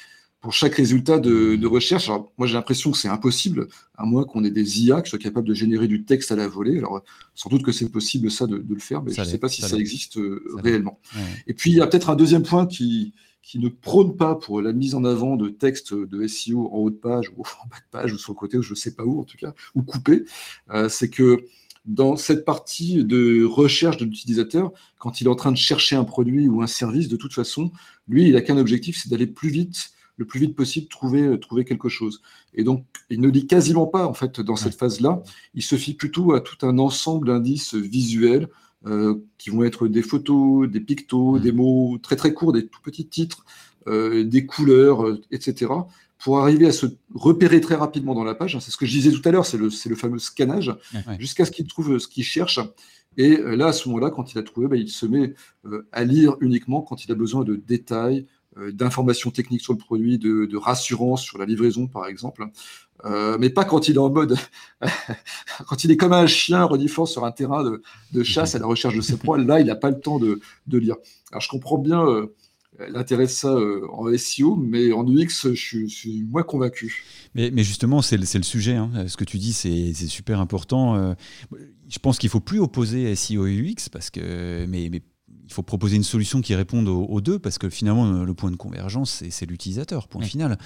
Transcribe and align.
pour 0.42 0.52
chaque 0.52 0.74
résultat 0.74 1.18
de, 1.18 1.66
recherche. 1.66 2.08
Alors, 2.08 2.32
moi, 2.36 2.46
j'ai 2.46 2.54
l'impression 2.54 2.90
que 2.90 2.98
c'est 2.98 3.08
impossible, 3.08 3.68
à 3.96 4.04
moins 4.04 4.24
qu'on 4.24 4.44
ait 4.44 4.50
des 4.50 4.82
IA 4.82 5.02
qui 5.02 5.11
soient 5.11 5.18
capables 5.18 5.46
de 5.46 5.54
générer 5.54 5.86
du 5.86 6.04
texte 6.04 6.32
à 6.32 6.36
la 6.36 6.48
volée. 6.48 6.78
Alors, 6.78 7.02
sans 7.34 7.50
doute 7.50 7.62
que 7.62 7.72
c'est 7.72 7.88
possible, 7.88 8.30
ça, 8.30 8.46
de, 8.46 8.64
le 8.66 8.78
faire, 8.78 9.02
mais 9.02 9.12
je 9.12 9.20
ne 9.20 9.26
sais 9.26 9.38
pas 9.38 9.48
si 9.48 9.62
ça, 9.62 9.76
existe 9.76 10.18
euh, 10.18 10.42
réellement. 10.62 10.98
Et 11.46 11.54
puis, 11.54 11.70
il 11.70 11.76
y 11.76 11.80
a 11.80 11.86
peut-être 11.86 12.08
un 12.08 12.16
deuxième 12.16 12.42
point 12.42 12.66
qui, 12.66 13.12
qui 13.43 13.59
ne 13.59 13.68
prône 13.68 14.16
pas 14.16 14.34
pour 14.34 14.61
la 14.61 14.72
mise 14.72 14.95
en 14.95 15.05
avant 15.05 15.36
de 15.36 15.49
textes 15.49 15.95
de 15.95 16.26
SEO 16.26 16.68
en 16.72 16.78
haut 16.78 16.91
de 16.91 16.97
page 16.97 17.30
ou 17.36 17.43
en 17.43 17.68
bas 17.68 17.76
de 17.76 17.91
page 17.91 18.12
ou 18.12 18.18
sur 18.18 18.32
le 18.32 18.38
côté 18.38 18.59
ou 18.59 18.62
je 18.62 18.72
ne 18.72 18.76
sais 18.76 18.95
pas 18.95 19.05
où 19.05 19.20
en 19.20 19.24
tout 19.24 19.38
cas, 19.38 19.55
ou 19.74 19.82
coupé, 19.82 20.24
euh, 20.70 20.88
c'est 20.88 21.11
que 21.11 21.45
dans 21.86 22.16
cette 22.16 22.45
partie 22.45 23.05
de 23.05 23.45
recherche 23.45 23.97
de 23.97 24.05
l'utilisateur, 24.05 24.72
quand 24.99 25.20
il 25.20 25.26
est 25.26 25.30
en 25.30 25.34
train 25.34 25.53
de 25.53 25.57
chercher 25.57 25.97
un 25.97 26.05
produit 26.05 26.47
ou 26.49 26.62
un 26.62 26.66
service, 26.66 27.09
de 27.09 27.16
toute 27.16 27.32
façon, 27.32 27.72
lui, 28.07 28.26
il 28.26 28.32
n'a 28.32 28.43
qu'un 28.43 28.59
objectif, 28.59 29.01
c'est 29.03 29.09
d'aller 29.09 29.26
plus 29.26 29.49
vite, 29.49 29.91
le 30.16 30.26
plus 30.26 30.41
vite 30.41 30.55
possible, 30.55 30.88
trouver, 30.88 31.41
trouver 31.41 31.64
quelque 31.64 31.88
chose. 31.88 32.20
Et 32.55 32.64
donc, 32.64 32.84
il 33.09 33.20
ne 33.20 33.28
lit 33.28 33.47
quasiment 33.47 33.86
pas, 33.86 34.07
en 34.07 34.12
fait, 34.12 34.41
dans 34.41 34.57
cette 34.57 34.74
phase-là. 34.74 35.22
Il 35.55 35.62
se 35.62 35.76
fie 35.76 35.95
plutôt 35.95 36.34
à 36.34 36.41
tout 36.41 36.66
un 36.66 36.78
ensemble 36.78 37.28
d'indices 37.28 37.74
visuels, 37.74 38.45
euh, 38.45 38.49
qui 39.37 39.51
vont 39.51 39.62
être 39.62 39.89
des 39.89 40.03
photos, 40.03 40.68
des 40.68 40.81
pictos, 40.81 41.33
mmh. 41.33 41.41
des 41.41 41.53
mots 41.53 41.99
très 42.03 42.16
très 42.16 42.33
courts, 42.33 42.53
des 42.53 42.66
tout 42.66 42.81
petits 42.83 43.07
titres, 43.07 43.45
euh, 43.87 44.24
des 44.24 44.45
couleurs, 44.45 45.07
euh, 45.07 45.22
etc., 45.31 45.72
pour 46.18 46.39
arriver 46.39 46.66
à 46.66 46.72
se 46.72 46.85
repérer 47.14 47.62
très 47.62 47.76
rapidement 47.76 48.14
dans 48.14 48.24
la 48.24 48.35
page. 48.35 48.59
C'est 48.61 48.70
ce 48.70 48.76
que 48.76 48.85
je 48.85 48.93
disais 48.93 49.11
tout 49.11 49.26
à 49.26 49.31
l'heure, 49.33 49.47
c'est 49.47 49.57
le, 49.57 49.70
le, 49.87 49.97
fameux 49.97 50.18
scannage, 50.18 50.76
jusqu'à 51.18 51.47
ce 51.47 51.51
qu'il 51.51 51.66
trouve 51.66 51.99
ce 51.99 52.07
qu'il 52.07 52.24
cherche. 52.24 52.61
Et 53.16 53.39
là, 53.39 53.68
à 53.68 53.72
ce 53.72 53.89
moment-là, 53.89 54.11
quand 54.11 54.35
il 54.35 54.39
a 54.39 54.43
trouvé, 54.43 54.68
bah, 54.68 54.76
il 54.76 54.91
se 54.91 55.07
met 55.07 55.33
à 55.93 56.05
lire 56.05 56.37
uniquement 56.43 56.83
quand 56.83 57.07
il 57.07 57.11
a 57.11 57.14
besoin 57.14 57.43
de 57.43 57.57
détails, 57.57 58.26
d'informations 58.70 59.31
techniques 59.31 59.62
sur 59.62 59.72
le 59.72 59.78
produit, 59.78 60.18
de, 60.18 60.45
de, 60.45 60.57
rassurance 60.59 61.22
sur 61.22 61.39
la 61.39 61.47
livraison, 61.47 61.87
par 61.87 62.07
exemple. 62.07 62.47
Euh, 63.05 63.38
mais 63.38 63.51
pas 63.51 63.64
quand 63.64 63.88
il 63.88 63.94
est 63.94 63.98
en 63.98 64.11
mode, 64.11 64.36
quand 65.66 65.84
il 65.84 65.90
est 65.90 65.96
comme 65.96 66.12
un 66.12 66.26
chien 66.26 66.64
reniflant 66.64 67.07
sur 67.07 67.24
un 67.24 67.32
terrain 67.32 67.64
de, 68.12 68.22
chasse 68.22 68.55
à 68.55 68.59
la 68.59 68.66
recherche 68.66 68.96
de 68.96 69.01
ses 69.01 69.16
proies. 69.16 69.38
Là, 69.38 69.61
il 69.61 69.66
n'a 69.66 69.76
pas 69.76 69.90
le 69.90 70.01
temps 70.01 70.18
de, 70.18 70.40
lire. 70.66 70.96
Alors, 71.30 71.40
je 71.40 71.48
comprends 71.48 71.78
bien 71.78 72.05
euh, 72.07 72.26
l'intérêt 72.90 73.24
de 73.24 73.30
ça 73.30 73.55
euh, 73.55 73.86
en 73.92 74.07
SEO, 74.16 74.57
mais 74.57 74.92
en 74.92 75.07
UX, 75.07 75.53
je, 75.55 75.86
suis 75.86 76.22
moins 76.24 76.42
convaincu. 76.42 77.05
Mais, 77.34 77.51
justement, 77.62 78.03
c'est 78.03 78.16
le, 78.16 78.42
sujet. 78.42 78.74
Hein. 78.74 78.90
Ce 79.07 79.16
que 79.16 79.24
tu 79.24 79.38
dis, 79.38 79.53
c'est 79.53 79.92
super 79.94 80.40
important. 80.40 81.14
je 81.88 81.98
pense 81.98 82.18
qu'il 82.18 82.28
faut 82.28 82.40
plus 82.40 82.61
opposer 82.61 83.14
SEO 83.14 83.46
et 83.46 83.57
UX 83.57 83.88
parce 83.90 84.11
que, 84.11 84.66
mais, 84.66 84.88
mais 84.90 85.03
il 85.51 85.53
faut 85.53 85.64
proposer 85.64 85.96
une 85.96 86.05
solution 86.05 86.40
qui 86.42 86.55
réponde 86.55 86.86
aux, 86.86 87.20
deux, 87.20 87.40
parce 87.40 87.59
que 87.59 87.68
finalement, 87.68 88.22
le 88.22 88.34
point 88.34 88.53
de 88.53 88.57
convergence, 88.57 89.24
c'est 89.30 89.46
l'utilisateur, 89.46 90.07
point 90.07 90.22
final. 90.22 90.57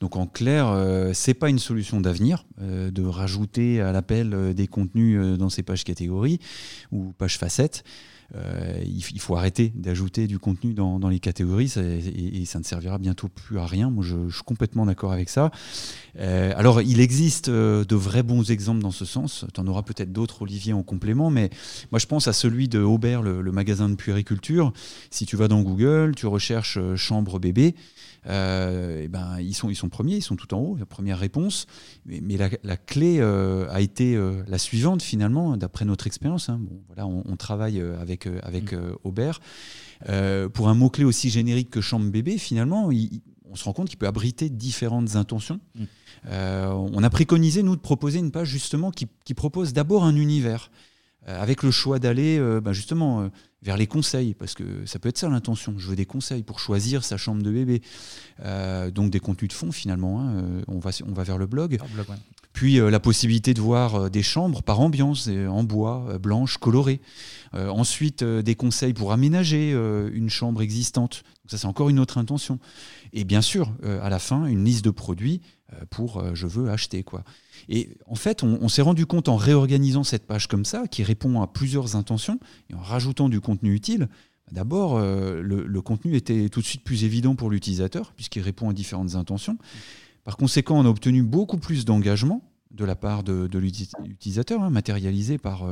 Donc 0.00 0.16
en 0.16 0.26
clair, 0.26 0.68
euh, 0.68 1.12
c'est 1.14 1.32
pas 1.32 1.48
une 1.48 1.58
solution 1.58 1.98
d'avenir 1.98 2.44
euh, 2.60 2.90
de 2.90 3.02
rajouter 3.02 3.80
à 3.80 3.90
l'appel 3.90 4.34
euh, 4.34 4.52
des 4.52 4.66
contenus 4.66 5.38
dans 5.38 5.48
ces 5.48 5.62
pages 5.62 5.82
catégories 5.82 6.40
ou 6.92 7.14
pages 7.16 7.38
facettes. 7.38 7.84
Euh, 8.34 8.82
il, 8.84 9.20
faut 9.20 9.36
arrêter 9.36 9.72
d'ajouter 9.74 10.26
du 10.26 10.38
contenu 10.38 10.74
dans, 10.74 11.08
les 11.08 11.20
catégories 11.20 11.72
et, 11.76 12.44
ça 12.44 12.58
ne 12.58 12.64
servira 12.64 12.98
bientôt 12.98 13.28
plus 13.28 13.58
à 13.58 13.66
rien. 13.66 13.90
Moi, 13.90 14.04
je, 14.04 14.30
suis 14.30 14.42
complètement 14.42 14.86
d'accord 14.86 15.12
avec 15.12 15.28
ça. 15.28 15.50
Euh, 16.18 16.52
alors, 16.56 16.82
il 16.82 17.00
existe 17.00 17.48
euh, 17.48 17.84
de 17.84 17.94
vrais 17.94 18.22
bons 18.22 18.50
exemples 18.50 18.82
dans 18.82 18.90
ce 18.90 19.04
sens. 19.04 19.44
Tu 19.52 19.60
en 19.60 19.66
auras 19.66 19.82
peut-être 19.82 20.12
d'autres, 20.12 20.42
Olivier, 20.42 20.72
en 20.72 20.82
complément, 20.82 21.30
mais 21.30 21.50
moi, 21.92 21.98
je 21.98 22.06
pense 22.06 22.28
à 22.28 22.32
celui 22.32 22.68
de 22.68 22.80
Aubert, 22.80 23.22
le, 23.22 23.40
le 23.40 23.52
magasin 23.52 23.88
de 23.88 23.94
puériculture. 23.94 24.72
Si 25.10 25.26
tu 25.26 25.36
vas 25.36 25.48
dans 25.48 25.62
Google, 25.62 26.14
tu 26.16 26.26
recherches 26.26 26.78
chambre 26.96 27.38
bébé. 27.38 27.74
Euh, 28.26 29.02
et 29.02 29.08
ben, 29.08 29.38
ils, 29.40 29.54
sont, 29.54 29.70
ils 29.70 29.74
sont 29.74 29.88
premiers, 29.88 30.16
ils 30.16 30.22
sont 30.22 30.36
tout 30.36 30.52
en 30.54 30.58
haut, 30.58 30.76
la 30.76 30.86
première 30.86 31.18
réponse. 31.18 31.66
Mais, 32.06 32.36
la, 32.62 32.76
clé 32.76 33.18
euh, 33.20 33.66
a 33.70 33.80
été 33.80 34.14
euh, 34.16 34.42
la 34.48 34.58
suivante, 34.58 35.02
finalement, 35.02 35.56
d'après 35.56 35.84
notre 35.84 36.06
expérience. 36.06 36.48
Hein. 36.48 36.58
Bon, 36.60 36.80
voilà, 36.86 37.06
on, 37.06 37.36
travaille 37.36 37.80
avec, 38.00 38.28
avec 38.42 38.72
mmh. 38.72 38.96
Aubert. 39.04 39.40
pour 40.52 40.68
un 40.68 40.74
mot-clé 40.74 41.04
aussi 41.04 41.30
générique 41.30 41.70
que 41.70 41.80
chambre 41.80 42.10
bébé, 42.10 42.38
finalement, 42.38 42.90
on 43.50 43.56
se 43.56 43.64
rend 43.64 43.72
compte 43.72 43.88
qu'il 43.88 43.98
peut 43.98 44.06
abriter 44.06 44.48
différentes 44.48 45.16
intentions. 45.16 45.60
Mmh. 45.74 45.84
on 46.30 47.02
a 47.02 47.10
préconisé, 47.10 47.62
nous, 47.62 47.76
de 47.76 47.80
proposer 47.80 48.18
une 48.18 48.30
page 48.30 48.48
justement 48.48 48.90
qui, 48.90 49.06
qui 49.24 49.34
propose 49.34 49.72
d'abord 49.72 50.04
un 50.04 50.16
univers, 50.16 50.70
avec 51.26 51.62
le 51.62 51.70
choix 51.70 51.98
d'aller 51.98 52.38
ben, 52.60 52.72
justement 52.72 53.30
vers 53.64 53.76
les 53.78 53.86
conseils, 53.86 54.34
parce 54.34 54.54
que 54.54 54.84
ça 54.84 54.98
peut 54.98 55.08
être 55.08 55.18
ça 55.18 55.28
l'intention. 55.28 55.74
Je 55.78 55.88
veux 55.88 55.96
des 55.96 56.04
conseils 56.04 56.42
pour 56.42 56.60
choisir 56.60 57.02
sa 57.02 57.16
chambre 57.16 57.42
de 57.42 57.50
bébé. 57.50 57.80
Euh, 58.44 58.90
donc 58.90 59.10
des 59.10 59.20
contenus 59.20 59.48
de 59.48 59.54
fond 59.54 59.72
finalement. 59.72 60.20
Hein. 60.20 60.36
Euh, 60.36 60.62
on, 60.68 60.78
va, 60.78 60.90
on 61.08 61.12
va 61.12 61.22
vers 61.22 61.38
le 61.38 61.46
blog. 61.46 61.78
Puis 62.52 62.78
euh, 62.78 62.90
la 62.90 63.00
possibilité 63.00 63.54
de 63.54 63.60
voir 63.60 64.10
des 64.10 64.22
chambres 64.22 64.62
par 64.62 64.80
ambiance, 64.80 65.28
en 65.28 65.64
bois, 65.64 66.18
blanche, 66.18 66.58
colorée. 66.58 67.00
ensuite, 67.54 68.22
des 68.22 68.54
conseils 68.54 68.92
pour 68.92 69.12
aménager 69.12 69.70
une 69.70 70.28
chambre 70.28 70.60
existante. 70.60 71.22
Donc 71.42 71.50
ça, 71.50 71.58
c'est 71.58 71.66
encore 71.66 71.88
une 71.88 71.98
autre 71.98 72.18
intention. 72.18 72.58
Et 73.14 73.24
bien 73.24 73.40
sûr, 73.40 73.72
à 73.82 74.10
la 74.10 74.18
fin, 74.18 74.44
une 74.44 74.64
liste 74.64 74.84
de 74.84 74.90
produits 74.90 75.40
pour 75.88 76.22
je 76.34 76.46
veux 76.46 76.70
acheter. 76.70 77.02
quoi. 77.02 77.24
Et 77.68 77.96
en 78.06 78.14
fait, 78.14 78.42
on, 78.42 78.68
s'est 78.68 78.82
rendu 78.82 79.06
compte 79.06 79.28
en 79.28 79.36
réorganisant 79.36 80.04
cette 80.04 80.26
page 80.26 80.48
comme 80.48 80.64
ça, 80.64 80.86
qui 80.86 81.02
répond 81.02 81.40
à 81.40 81.46
plusieurs 81.46 81.96
intentions, 81.96 82.38
et 82.70 82.74
en 82.74 82.80
rajoutant 82.80 83.28
du 83.28 83.40
contenu 83.40 83.74
utile, 83.74 84.08
D'abord, 84.52 85.00
le, 85.00 85.80
contenu 85.80 86.16
était 86.16 86.50
tout 86.50 86.60
de 86.60 86.66
suite 86.66 86.84
plus 86.84 87.04
évident 87.04 87.34
pour 87.34 87.50
l'utilisateur, 87.50 88.12
puisqu'il 88.12 88.42
répond 88.42 88.68
à 88.68 88.74
différentes 88.74 89.14
intentions. 89.14 89.56
Par 90.22 90.36
conséquent, 90.36 90.78
on 90.78 90.84
a 90.84 90.88
obtenu 90.88 91.22
beaucoup 91.22 91.56
plus 91.56 91.86
d'engagement 91.86 92.42
de 92.70 92.84
la 92.84 92.94
part 92.94 93.22
de, 93.22 93.58
l'utilisateur, 93.58 94.62
hein, 94.62 94.68
matérialisé 94.68 95.38
par 95.38 95.66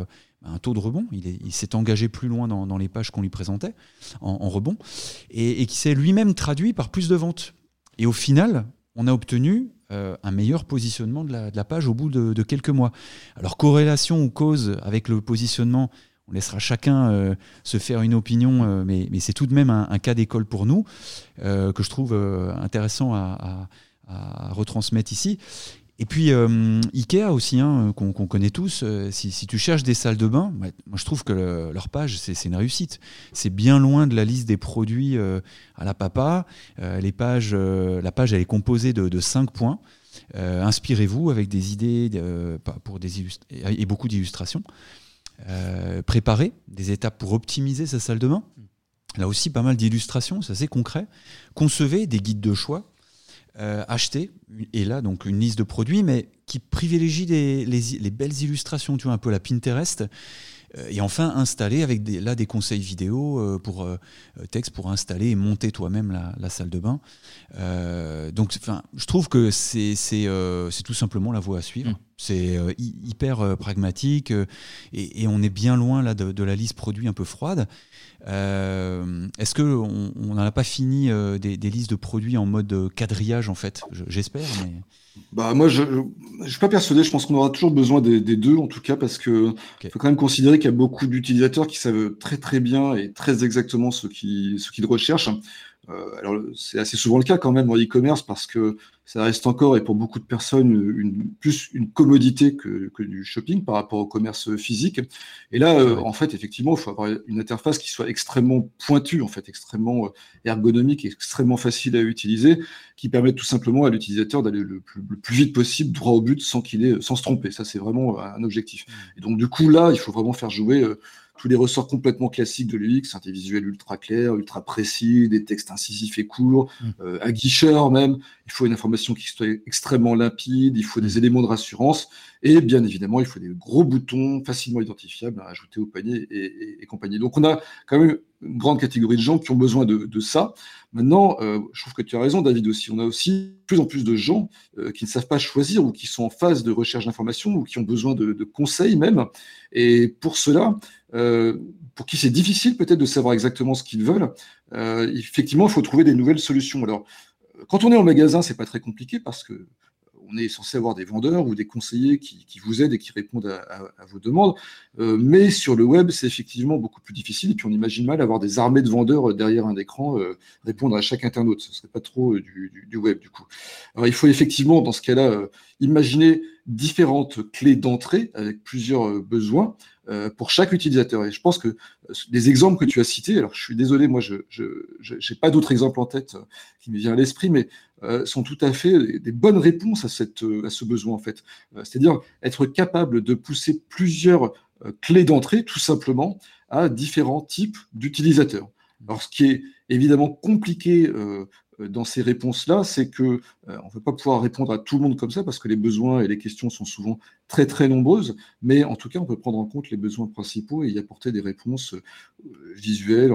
un 0.44 0.58
taux 0.58 0.74
de 0.74 0.78
rebond. 0.78 1.06
Il 1.12 1.52
s'est 1.52 1.74
engagé 1.74 2.08
plus 2.08 2.28
loin 2.28 2.48
dans, 2.48 2.78
les 2.78 2.88
pages 2.88 3.10
qu'on 3.10 3.22
lui 3.22 3.30
présentait 3.30 3.74
en, 4.20 4.48
rebond, 4.48 4.76
et, 5.30 5.66
qui 5.66 5.76
s'est 5.76 5.94
lui-même 5.94 6.34
traduit 6.34 6.72
par 6.72 6.88
plus 6.88 7.08
de 7.08 7.16
ventes. 7.16 7.54
Et 7.98 8.06
au 8.06 8.12
final, 8.12 8.66
on 8.94 9.06
a 9.06 9.12
obtenu 9.12 9.70
euh, 9.92 10.16
un 10.22 10.30
meilleur 10.30 10.64
positionnement 10.64 11.22
de 11.22 11.32
la, 11.32 11.64
page 11.64 11.86
au 11.86 11.92
bout 11.92 12.08
de, 12.08 12.42
quelques 12.42 12.70
mois. 12.70 12.92
Alors 13.36 13.56
corrélation 13.56 14.22
ou 14.22 14.30
cause 14.30 14.76
avec 14.82 15.08
le 15.08 15.20
positionnement, 15.20 15.90
on 16.28 16.32
laissera 16.32 16.58
chacun 16.58 17.10
euh, 17.10 17.34
se 17.62 17.78
faire 17.78 18.00
une 18.00 18.14
opinion, 18.14 18.64
euh, 18.64 18.84
mais, 18.84 19.08
c'est 19.20 19.34
tout 19.34 19.46
de 19.46 19.54
même 19.54 19.70
un, 19.70 19.98
cas 19.98 20.14
d'école 20.14 20.46
pour 20.46 20.66
nous 20.66 20.84
que 21.38 21.82
je 21.82 21.90
trouve 21.90 22.14
intéressant 22.14 23.14
à, 23.14 23.68
retransmettre 24.50 25.12
ici. 25.12 25.38
Et 25.98 26.06
puis 26.06 26.32
euh, 26.32 26.80
Ikea 26.94 27.30
aussi, 27.30 27.60
hein, 27.60 27.92
qu'on 27.94 28.12
connaît 28.12 28.50
tous, 28.50 28.82
euh, 28.82 29.10
si, 29.10 29.46
tu 29.46 29.58
cherches 29.58 29.82
des 29.82 29.94
salles 29.94 30.16
de 30.16 30.26
bain, 30.26 30.52
moi 30.58 30.70
je 30.96 31.04
trouve 31.04 31.22
que 31.22 31.70
leur 31.72 31.88
page, 31.88 32.18
c'est 32.18 32.44
une 32.44 32.56
réussite. 32.56 32.98
C'est 33.32 33.50
bien 33.50 33.78
loin 33.78 34.06
de 34.06 34.16
la 34.16 34.24
liste 34.24 34.48
des 34.48 34.56
produits 34.56 35.16
euh, 35.16 35.40
à 35.76 35.84
la 35.84 35.94
papa. 35.94 36.46
les 36.78 37.12
pages, 37.12 37.54
la 37.54 38.12
page, 38.12 38.32
elle 38.32 38.40
est 38.40 38.46
composée 38.46 38.92
de, 38.92 39.08
de 39.08 39.20
5 39.20 39.52
points. 39.52 39.78
Inspirez-vous 40.34 41.30
avec 41.30 41.48
des 41.48 41.72
idées 41.72 42.10
pour 42.84 42.98
des 42.98 43.26
et 43.50 43.86
beaucoup 43.86 44.08
d'illustrations. 44.08 44.62
préparez 46.06 46.52
des 46.68 46.90
étapes 46.90 47.18
pour 47.18 47.32
optimiser 47.32 47.86
sa 47.86 48.00
salle 48.00 48.18
de 48.18 48.28
bain. 48.28 48.42
Là 49.18 49.28
aussi, 49.28 49.50
pas 49.50 49.62
mal 49.62 49.76
d'illustrations, 49.76 50.40
c'est 50.40 50.52
assez 50.52 50.68
concret. 50.68 51.06
Concevez 51.54 52.06
des 52.06 52.18
guides 52.18 52.40
de 52.40 52.54
choix 52.54 52.91
euh, 53.58 53.84
acheter, 53.86 54.30
et 54.72 54.86
là 54.86 55.02
donc 55.02 55.26
une 55.26 55.38
liste 55.38 55.58
de 55.58 55.62
produits, 55.62 56.02
mais 56.02 56.30
qui 56.46 56.58
privilégie 56.58 57.26
les, 57.26 58.10
belles 58.10 58.42
illustrations, 58.42 58.96
tu 58.96 59.04
vois, 59.04 59.12
un 59.12 59.18
peu 59.18 59.30
la 59.30 59.40
Pinterest. 59.40 60.04
Euh, 60.78 60.88
et 60.90 61.02
enfin, 61.02 61.34
installer 61.36 61.82
avec 61.82 62.02
des, 62.02 62.18
là 62.18 62.34
des 62.34 62.46
conseils 62.46 62.80
vidéo 62.80 63.38
euh, 63.38 63.58
pour 63.58 63.86
texte 64.50 64.72
pour 64.72 64.90
installer 64.90 65.28
et 65.30 65.34
monter 65.34 65.70
toi-même 65.70 66.18
la, 66.38 66.48
salle 66.48 66.70
de 66.70 66.78
bain. 66.78 67.00
donc, 68.32 68.56
enfin, 68.56 68.82
je 68.96 69.04
trouve 69.04 69.28
que 69.28 69.50
c'est 69.50 69.94
c'est 69.96 70.82
tout 70.82 70.94
simplement 70.94 71.30
la 71.30 71.40
voie 71.40 71.58
à 71.58 71.62
suivre. 71.62 71.90
Mm. 71.90 71.96
C'est 72.22 72.56
hyper 72.78 73.56
pragmatique 73.58 74.32
et, 74.92 75.26
on 75.26 75.42
est 75.42 75.50
bien 75.50 75.76
loin 75.76 76.02
là 76.02 76.14
de, 76.14 76.30
de 76.30 76.44
la 76.44 76.54
liste 76.54 76.74
produit 76.74 77.08
un 77.08 77.12
peu 77.12 77.24
froide. 77.24 77.66
Euh, 78.28 79.28
est-ce 79.38 79.54
qu'on 79.54 80.12
n'en 80.16 80.38
a 80.38 80.52
pas 80.52 80.62
fini 80.62 81.10
euh, 81.10 81.38
des, 81.38 81.56
listes 81.56 81.90
de 81.90 81.96
produits 81.96 82.36
en 82.36 82.46
mode 82.46 82.90
quadrillage 82.94 83.48
en 83.48 83.54
fait? 83.54 83.82
J'espère. 84.06 84.46
Mais... 84.62 84.72
Bah 85.32 85.52
moi 85.54 85.68
je 85.68 85.82
ne 85.82 86.48
suis 86.48 86.60
pas 86.60 86.68
persuadé. 86.68 87.04
Je 87.04 87.10
pense 87.10 87.26
qu'on 87.26 87.34
aura 87.34 87.50
toujours 87.50 87.70
besoin 87.70 88.00
des, 88.00 88.20
deux 88.20 88.56
en 88.56 88.66
tout 88.66 88.80
cas 88.80 88.96
parce 88.96 89.18
que 89.18 89.54
faut 89.90 89.98
quand 89.98 90.08
même 90.08 90.16
considérer 90.16 90.58
qu'il 90.58 90.70
y 90.70 90.74
a 90.74 90.76
beaucoup 90.76 91.06
d'utilisateurs 91.06 91.66
qui 91.66 91.78
savent 91.78 92.14
très 92.18 92.36
très 92.36 92.60
bien 92.60 92.94
et 92.94 93.12
très 93.12 93.44
exactement 93.44 93.90
ce 93.90 94.06
qu'ils 94.06 94.60
ce 94.60 94.70
qu'ils 94.70 94.86
recherchent. 94.86 95.30
Euh, 95.88 96.16
alors 96.16 96.40
c'est 96.54 96.78
assez 96.78 96.96
souvent 96.96 97.18
le 97.18 97.24
cas 97.24 97.38
quand 97.38 97.50
même 97.50 97.68
en 97.68 97.76
e-commerce 97.76 98.22
parce 98.22 98.46
que 98.46 98.76
ça 99.04 99.24
reste 99.24 99.48
encore, 99.48 99.76
et 99.76 99.82
pour 99.82 99.96
beaucoup 99.96 100.20
de 100.20 100.24
personnes, 100.24 100.70
une, 100.96 101.28
plus 101.40 101.70
une 101.72 101.90
commodité 101.90 102.54
que, 102.54 102.88
que, 102.94 103.02
du 103.02 103.24
shopping 103.24 103.64
par 103.64 103.74
rapport 103.74 103.98
au 103.98 104.06
commerce 104.06 104.54
physique. 104.56 105.00
Et 105.50 105.58
là, 105.58 105.74
euh, 105.80 105.96
en 105.96 106.12
fait, 106.12 106.34
effectivement, 106.34 106.76
il 106.76 106.80
faut 106.80 106.90
avoir 106.90 107.10
une 107.26 107.40
interface 107.40 107.78
qui 107.78 107.90
soit 107.90 108.08
extrêmement 108.08 108.70
pointue, 108.86 109.20
en 109.20 109.26
fait, 109.26 109.48
extrêmement 109.48 110.06
euh, 110.06 110.10
ergonomique, 110.44 111.04
extrêmement 111.04 111.56
facile 111.56 111.96
à 111.96 112.00
utiliser, 112.00 112.60
qui 112.96 113.08
permet 113.08 113.32
tout 113.32 113.44
simplement 113.44 113.84
à 113.86 113.90
l'utilisateur 113.90 114.44
d'aller 114.44 114.60
le, 114.60 114.82
le 114.94 115.16
plus, 115.16 115.34
vite 115.34 115.52
possible 115.52 115.90
droit 115.90 116.12
au 116.12 116.20
but 116.22 116.40
sans 116.40 116.62
qu'il 116.62 116.84
ait, 116.84 117.00
sans 117.00 117.16
se 117.16 117.22
tromper. 117.22 117.50
Ça, 117.50 117.64
c'est 117.64 117.80
vraiment 117.80 118.20
un 118.20 118.44
objectif. 118.44 118.86
Mmh. 118.86 119.18
Et 119.18 119.20
donc, 119.20 119.36
du 119.36 119.48
coup, 119.48 119.68
là, 119.68 119.90
il 119.92 119.98
faut 119.98 120.12
vraiment 120.12 120.32
faire 120.32 120.50
jouer 120.50 120.86
tous 121.38 121.48
les 121.48 121.56
ressorts 121.56 121.88
complètement 121.88 122.28
classiques 122.28 122.68
de 122.68 122.76
l'UX, 122.76 123.18
des 123.24 123.32
visuels 123.32 123.66
ultra 123.66 123.96
clairs, 123.96 124.34
ultra 124.34 124.64
précis, 124.64 125.28
des 125.28 125.44
textes 125.44 125.70
incisifs 125.70 126.18
et 126.18 126.26
courts, 126.26 126.70
mmh. 126.80 126.90
euh, 127.00 127.18
à 127.22 127.32
guicheur 127.32 127.90
même. 127.90 128.18
Il 128.46 128.52
faut 128.52 128.66
une 128.66 128.72
information 128.72 129.14
qui 129.14 129.26
soit 129.26 129.46
extrêmement 129.66 130.14
limpide, 130.14 130.76
il 130.76 130.84
faut 130.84 131.00
des 131.00 131.14
mmh. 131.14 131.18
éléments 131.18 131.42
de 131.42 131.46
rassurance, 131.46 132.08
et 132.42 132.60
bien 132.60 132.84
évidemment, 132.84 133.20
il 133.20 133.26
faut 133.26 133.40
des 133.40 133.48
gros 133.48 133.84
boutons 133.84 134.44
facilement 134.44 134.80
identifiables 134.80 135.40
à 135.40 135.48
ajouter 135.48 135.80
au 135.80 135.86
panier 135.86 136.26
et, 136.30 136.86
compagnie. 136.86 137.18
Donc 137.18 137.38
on 137.38 137.44
a 137.44 137.60
quand 137.86 137.98
même 137.98 138.18
une 138.42 138.58
grande 138.58 138.80
catégorie 138.80 139.16
de 139.16 139.22
gens 139.22 139.38
qui 139.38 139.50
ont 139.50 139.56
besoin 139.56 139.84
de, 139.84 140.20
ça. 140.20 140.54
Maintenant, 140.92 141.36
euh, 141.40 141.60
je 141.72 141.82
trouve 141.82 141.94
que 141.94 142.02
tu 142.02 142.16
as 142.16 142.20
raison, 142.20 142.42
David, 142.42 142.66
aussi. 142.66 142.90
On 142.90 142.98
a 142.98 143.04
aussi 143.04 143.30
de 143.30 143.54
plus 143.66 143.80
en 143.80 143.86
plus 143.86 144.04
de 144.04 144.14
gens 144.14 144.50
euh, 144.78 144.92
qui 144.92 145.04
ne 145.04 145.08
savent 145.08 145.26
pas 145.26 145.38
choisir 145.38 145.84
ou 145.84 145.92
qui 145.92 146.06
sont 146.06 146.24
en 146.24 146.30
phase 146.30 146.62
de 146.62 146.70
recherche 146.70 147.06
d'informations 147.06 147.54
ou 147.54 147.64
qui 147.64 147.78
ont 147.78 147.82
besoin 147.82 148.14
de, 148.14 148.44
conseils 148.44 148.96
même. 148.96 149.24
Et 149.72 150.08
pour 150.08 150.36
cela, 150.36 150.76
euh, 151.14 151.58
pour 151.94 152.06
qui 152.06 152.16
c'est 152.16 152.30
difficile 152.30 152.76
peut-être 152.76 152.98
de 152.98 153.06
savoir 153.06 153.34
exactement 153.34 153.74
ce 153.74 153.84
qu'ils 153.84 154.04
veulent, 154.04 154.32
effectivement, 154.72 155.68
il 155.68 155.72
faut 155.72 155.82
trouver 155.82 156.04
des 156.04 156.14
nouvelles 156.14 156.38
solutions. 156.38 156.82
Alors, 156.84 157.04
quand 157.68 157.84
on 157.84 157.92
est 157.92 157.96
en 157.96 158.02
magasin, 158.02 158.42
c'est 158.42 158.56
pas 158.56 158.66
très 158.66 158.80
compliqué 158.80 159.20
parce 159.20 159.44
que 159.44 159.66
on 160.32 160.38
est 160.38 160.48
censé 160.48 160.76
avoir 160.76 160.94
des 160.94 161.04
vendeurs 161.04 161.46
ou 161.46 161.54
des 161.54 161.66
conseillers 161.66 162.18
qui, 162.18 162.46
vous 162.64 162.82
aident 162.82 162.94
et 162.94 162.98
qui 162.98 163.12
répondent 163.12 163.46
à, 163.46 164.06
vos 164.06 164.18
demandes. 164.18 164.54
Euh, 164.98 165.16
mais 165.16 165.50
sur 165.50 165.76
le 165.76 165.84
web, 165.84 166.10
c'est 166.10 166.26
effectivement 166.26 166.76
beaucoup 166.76 167.00
plus 167.00 167.14
difficile. 167.14 167.52
Et 167.52 167.54
puis 167.54 167.66
on 167.66 167.70
imagine 167.70 168.06
mal 168.06 168.20
avoir 168.20 168.38
des 168.38 168.58
armées 168.58 168.82
de 168.82 168.88
vendeurs 168.88 169.34
derrière 169.34 169.66
un 169.66 169.76
écran 169.76 170.18
euh, 170.18 170.38
répondre 170.64 170.96
à 170.96 171.00
chaque 171.00 171.24
internaute. 171.24 171.60
Ce 171.60 171.70
ne 171.70 171.74
serait 171.74 171.88
pas 171.88 172.00
trop 172.00 172.34
euh, 172.34 172.40
du, 172.40 172.96
web 172.96 173.18
du 173.18 173.30
coup. 173.30 173.44
Alors 173.94 174.06
il 174.06 174.12
faut 174.12 174.26
effectivement, 174.26 174.80
dans 174.80 174.92
ce 174.92 175.02
cas-là, 175.02 175.48
imaginer 175.80 176.42
différentes 176.66 177.50
clés 177.50 177.76
d'entrée 177.76 178.30
avec 178.34 178.62
plusieurs 178.62 179.20
besoins 179.22 179.76
pour 180.36 180.50
chaque 180.50 180.72
utilisateur. 180.72 181.24
Et 181.24 181.32
je 181.32 181.40
pense 181.40 181.58
que 181.58 181.76
les 182.30 182.48
exemples 182.48 182.84
que 182.84 182.90
tu 182.90 183.00
as 183.00 183.04
cités, 183.04 183.38
alors 183.38 183.54
je 183.54 183.62
suis 183.62 183.76
désolé, 183.76 184.08
moi 184.08 184.20
je 184.20 184.34
n'ai 185.10 185.36
pas 185.40 185.50
d'autres 185.50 185.72
exemples 185.72 186.00
en 186.00 186.06
tête 186.06 186.36
qui 186.80 186.90
me 186.90 186.98
viennent 186.98 187.14
à 187.14 187.16
l'esprit, 187.16 187.50
mais 187.50 187.68
euh, 188.04 188.26
sont 188.26 188.42
tout 188.42 188.58
à 188.60 188.72
fait 188.72 189.20
des 189.20 189.30
bonnes 189.30 189.58
réponses 189.58 190.04
à, 190.04 190.08
cette, 190.08 190.44
à 190.64 190.70
ce 190.70 190.84
besoin 190.84 191.14
en 191.14 191.18
fait. 191.18 191.44
Euh, 191.76 191.84
c'est-à-dire 191.84 192.18
être 192.42 192.66
capable 192.66 193.22
de 193.22 193.34
pousser 193.34 193.80
plusieurs 193.88 194.52
euh, 194.84 194.92
clés 195.00 195.22
d'entrée 195.22 195.64
tout 195.64 195.78
simplement 195.78 196.40
à 196.68 196.88
différents 196.88 197.42
types 197.42 197.76
d'utilisateurs. 197.92 198.68
Alors 199.06 199.22
ce 199.22 199.28
qui 199.28 199.44
est 199.44 199.62
évidemment 199.88 200.30
compliqué 200.30 201.10
dans 201.88 202.04
ces 202.04 202.22
réponses-là, 202.22 202.84
c'est 202.84 203.10
que 203.10 203.40
on 203.66 203.86
ne 203.86 203.90
peut 203.92 204.00
pas 204.00 204.12
pouvoir 204.12 204.42
répondre 204.42 204.72
à 204.72 204.78
tout 204.78 204.96
le 204.96 205.02
monde 205.02 205.18
comme 205.18 205.30
ça 205.30 205.44
parce 205.44 205.58
que 205.58 205.68
les 205.68 205.76
besoins 205.76 206.20
et 206.20 206.28
les 206.28 206.38
questions 206.38 206.70
sont 206.70 206.84
souvent 206.84 207.18
très 207.48 207.66
très 207.66 207.88
nombreuses, 207.88 208.36
mais 208.62 208.84
en 208.84 208.96
tout 208.96 209.08
cas 209.08 209.18
on 209.18 209.24
peut 209.24 209.38
prendre 209.38 209.58
en 209.58 209.66
compte 209.66 209.90
les 209.90 209.96
besoins 209.96 210.26
principaux 210.26 210.84
et 210.84 210.90
y 210.90 210.98
apporter 210.98 211.32
des 211.32 211.40
réponses 211.40 211.94
visuelles 212.74 213.32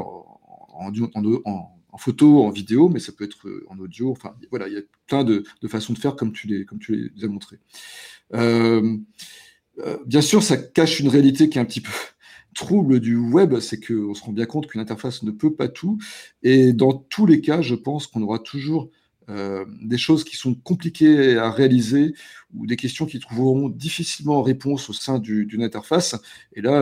en, 0.78 1.98
photo, 1.98 2.44
en 2.44 2.50
vidéo, 2.50 2.90
mais 2.90 3.00
ça 3.00 3.12
peut 3.12 3.24
être 3.24 3.48
euh, 3.48 3.66
en 3.70 3.80
audio. 3.80 4.12
Enfin, 4.12 4.36
voilà, 4.50 4.68
il 4.68 4.74
y 4.74 4.78
a 4.78 4.82
plein 5.08 5.24
de, 5.24 5.44
façons 5.68 5.94
de 5.94 5.98
faire 5.98 6.16
comme 6.16 6.32
tu 6.32 6.48
les, 6.48 6.66
comme 6.66 6.80
tu 6.80 7.12
les 7.16 7.26
as 7.26 7.28
montré. 7.28 7.58
Euh, 8.34 8.98
euh, 9.80 9.98
bien 10.06 10.22
sûr, 10.22 10.44
ça 10.44 10.58
cache 10.58 11.00
une 11.00 11.10
réalité 11.10 11.50
qui 11.50 11.58
est 11.58 11.62
un 11.62 11.66
petit 11.66 11.82
peu 11.82 11.92
trouble 12.58 13.00
du 13.00 13.16
web, 13.16 13.60
c'est 13.60 13.80
qu'on 13.80 14.14
se 14.14 14.24
rend 14.24 14.34
bien 14.34 14.46
compte 14.46 14.68
qu'une 14.68 14.82
interface 14.82 15.24
ne 15.24 15.32
peut 15.32 15.54
pas 15.54 15.68
tout. 15.68 15.98
Et 16.44 16.74
dans 16.74 16.94
tous 16.94 17.26
les 17.26 17.40
cas, 17.42 17.62
je 17.62 17.76
pense 17.76 18.08
qu'on 18.08 18.22
aura 18.22 18.40
toujours 18.40 18.90
des 19.82 19.98
choses 19.98 20.24
qui 20.24 20.38
sont 20.38 20.56
compliquées 20.56 21.38
à 21.38 21.52
réaliser 21.52 22.14
ou 22.54 22.66
des 22.66 22.78
questions 22.78 23.06
qui 23.06 23.20
trouveront 23.20 23.68
difficilement 23.68 24.42
réponse 24.42 24.90
au 24.90 24.94
sein 24.94 25.20
d'une 25.20 25.64
interface. 25.64 26.16
Et 26.54 26.62
là, 26.62 26.82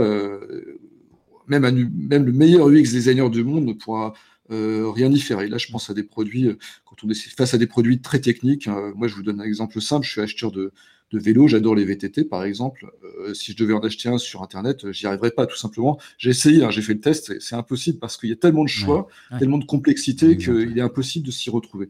même, 1.47 1.91
même 1.95 2.25
le 2.25 2.31
meilleur 2.31 2.69
UX 2.69 2.83
designer 2.83 3.29
du 3.29 3.43
monde 3.43 3.65
ne 3.65 3.73
pourra 3.73 4.13
euh, 4.51 4.91
rien 4.91 5.11
y 5.11 5.19
faire. 5.19 5.41
Et 5.41 5.47
là, 5.47 5.57
je 5.57 5.71
pense 5.71 5.89
à 5.89 5.93
des 5.93 6.03
produits, 6.03 6.47
euh, 6.47 6.57
quand 6.85 7.03
on 7.03 7.09
est 7.09 7.19
face 7.35 7.53
à 7.53 7.57
des 7.57 7.67
produits 7.67 7.99
très 7.99 8.19
techniques, 8.19 8.67
hein, 8.67 8.93
moi 8.95 9.07
je 9.07 9.15
vous 9.15 9.23
donne 9.23 9.41
un 9.41 9.43
exemple 9.43 9.81
simple, 9.81 10.05
je 10.05 10.11
suis 10.11 10.21
acheteur 10.21 10.51
de, 10.51 10.71
de 11.15 11.23
vélos, 11.23 11.47
j'adore 11.47 11.75
les 11.75 11.85
VTT 11.85 12.25
par 12.25 12.43
exemple. 12.43 12.91
Euh, 13.03 13.33
si 13.33 13.51
je 13.51 13.57
devais 13.57 13.73
en 13.73 13.79
acheter 13.79 14.09
un 14.09 14.17
sur 14.17 14.43
Internet, 14.43 14.91
j'y 14.91 15.07
arriverais 15.07 15.31
pas 15.31 15.45
tout 15.45 15.57
simplement. 15.57 15.99
J'ai 16.17 16.29
essayé, 16.29 16.63
hein, 16.63 16.69
j'ai 16.69 16.81
fait 16.81 16.93
le 16.93 16.99
test, 16.99 17.39
c'est 17.39 17.55
impossible 17.55 17.99
parce 17.99 18.17
qu'il 18.17 18.29
y 18.29 18.33
a 18.33 18.37
tellement 18.37 18.63
de 18.63 18.69
choix, 18.69 19.07
tellement 19.39 19.57
de 19.57 19.65
complexité 19.65 20.37
qu'il 20.37 20.77
est 20.77 20.81
impossible 20.81 21.25
de 21.25 21.31
s'y 21.31 21.49
retrouver. 21.49 21.89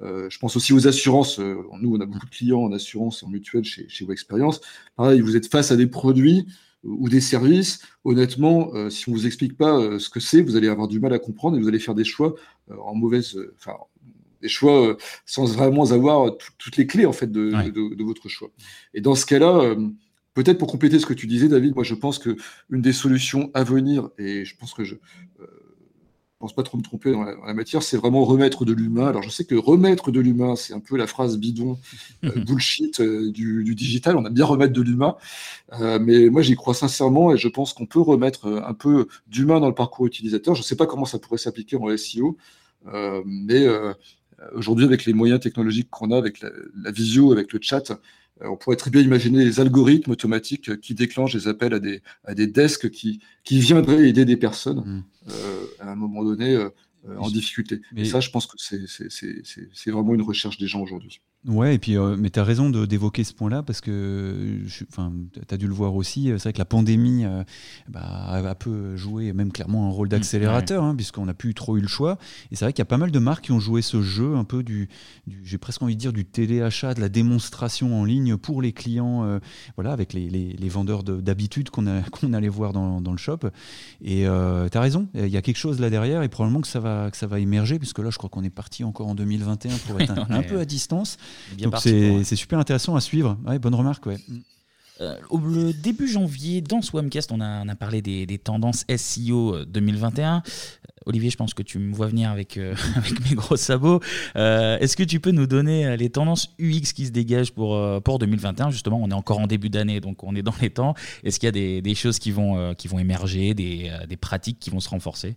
je 0.00 0.38
pense 0.38 0.56
aussi 0.56 0.72
aux 0.72 0.86
assurances. 0.86 1.38
nous, 1.38 1.96
on 1.96 2.00
a 2.00 2.06
beaucoup 2.06 2.26
de 2.26 2.30
clients 2.30 2.60
en 2.62 2.72
assurance 2.72 3.22
et 3.22 3.26
en 3.26 3.28
mutuelle 3.28 3.64
chez, 3.64 3.88
chez 3.88 4.06
Experience. 4.10 4.60
Pareil, 4.96 5.20
vous 5.20 5.36
êtes 5.36 5.46
face 5.46 5.70
à 5.72 5.76
des 5.76 5.86
produits 5.86 6.46
ou 6.84 7.08
des 7.08 7.20
services, 7.20 7.80
honnêtement, 8.04 8.74
euh, 8.74 8.90
si 8.90 9.08
on 9.08 9.12
vous 9.12 9.26
explique 9.26 9.56
pas 9.56 9.78
euh, 9.78 9.98
ce 9.98 10.08
que 10.08 10.20
c'est, 10.20 10.40
vous 10.40 10.56
allez 10.56 10.68
avoir 10.68 10.88
du 10.88 10.98
mal 10.98 11.12
à 11.12 11.18
comprendre 11.18 11.56
et 11.56 11.60
vous 11.60 11.68
allez 11.68 11.78
faire 11.78 11.94
des 11.94 12.04
choix 12.04 12.34
euh, 12.70 12.76
en 12.78 12.94
mauvaise, 12.94 13.38
enfin, 13.56 13.76
des 14.40 14.48
choix 14.48 14.96
sans 15.26 15.44
vraiment 15.46 15.90
avoir 15.90 16.36
toutes 16.58 16.76
les 16.76 16.86
clés 16.86 17.06
en 17.06 17.12
fait 17.12 17.30
de, 17.30 17.50
de, 17.70 18.04
votre 18.04 18.28
choix. 18.28 18.50
Et 18.94 19.00
dans 19.00 19.14
ce 19.14 19.26
cas-là, 19.26 19.76
peut-être 20.34 20.58
pour 20.58 20.68
compléter 20.68 20.98
ce 20.98 21.06
que 21.06 21.14
tu 21.14 21.26
disais, 21.26 21.48
David, 21.48 21.74
moi 21.74 21.84
je 21.84 21.94
pense 21.94 22.18
que 22.18 22.36
une 22.70 22.82
des 22.82 22.92
solutions 22.92 23.50
à 23.54 23.64
venir, 23.64 24.10
et 24.18 24.44
je 24.44 24.56
pense 24.56 24.74
que 24.74 24.84
je 24.84 24.96
pense 26.40 26.54
pas 26.54 26.62
trop 26.62 26.78
me 26.78 26.82
tromper 26.82 27.12
dans 27.12 27.22
la, 27.22 27.52
matière, 27.52 27.82
c'est 27.82 27.98
vraiment 27.98 28.24
remettre 28.24 28.64
de 28.64 28.72
l'humain. 28.72 29.08
Alors 29.08 29.22
je 29.22 29.28
sais 29.28 29.44
que 29.44 29.54
remettre 29.54 30.10
de 30.10 30.20
l'humain, 30.20 30.56
c'est 30.56 30.72
un 30.72 30.80
peu 30.80 30.96
la 30.96 31.06
phrase 31.06 31.36
bidon, 31.36 31.78
euh, 32.24 32.30
bullshit 32.46 32.98
euh, 33.00 33.30
du, 33.30 33.74
digital. 33.74 34.16
On 34.16 34.24
a 34.24 34.30
bien 34.30 34.46
remettre 34.46 34.72
de 34.72 34.80
l'humain, 34.80 35.16
euh, 35.74 35.98
mais 36.00 36.30
moi 36.30 36.40
j'y 36.40 36.54
crois 36.56 36.72
sincèrement 36.72 37.34
et 37.34 37.36
je 37.36 37.48
pense 37.48 37.74
qu'on 37.74 37.84
peut 37.84 38.00
remettre 38.00 38.48
un 38.66 38.72
peu 38.72 39.06
d'humain 39.26 39.60
dans 39.60 39.68
le 39.68 39.74
parcours 39.74 40.06
utilisateur. 40.06 40.54
Je 40.54 40.60
ne 40.60 40.64
sais 40.64 40.76
pas 40.76 40.86
comment 40.86 41.04
ça 41.04 41.18
pourrait 41.18 41.36
s'appliquer 41.36 41.76
en 41.76 41.94
SEO, 41.94 42.38
mais 43.26 43.66
aujourd'hui 44.54 44.84
avec 44.84 45.04
les 45.04 45.12
moyens 45.12 45.40
technologiques 45.40 45.90
qu'on 45.90 46.10
a, 46.12 46.18
avec 46.18 46.40
la, 46.40 46.90
visio, 46.90 47.32
avec 47.32 47.52
le 47.52 47.58
chat, 47.62 47.92
on 48.40 48.56
pourrait 48.56 48.76
très 48.76 48.90
bien 48.90 49.02
imaginer 49.02 49.44
des 49.44 49.60
algorithmes 49.60 50.12
automatiques 50.12 50.80
qui 50.80 50.94
déclenchent 50.94 51.34
des 51.34 51.46
appels 51.46 51.74
à 51.74 51.78
des, 51.78 52.02
à 52.24 52.34
des 52.34 52.46
desks 52.46 52.90
qui, 52.90 53.20
qui 53.44 53.60
viendraient 53.60 54.08
aider 54.08 54.24
des 54.24 54.36
personnes. 54.36 54.80
Mmh. 54.80 55.04
Euh, 55.30 55.66
à 55.80 55.92
un 55.92 55.94
moment 55.96 56.24
donné 56.24 56.56
euh, 56.56 56.70
en 57.18 57.30
difficulté. 57.30 57.80
Mais... 57.92 58.02
Et 58.02 58.04
ça, 58.04 58.20
je 58.20 58.30
pense 58.30 58.46
que 58.46 58.56
c'est 58.58 59.90
vraiment 59.90 60.14
une 60.14 60.22
recherche 60.22 60.58
des 60.58 60.66
gens 60.66 60.80
aujourd'hui. 60.80 61.20
Ouais, 61.46 61.74
et 61.74 61.78
puis, 61.78 61.96
euh, 61.96 62.16
mais 62.18 62.28
tu 62.28 62.38
as 62.38 62.44
raison 62.44 62.68
d'évoquer 62.68 63.24
ce 63.24 63.32
point-là 63.32 63.62
parce 63.62 63.80
que 63.80 64.58
tu 64.68 64.84
as 65.50 65.56
dû 65.56 65.66
le 65.66 65.72
voir 65.72 65.94
aussi. 65.94 66.30
C'est 66.32 66.42
vrai 66.42 66.52
que 66.52 66.58
la 66.58 66.66
pandémie 66.66 67.24
euh, 67.24 67.42
bah, 67.88 68.02
a, 68.02 68.54
peu 68.54 68.94
joué, 68.96 69.32
même 69.32 69.50
clairement, 69.50 69.86
un 69.86 69.90
rôle 69.90 70.08
mmh, 70.08 70.10
d'accélérateur, 70.10 70.84
hein, 70.84 70.94
puisqu'on 70.94 71.24
n'a 71.24 71.32
plus 71.32 71.54
trop 71.54 71.78
eu 71.78 71.80
le 71.80 71.88
choix. 71.88 72.18
Et 72.50 72.56
c'est 72.56 72.66
vrai 72.66 72.74
qu'il 72.74 72.80
y 72.80 72.82
a 72.82 72.86
pas 72.86 72.98
mal 72.98 73.10
de 73.10 73.18
marques 73.18 73.46
qui 73.46 73.52
ont 73.52 73.60
joué 73.60 73.80
ce 73.80 74.02
jeu, 74.02 74.36
un 74.36 74.44
peu 74.44 74.62
du, 74.62 74.90
j'ai 75.42 75.56
presque 75.56 75.80
envie 75.80 75.94
de 75.94 76.00
dire, 76.00 76.12
du 76.12 76.26
téléachat, 76.26 76.92
de 76.92 77.00
la 77.00 77.08
démonstration 77.08 77.98
en 77.98 78.04
ligne 78.04 78.36
pour 78.36 78.60
les 78.60 78.74
clients, 78.74 79.24
euh, 79.24 79.38
voilà, 79.76 79.92
avec 79.92 80.12
les, 80.12 80.28
les, 80.28 80.68
vendeurs 80.68 81.02
d'habitude 81.02 81.70
qu'on 81.70 82.02
qu'on 82.12 82.34
allait 82.34 82.50
voir 82.50 82.74
dans, 82.74 83.00
dans, 83.00 83.12
le 83.12 83.18
shop. 83.18 83.38
Et 84.04 84.24
tu 84.24 84.28
as 84.28 84.80
raison, 84.80 85.08
il 85.14 85.28
y 85.28 85.38
a 85.38 85.42
quelque 85.42 85.56
chose 85.56 85.80
là 85.80 85.88
derrière 85.88 86.22
et 86.22 86.28
probablement 86.28 86.60
que 86.60 86.68
ça 86.68 86.80
va, 86.80 87.10
que 87.10 87.16
ça 87.16 87.26
va 87.26 87.40
émerger, 87.40 87.78
puisque 87.78 88.00
là, 88.00 88.10
je 88.10 88.18
crois 88.18 88.28
qu'on 88.28 88.44
est 88.44 88.50
parti 88.50 88.84
encore 88.84 89.08
en 89.08 89.14
2021 89.14 89.78
pour 89.86 90.00
être 90.02 90.12
un 90.28 90.42
peu 90.42 90.58
à 90.58 90.66
distance. 90.66 91.16
Donc 91.58 91.76
c'est 91.78 92.36
super 92.36 92.58
intéressant 92.58 92.96
à 92.96 93.00
suivre. 93.00 93.36
bonne 93.60 93.74
remarque, 93.74 94.06
ouais. 94.06 94.18
Euh, 95.00 95.16
au 95.30 95.38
le 95.38 95.72
début 95.72 96.06
janvier, 96.06 96.60
dans 96.60 96.82
ce 96.82 96.94
Webcast, 96.94 97.32
on 97.32 97.40
a, 97.40 97.62
on 97.64 97.68
a 97.68 97.74
parlé 97.74 98.02
des, 98.02 98.38
tendances 98.38 98.84
SEO 98.94 99.64
2021. 99.64 100.36
Euh, 100.36 100.40
Olivier, 101.06 101.30
je 101.30 101.36
pense 101.36 101.54
que 101.54 101.62
tu 101.62 101.78
me 101.78 101.94
vois 101.94 102.06
venir 102.06 102.30
avec, 102.30 102.58
euh, 102.58 102.74
avec 102.96 103.18
mes 103.28 103.34
gros 103.34 103.56
sabots. 103.56 104.00
Est-ce 104.34 104.96
que 104.96 105.02
tu 105.02 105.18
peux 105.20 105.30
nous 105.30 105.46
donner 105.46 105.96
les 105.96 106.10
tendances 106.10 106.54
UX 106.58 106.92
qui 106.94 107.06
se 107.06 107.12
dégagent 107.12 107.52
pour, 107.52 107.78
pour 108.02 108.18
2021 108.18 108.70
Justement, 108.70 109.00
on 109.02 109.10
est 109.10 109.14
encore 109.14 109.38
en 109.38 109.46
début 109.46 109.70
d'année, 109.70 110.00
donc 110.00 110.22
on 110.22 110.34
est 110.34 110.42
dans 110.42 110.54
les 110.60 110.70
temps. 110.70 110.94
Est-ce 111.24 111.40
qu'il 111.40 111.46
y 111.46 111.48
a 111.48 111.52
des, 111.52 111.80
des, 111.80 111.94
choses 111.94 112.18
qui 112.18 112.30
vont, 112.30 112.74
qui 112.74 112.88
vont 112.88 112.98
émerger, 112.98 113.54
des, 113.54 113.90
des 114.08 114.16
pratiques 114.16 114.58
qui 114.58 114.70
vont 114.70 114.80
se 114.80 114.90
renforcer? 114.90 115.36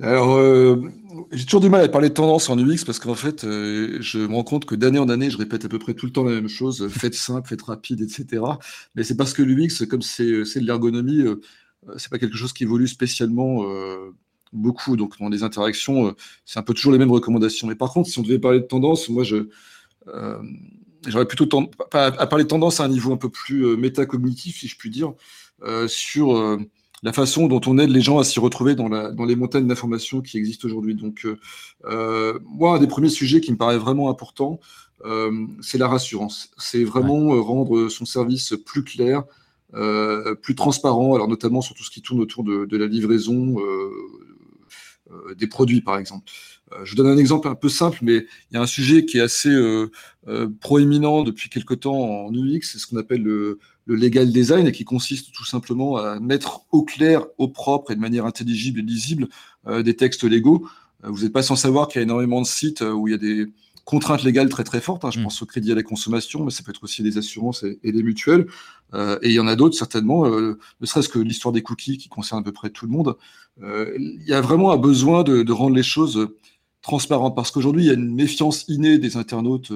Alors, 0.00 0.36
euh, 0.36 0.80
j'ai 1.32 1.44
toujours 1.44 1.60
du 1.60 1.68
mal 1.68 1.82
à 1.82 1.88
parler 1.88 2.08
de 2.08 2.14
tendance 2.14 2.48
en 2.48 2.56
UX 2.56 2.84
parce 2.86 3.00
qu'en 3.00 3.16
fait, 3.16 3.42
euh, 3.42 3.98
je 4.00 4.20
me 4.20 4.34
rends 4.34 4.44
compte 4.44 4.64
que 4.64 4.76
d'année 4.76 5.00
en 5.00 5.08
année, 5.08 5.28
je 5.28 5.36
répète 5.36 5.64
à 5.64 5.68
peu 5.68 5.80
près 5.80 5.94
tout 5.94 6.06
le 6.06 6.12
temps 6.12 6.22
la 6.22 6.30
même 6.30 6.48
chose, 6.48 6.82
euh, 6.82 6.88
faites 6.88 7.14
simple, 7.14 7.48
faites 7.48 7.62
rapide, 7.62 8.00
etc. 8.00 8.42
Mais 8.94 9.02
c'est 9.02 9.16
parce 9.16 9.32
que 9.32 9.42
l'UX, 9.42 9.86
comme 9.86 10.02
c'est 10.02 10.24
de 10.24 10.64
l'ergonomie, 10.64 11.24
c'est 11.96 12.10
pas 12.10 12.18
quelque 12.18 12.36
chose 12.36 12.52
qui 12.52 12.62
évolue 12.62 12.86
spécialement 12.86 13.64
beaucoup. 14.52 14.96
Donc, 14.96 15.18
dans 15.18 15.28
les 15.28 15.42
interactions, 15.42 16.14
c'est 16.44 16.58
un 16.60 16.62
peu 16.62 16.74
toujours 16.74 16.92
les 16.92 16.98
mêmes 16.98 17.10
recommandations. 17.10 17.66
Mais 17.66 17.74
par 17.74 17.92
contre, 17.92 18.08
si 18.08 18.18
on 18.18 18.22
devait 18.22 18.38
parler 18.38 18.60
de 18.60 18.66
tendance, 18.66 19.08
moi, 19.08 19.24
je 19.24 19.48
j'aurais 21.06 21.26
plutôt 21.26 21.46
tendance 21.46 21.70
à 21.92 22.26
parler 22.26 22.44
de 22.44 22.48
tendance 22.48 22.80
à 22.80 22.84
un 22.84 22.88
niveau 22.88 23.12
un 23.12 23.16
peu 23.16 23.30
plus 23.30 23.76
métacognitif, 23.76 24.60
si 24.60 24.68
je 24.68 24.76
puis 24.76 24.90
dire, 24.90 25.14
sur 25.88 26.58
la 27.02 27.12
façon 27.12 27.46
dont 27.46 27.60
on 27.66 27.78
aide 27.78 27.90
les 27.90 28.00
gens 28.00 28.18
à 28.18 28.24
s'y 28.24 28.40
retrouver 28.40 28.74
dans, 28.74 28.88
la, 28.88 29.10
dans 29.10 29.24
les 29.24 29.36
montagnes 29.36 29.66
d'informations 29.66 30.20
qui 30.20 30.38
existent 30.38 30.66
aujourd'hui. 30.66 30.94
Donc, 30.94 31.24
euh, 31.24 31.38
euh, 31.84 32.38
moi, 32.44 32.76
un 32.76 32.78
des 32.78 32.86
premiers 32.86 33.08
sujets 33.08 33.40
qui 33.40 33.52
me 33.52 33.56
paraît 33.56 33.78
vraiment 33.78 34.10
important, 34.10 34.58
euh, 35.04 35.46
c'est 35.60 35.78
la 35.78 35.88
rassurance. 35.88 36.50
C'est 36.58 36.84
vraiment 36.84 37.40
rendre 37.42 37.88
son 37.88 38.04
service 38.04 38.54
plus 38.66 38.82
clair, 38.82 39.24
plus 40.42 40.54
transparent, 40.54 41.14
alors 41.14 41.28
notamment 41.28 41.60
sur 41.60 41.74
tout 41.74 41.84
ce 41.84 41.90
qui 41.90 42.00
tourne 42.00 42.20
autour 42.20 42.42
de, 42.42 42.64
de 42.64 42.76
la 42.78 42.86
livraison 42.86 43.56
des 45.36 45.46
produits, 45.46 45.82
par 45.82 45.98
exemple. 45.98 46.24
Je 46.84 46.90
vous 46.90 46.96
donne 46.96 47.06
un 47.06 47.18
exemple 47.18 47.48
un 47.48 47.54
peu 47.54 47.68
simple, 47.68 47.98
mais 48.02 48.26
il 48.50 48.54
y 48.54 48.56
a 48.56 48.60
un 48.60 48.66
sujet 48.66 49.04
qui 49.04 49.18
est 49.18 49.22
assez 49.22 49.54
proéminent 50.60 51.22
depuis 51.22 51.48
quelque 51.48 51.74
temps 51.74 52.26
en 52.26 52.32
UX, 52.32 52.60
c'est 52.62 52.78
ce 52.78 52.86
qu'on 52.86 52.98
appelle 52.98 53.22
le 53.22 53.58
le 53.88 53.96
legal 53.96 54.30
design 54.30 54.66
et 54.66 54.72
qui 54.72 54.84
consiste 54.84 55.32
tout 55.32 55.46
simplement 55.46 55.96
à 55.96 56.20
mettre 56.20 56.60
au 56.70 56.84
clair, 56.84 57.24
au 57.38 57.48
propre 57.48 57.90
et 57.90 57.96
de 57.96 58.00
manière 58.00 58.26
intelligible 58.26 58.80
et 58.80 58.82
lisible 58.82 59.28
euh, 59.66 59.82
des 59.82 59.96
textes 59.96 60.24
légaux. 60.24 60.68
Euh, 61.04 61.08
vous 61.10 61.22
n'êtes 61.22 61.32
pas 61.32 61.42
sans 61.42 61.56
savoir 61.56 61.88
qu'il 61.88 61.98
y 61.98 62.00
a 62.00 62.02
énormément 62.02 62.42
de 62.42 62.46
sites 62.46 62.82
euh, 62.82 62.92
où 62.92 63.08
il 63.08 63.12
y 63.12 63.14
a 63.14 63.18
des 63.18 63.46
contraintes 63.86 64.22
légales 64.24 64.50
très 64.50 64.62
très 64.62 64.82
fortes. 64.82 65.06
Hein. 65.06 65.10
Je 65.10 65.20
mm. 65.20 65.22
pense 65.24 65.40
au 65.40 65.46
crédit 65.46 65.72
à 65.72 65.74
la 65.74 65.82
consommation, 65.82 66.44
mais 66.44 66.50
ça 66.50 66.62
peut 66.62 66.70
être 66.70 66.84
aussi 66.84 67.02
des 67.02 67.16
assurances 67.16 67.64
et, 67.82 67.92
des 67.92 68.02
mutuelles. 68.02 68.46
et 68.94 69.28
il 69.28 69.32
y 69.32 69.40
en 69.40 69.46
a 69.46 69.56
d'autres 69.56 69.76
certainement, 69.76 70.28
ne 70.28 70.86
serait-ce 70.86 71.08
que 71.08 71.18
l'histoire 71.18 71.52
des 71.52 71.62
cookies 71.62 71.96
qui 71.96 72.10
concerne 72.10 72.40
à 72.40 72.44
peu 72.44 72.52
près 72.52 72.68
tout 72.68 72.84
le 72.84 72.92
monde. 72.92 73.16
il 73.62 74.22
y 74.26 74.34
a 74.34 74.42
vraiment 74.42 74.72
un 74.72 74.76
besoin 74.76 75.22
de, 75.22 75.42
de 75.42 75.52
rendre 75.52 75.74
les 75.74 75.82
choses 75.82 76.28
transparentes 76.80 77.34
parce 77.34 77.50
qu'aujourd'hui 77.50 77.84
il 77.84 77.86
y 77.86 77.90
a 77.90 77.94
une 77.94 78.14
méfiance 78.14 78.64
innée 78.68 78.98
des 78.98 79.16
internautes 79.16 79.72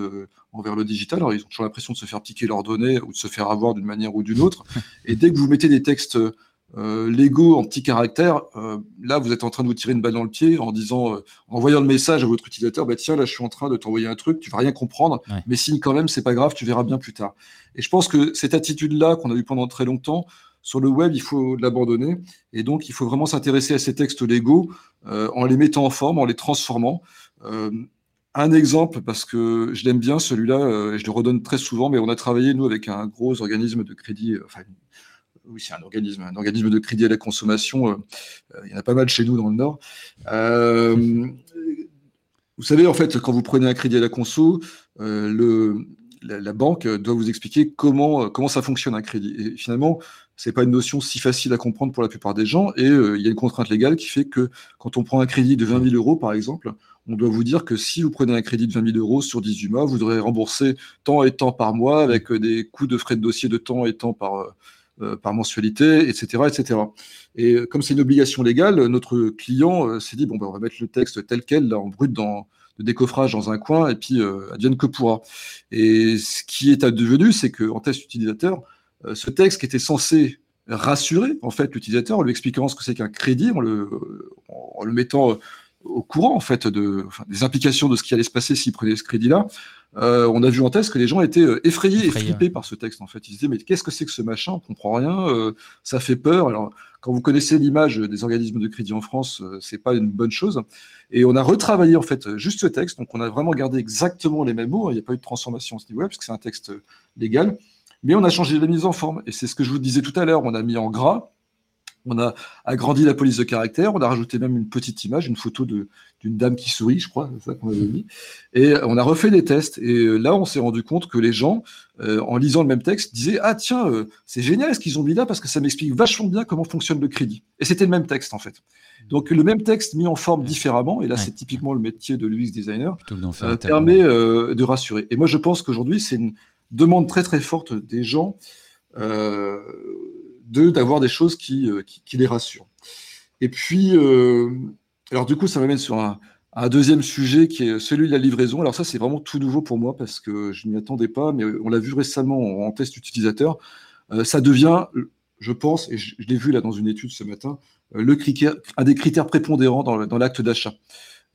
envers 0.53 0.77
le 0.77 0.85
digital. 0.85 1.19
Alors, 1.21 1.33
ils 1.33 1.43
ont 1.43 1.49
toujours 1.49 1.65
l'impression 1.65 1.93
de 1.93 1.99
se 1.99 2.07
faire 2.07 2.21
piquer 2.21 2.47
leurs 2.47 2.63
données 2.63 3.01
ou 3.01 3.13
de 3.13 3.17
se 3.17 3.29
faire 3.29 3.51
avoir 3.51 3.75
d'une 3.75 3.85
manière 3.85 4.15
ou 4.15 4.23
d'une 4.23 4.41
autre. 4.41 4.65
Et 5.05 5.17
dès 5.17 5.33
que 5.33 5.39
vous 5.39 5.49
mettez 5.49 5.69
des 5.69 5.83
textes 5.83 6.19
euh, 6.79 7.11
légaux 7.11 7.57
en 7.57 7.65
petits 7.65 7.83
caractères, 7.83 8.41
euh, 8.57 8.79
là, 9.03 9.19
vous 9.19 9.33
êtes 9.33 9.45
en 9.45 9.51
train 9.51 9.63
de 9.63 9.69
vous 9.69 9.75
tirer 9.75 9.93
une 9.93 10.01
balle 10.01 10.15
dans 10.15 10.25
le 10.25 10.31
pied 10.31 10.59
en 10.59 10.73
disant, 10.73 11.15
euh, 11.15 11.25
en 11.49 11.57
envoyant 11.57 11.81
le 11.81 11.87
message 11.87 12.23
à 12.23 12.27
votre 12.27 12.47
utilisateur, 12.47 12.87
bah, 12.87 12.97
tiens, 12.97 13.17
là, 13.17 13.25
je 13.25 13.33
suis 13.33 13.45
en 13.45 13.49
train 13.49 13.69
de 13.69 13.77
t'envoyer 13.77 14.07
un 14.07 14.15
truc, 14.15 14.41
tu 14.41 14.51
vas 14.51 14.59
rien 14.59 14.73
comprendre, 14.73 15.23
mais 15.47 15.57
signe 15.57 15.81
quand 15.81 15.93
même, 15.93 16.09
c'est 16.09 16.23
pas 16.23 16.35
grave, 16.35 16.55
tu 16.55 16.65
verras 16.65 16.83
bien 16.83 16.99
plus 16.99 17.13
tard. 17.13 17.35
Et 17.75 17.83
je 17.83 17.89
pense 17.89 18.09
que 18.09 18.33
cette 18.35 18.55
attitude-là 18.55 19.17
qu'on 19.17 19.31
a 19.31 19.35
eue 19.35 19.45
pendant 19.45 19.67
très 19.67 19.85
longtemps, 19.85 20.27
sur 20.63 20.81
le 20.81 20.89
web, 20.89 21.13
il 21.15 21.23
faut 21.23 21.57
l'abandonner. 21.57 22.17
Et 22.53 22.63
donc, 22.63 22.89
il 22.89 22.93
faut 22.93 23.07
vraiment 23.07 23.27
s'intéresser 23.27 23.75
à 23.75 23.79
ces 23.79 23.95
textes 23.95 24.23
légaux 24.23 24.73
en 25.05 25.45
les 25.45 25.57
mettant 25.57 25.85
en 25.85 25.91
forme, 25.91 26.19
en 26.19 26.25
les 26.25 26.37
transformant 26.37 27.03
un 28.35 28.53
exemple, 28.53 29.03
parce 29.03 29.25
que 29.25 29.71
je 29.75 29.85
l'aime 29.85 29.99
bien 29.99 30.19
celui-là, 30.19 30.57
euh, 30.57 30.99
je 30.99 31.05
le 31.05 31.11
redonne 31.11 31.43
très 31.43 31.59
souvent, 31.59 31.91
mais 31.91 31.99
on 31.99 32.09
a 32.09 32.17
travaillé, 32.17 32.55
nous, 32.55 32.65
avec 32.65 32.89
un 32.89 33.07
gros 33.07 33.43
organisme 33.43 33.85
de 33.85 33.95
crédit, 33.95 34.33
euh, 34.35 34.43
enfin, 34.47 34.63
oui, 35.47 35.61
c'est 35.61 35.75
un 35.75 35.83
organisme, 35.83 36.23
un 36.23 36.37
organisme 36.37 36.71
de 36.71 36.79
crédit 36.79 37.05
à 37.05 37.09
la 37.09 37.19
consommation, 37.19 37.91
euh, 37.91 37.97
il 38.65 38.71
y 38.71 38.75
en 38.75 38.79
a 38.79 38.83
pas 38.83 38.95
mal 38.95 39.09
chez 39.09 39.25
nous 39.25 39.37
dans 39.37 39.49
le 39.49 39.57
Nord. 39.57 39.81
vous 42.57 42.65
savez, 42.65 42.87
en 42.87 42.95
fait, 42.95 43.19
quand 43.19 43.33
vous 43.33 43.43
prenez 43.43 43.67
un 43.67 43.75
crédit 43.75 43.97
à 43.97 44.01
la 44.01 44.09
conso, 44.09 44.61
le, 44.99 45.87
la, 46.23 46.53
banque 46.53 46.87
doit 46.87 47.15
vous 47.15 47.29
expliquer 47.29 47.73
comment, 47.73 48.31
comment 48.31 48.49
ça 48.49 48.63
fonctionne 48.63 48.95
un 48.95 49.03
crédit. 49.03 49.35
Et 49.39 49.57
finalement, 49.57 49.99
c'est 50.37 50.53
pas 50.53 50.63
une 50.63 50.71
notion 50.71 51.01
si 51.01 51.19
facile 51.19 51.53
à 51.53 51.57
comprendre 51.57 51.93
pour 51.93 52.03
la 52.03 52.09
plupart 52.09 52.35
des 52.35 52.47
gens, 52.47 52.73
et 52.77 52.87
il 52.87 53.21
y 53.21 53.27
a 53.27 53.31
une 53.31 53.35
contrainte 53.35 53.69
légale 53.69 53.97
qui 53.97 54.07
fait 54.07 54.25
que 54.25 54.51
quand 54.79 54.97
on 54.97 55.05
prend 55.05 55.21
un 55.21 55.27
crédit 55.27 55.57
de 55.57 55.65
20 55.65 55.85
000 55.85 55.95
euros, 55.95 56.17
par 56.17 56.33
exemple, 56.33 56.75
on 57.09 57.17
doit 57.17 57.29
vous 57.29 57.45
dire 57.45 57.65
que 57.65 57.77
si 57.77 58.03
vous 58.03 58.11
prenez 58.11 58.35
un 58.35 58.43
crédit 58.43 58.67
de 58.67 58.73
20 58.73 58.93
000 58.93 58.99
euros 58.99 59.23
sur 59.23 59.41
18 59.41 59.69
mois, 59.69 59.85
vous 59.85 59.99
devrez 59.99 60.19
rembourser 60.21 60.77
tant 61.05 61.25
et 61.25 61.33
tant 61.33 61.53
par 61.53 61.75
mois 61.75 62.03
avec 62.03 62.31
euh, 62.31 62.39
des 62.39 62.69
coûts 62.69 62.87
de 62.87 62.97
frais 62.97 63.17
de 63.17 63.21
dossier 63.21 63.49
de 63.49 63.57
temps 63.59 63.87
et 63.87 63.95
tant 63.95 64.13
par, 64.13 64.37
euh, 64.37 64.51
euh, 65.03 65.17
par 65.17 65.35
mensualité, 65.35 66.09
etc., 66.09 66.45
etc. 66.47 66.81
Et 67.35 67.57
comme 67.69 67.83
c'est 67.83 67.95
une 67.95 68.01
obligation 68.01 68.43
légale, 68.43 68.87
notre 68.87 69.31
client 69.31 69.99
s'est 70.01 70.17
dit 70.17 70.27
bon, 70.27 70.37
ben, 70.37 70.47
on 70.47 70.53
va 70.53 70.61
mettre 70.61 70.77
le 70.81 70.89
texte 70.89 71.27
tel 71.27 71.43
quel, 71.45 71.69
là, 71.69 71.79
en 71.79 71.89
brut 71.89 72.13
dans, 72.13 72.47
de 72.79 72.85
décoffrage 72.85 73.33
dans 73.33 73.51
un 73.51 73.59
coin, 73.59 73.89
et 73.89 73.97
puis 73.97 74.21
advienne 74.53 74.77
que 74.77 74.87
pourra. 74.87 75.23
Et 75.71 76.19
ce 76.19 76.45
qui 76.45 76.71
est 76.73 76.85
advenu, 76.85 77.33
c'est 77.33 77.51
qu'en 77.51 77.81
test 77.81 78.05
utilisateur, 78.05 78.63
ce 79.15 79.31
texte 79.31 79.61
qui 79.61 79.67
était 79.67 79.79
censé 79.79 80.39
rassurer 80.69 81.39
en 81.43 81.51
fait 81.51 81.75
l'utilisateur 81.75 82.19
en 82.19 82.23
lui 82.23 82.31
expliquant 82.31 82.69
ce 82.69 82.77
que 82.77 82.85
c'est 82.85 82.95
qu'un 82.95 83.09
crédit, 83.09 83.51
en 83.51 83.61
le, 83.61 83.89
en 84.49 84.85
le 84.85 84.93
mettant 84.93 85.39
au 85.85 86.03
courant 86.03 86.35
en 86.35 86.41
fait 86.41 86.67
de, 86.67 87.07
des 87.29 87.43
implications 87.43 87.89
de 87.89 87.97
ce 87.97 88.03
qui 88.03 88.15
allait 88.15 88.23
se 88.23 88.31
passer 88.31 88.55
s'ils 88.55 88.73
prenaient 88.73 88.97
ce 88.97 89.03
crédit-là. 89.03 89.47
Euh, 89.99 90.27
on 90.33 90.43
a 90.43 90.49
vu 90.49 90.63
en 90.63 90.71
test 90.71 90.91
que 90.91 90.99
les 90.99 91.07
gens 91.07 91.21
étaient 91.21 91.41
euh, 91.41 91.67
effrayés 91.67 92.07
et 92.07 92.11
flippés 92.11 92.49
par 92.49 92.65
ce 92.65 92.75
texte. 92.75 93.03
En 93.03 93.07
fait, 93.07 93.29
ils 93.29 93.33
se 93.33 93.39
disaient 93.39 93.49
mais 93.49 93.59
qu'est-ce 93.59 93.83
que 93.83 93.91
c'est 93.91 94.07
que 94.07 94.11
ce 94.11 94.23
machin? 94.23 94.53
On 94.53 94.61
comprend 94.61 94.93
rien, 94.95 95.29
euh, 95.29 95.53
ça 95.83 96.01
fait 96.01 96.17
peur. 96.17 96.49
Alors 96.49 96.71
quand 97.01 97.13
vous 97.13 97.21
connaissez 97.21 97.59
l'image 97.59 97.99
des 97.99 98.25
organismes 98.25 98.61
de 98.61 98.69
crédit 98.69 98.93
en 98.93 99.01
France, 99.01 99.43
c'est 99.61 99.79
pas 99.79 99.93
une 99.95 100.09
bonne 100.09 100.31
chose. 100.31 100.63
Et 101.11 101.25
on 101.25 101.35
a 101.35 101.43
retravaillé 101.43 101.97
en 101.97 102.03
fait 102.03 102.37
juste 102.37 102.61
ce 102.61 102.69
texte. 102.69 102.99
Donc 102.99 103.13
on 103.13 103.21
a 103.21 103.29
vraiment 103.29 103.51
gardé 103.51 103.79
exactement 103.79 104.45
les 104.45 104.55
mêmes 104.55 104.71
mots. 104.71 104.91
Il 104.91 104.95
n'y 104.95 105.01
a 105.01 105.03
pas 105.03 105.13
eu 105.13 105.17
de 105.17 105.23
transformation 105.23 105.77
à 105.77 105.81
ce 105.81 105.87
niveau-là 105.89 106.09
puisque 106.09 106.23
c'est 106.23 106.33
un 106.33 106.39
texte 106.39 106.73
légal. 107.17 107.59
Mais 108.03 108.15
on 108.15 108.25
a 108.25 108.31
changé 108.31 108.59
la 108.59 108.67
mise 108.67 108.85
en 108.85 108.93
forme. 108.93 109.23
Et 109.27 109.33
c'est 109.33 109.47
ce 109.47 109.55
que 109.55 109.65
je 109.65 109.71
vous 109.71 109.79
disais 109.79 110.03
tout 110.03 110.19
à 110.19 110.25
l'heure. 110.25 110.43
On 110.45 110.55
a 110.55 110.63
mis 110.63 110.77
en 110.77 110.91
gras 110.91 111.31
On 112.05 112.19
a 112.19 112.35
agrandi 112.65 113.05
la 113.05 113.15
police 113.15 113.37
de 113.37 113.45
caractère, 113.45 113.95
on 113.95 114.01
a 114.01 114.09
rajouté 114.09 114.41
même 114.41 114.57
une 114.57 114.69
petite 114.69 115.05
image, 115.05 115.29
une 115.29 115.37
photo 115.37 115.65
d'une 115.65 115.87
dame 116.37 116.57
qui 116.57 116.69
sourit, 116.71 116.99
je 116.99 117.09
crois, 117.09 117.31
c'est 117.39 117.45
ça 117.45 117.55
qu'on 117.55 117.69
avait 117.69 117.79
mis. 117.79 118.07
Et 118.55 118.75
on 118.83 118.97
a 118.97 119.05
refait 119.05 119.31
des 119.31 119.45
tests. 119.45 119.79
Et 119.79 120.19
là, 120.19 120.35
on 120.35 120.45
s'est 120.45 120.59
rendu 120.59 120.83
compte 120.83 121.07
que 121.07 121.19
les 121.19 121.33
gens, 121.33 121.63
euh, 122.01 122.21
en 122.23 122.39
lisant 122.39 122.63
le 122.63 122.69
même 122.69 122.83
texte, 122.83 123.15
disaient 123.15 123.39
Ah, 123.41 123.55
tiens, 123.55 123.89
euh, 123.89 124.09
c'est 124.27 124.43
génial 124.43 124.75
ce 124.75 124.81
qu'ils 124.81 124.99
ont 124.99 125.05
mis 125.05 125.15
là 125.15 125.27
parce 125.27 125.39
que 125.39 125.47
ça 125.47 125.61
m'explique 125.61 125.95
vachement 125.95 126.27
bien 126.27 126.43
comment 126.43 126.65
fonctionne 126.65 127.01
le 127.01 127.09
crédit. 127.09 127.45
Et 127.61 127.65
c'était 127.65 127.85
le 127.85 127.91
même 127.91 128.07
texte, 128.09 128.35
en 128.35 128.39
fait. 128.41 128.63
Donc, 129.09 129.31
le 129.31 129.45
même 129.45 129.63
texte 129.63 129.95
mis 129.95 130.07
en 130.09 130.17
forme 130.17 130.43
différemment, 130.45 131.03
et 131.03 131.09
là, 131.09 131.17
c'est 131.17 131.33
typiquement 131.33 131.73
le 131.73 131.81
métier 131.81 132.17
de 132.17 132.27
l'UX 132.27 132.51
designer, 132.51 132.97
euh, 133.43 133.57
permet 133.57 133.99
de 133.99 134.63
rassurer. 134.63 135.07
Et 135.11 135.17
moi, 135.17 135.27
je 135.27 135.37
pense 135.37 135.63
qu'aujourd'hui, 135.63 136.01
c'est 136.01 136.17
une 136.17 136.35
demande 136.73 137.09
très, 137.09 137.23
très 137.23 137.41
forte 137.41 137.73
des 137.73 138.03
gens 138.03 138.39
d'avoir 140.53 141.01
des 141.01 141.09
choses 141.09 141.37
euh, 141.51 141.83
qui, 141.83 142.17
les 142.17 142.27
rassurent. 142.27 142.69
Et 143.41 143.49
puis, 143.49 143.97
euh, 143.97 144.51
alors 145.11 145.27
du 145.27 145.37
coup, 145.37 145.47
ça 145.47 145.61
m'amène 145.61 145.79
sur 145.79 145.99
un, 145.99 146.19
deuxième 146.69 147.03
sujet 147.03 147.49
qui 147.49 147.69
est 147.69 147.79
celui 147.79 148.07
de 148.07 148.13
la 148.13 148.19
livraison. 148.19 148.61
Alors 148.61 148.75
ça, 148.75 148.85
c'est 148.85 148.99
vraiment 148.99 149.21
tout 149.21 149.39
nouveau 149.39 149.63
pour 149.63 149.79
moi 149.79 149.97
parce 149.97 150.21
que 150.21 150.53
je 150.53 150.69
n'y 150.69 150.77
attendais 150.77 151.09
pas, 151.09 151.33
mais 151.33 151.45
on 151.65 151.69
l'a 151.71 151.79
vu 151.79 151.95
récemment 151.95 152.67
en, 152.67 152.71
test 152.73 152.97
utilisateur. 152.97 153.59
Euh, 154.13 154.25
ça 154.25 154.43
devient, 154.43 154.85
je 155.39 155.53
pense, 155.53 155.91
et 155.91 155.97
je, 155.97 156.15
l'ai 156.19 156.37
vu 156.37 156.53
là 156.53 156.61
dans 156.61 156.73
une 156.73 156.89
étude 156.89 157.11
ce 157.11 157.25
matin, 157.25 157.59
le 157.95 158.15
critère, 158.17 158.55
un 158.77 158.85
des 158.85 158.95
critères 158.95 159.27
prépondérants 159.27 159.83
dans 159.83 160.19
l'acte 160.19 160.43
d'achat. 160.43 160.75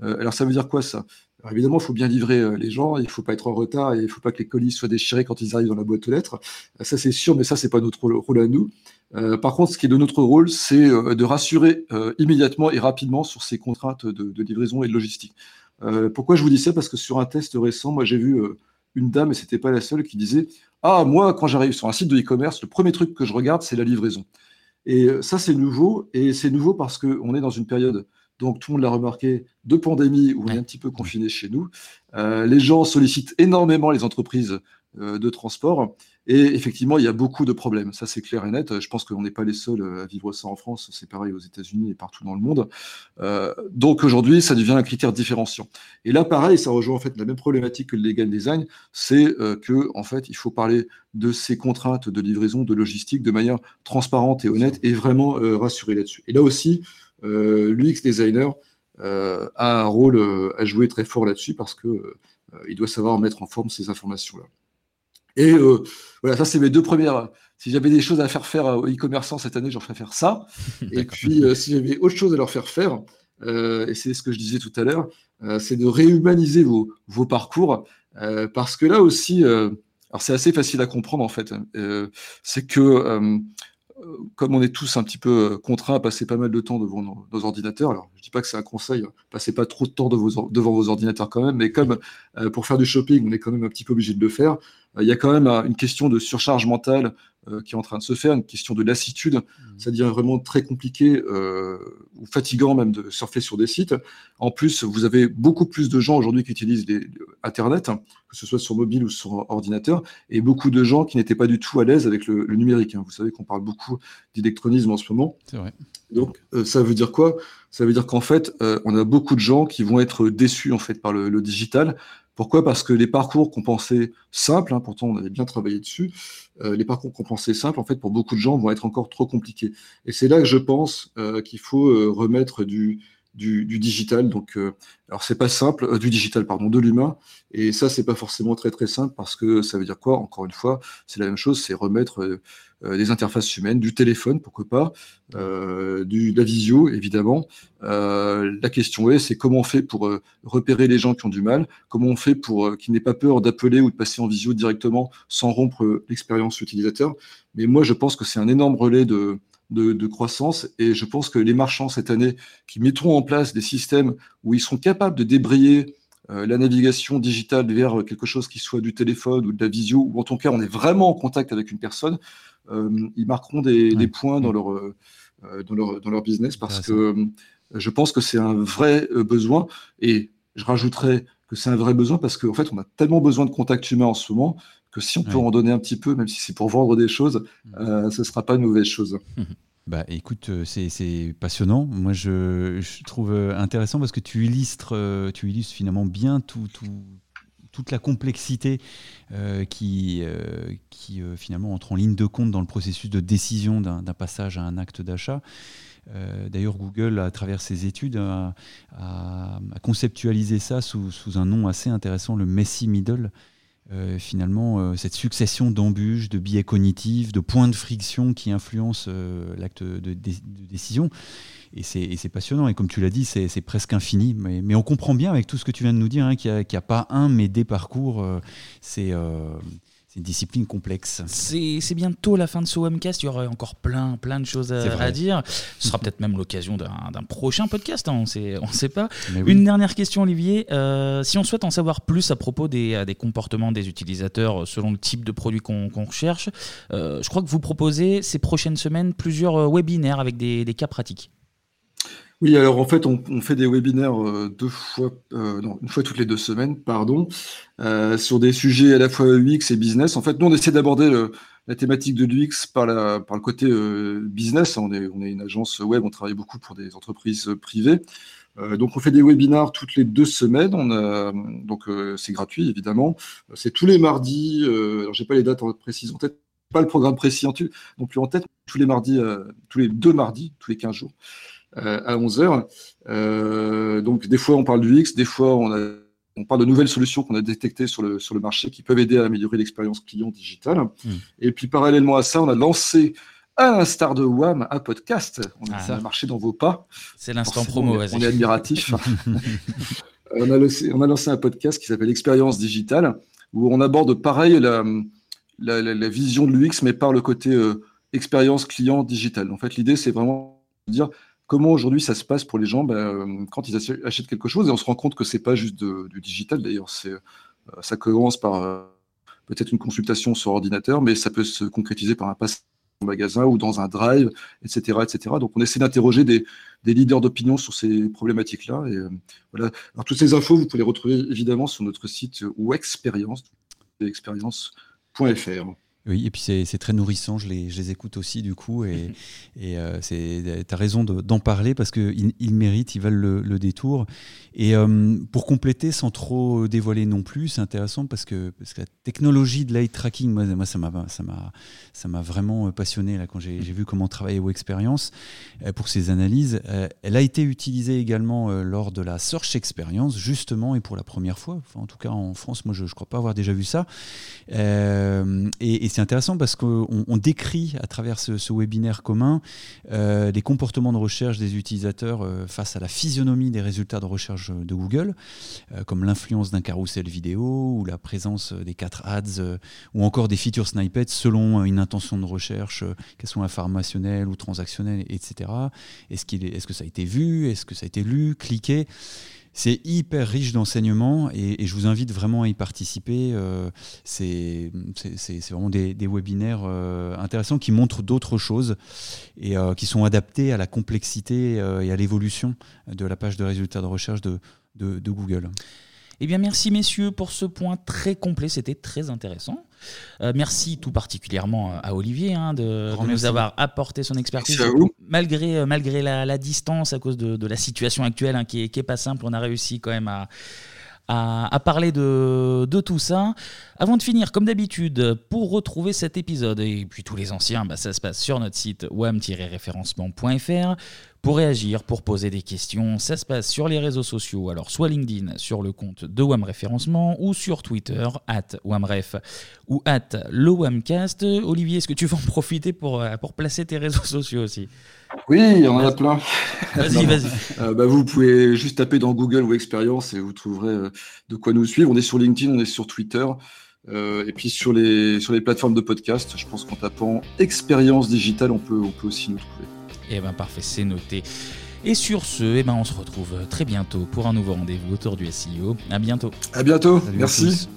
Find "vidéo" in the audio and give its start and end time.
377.09-377.77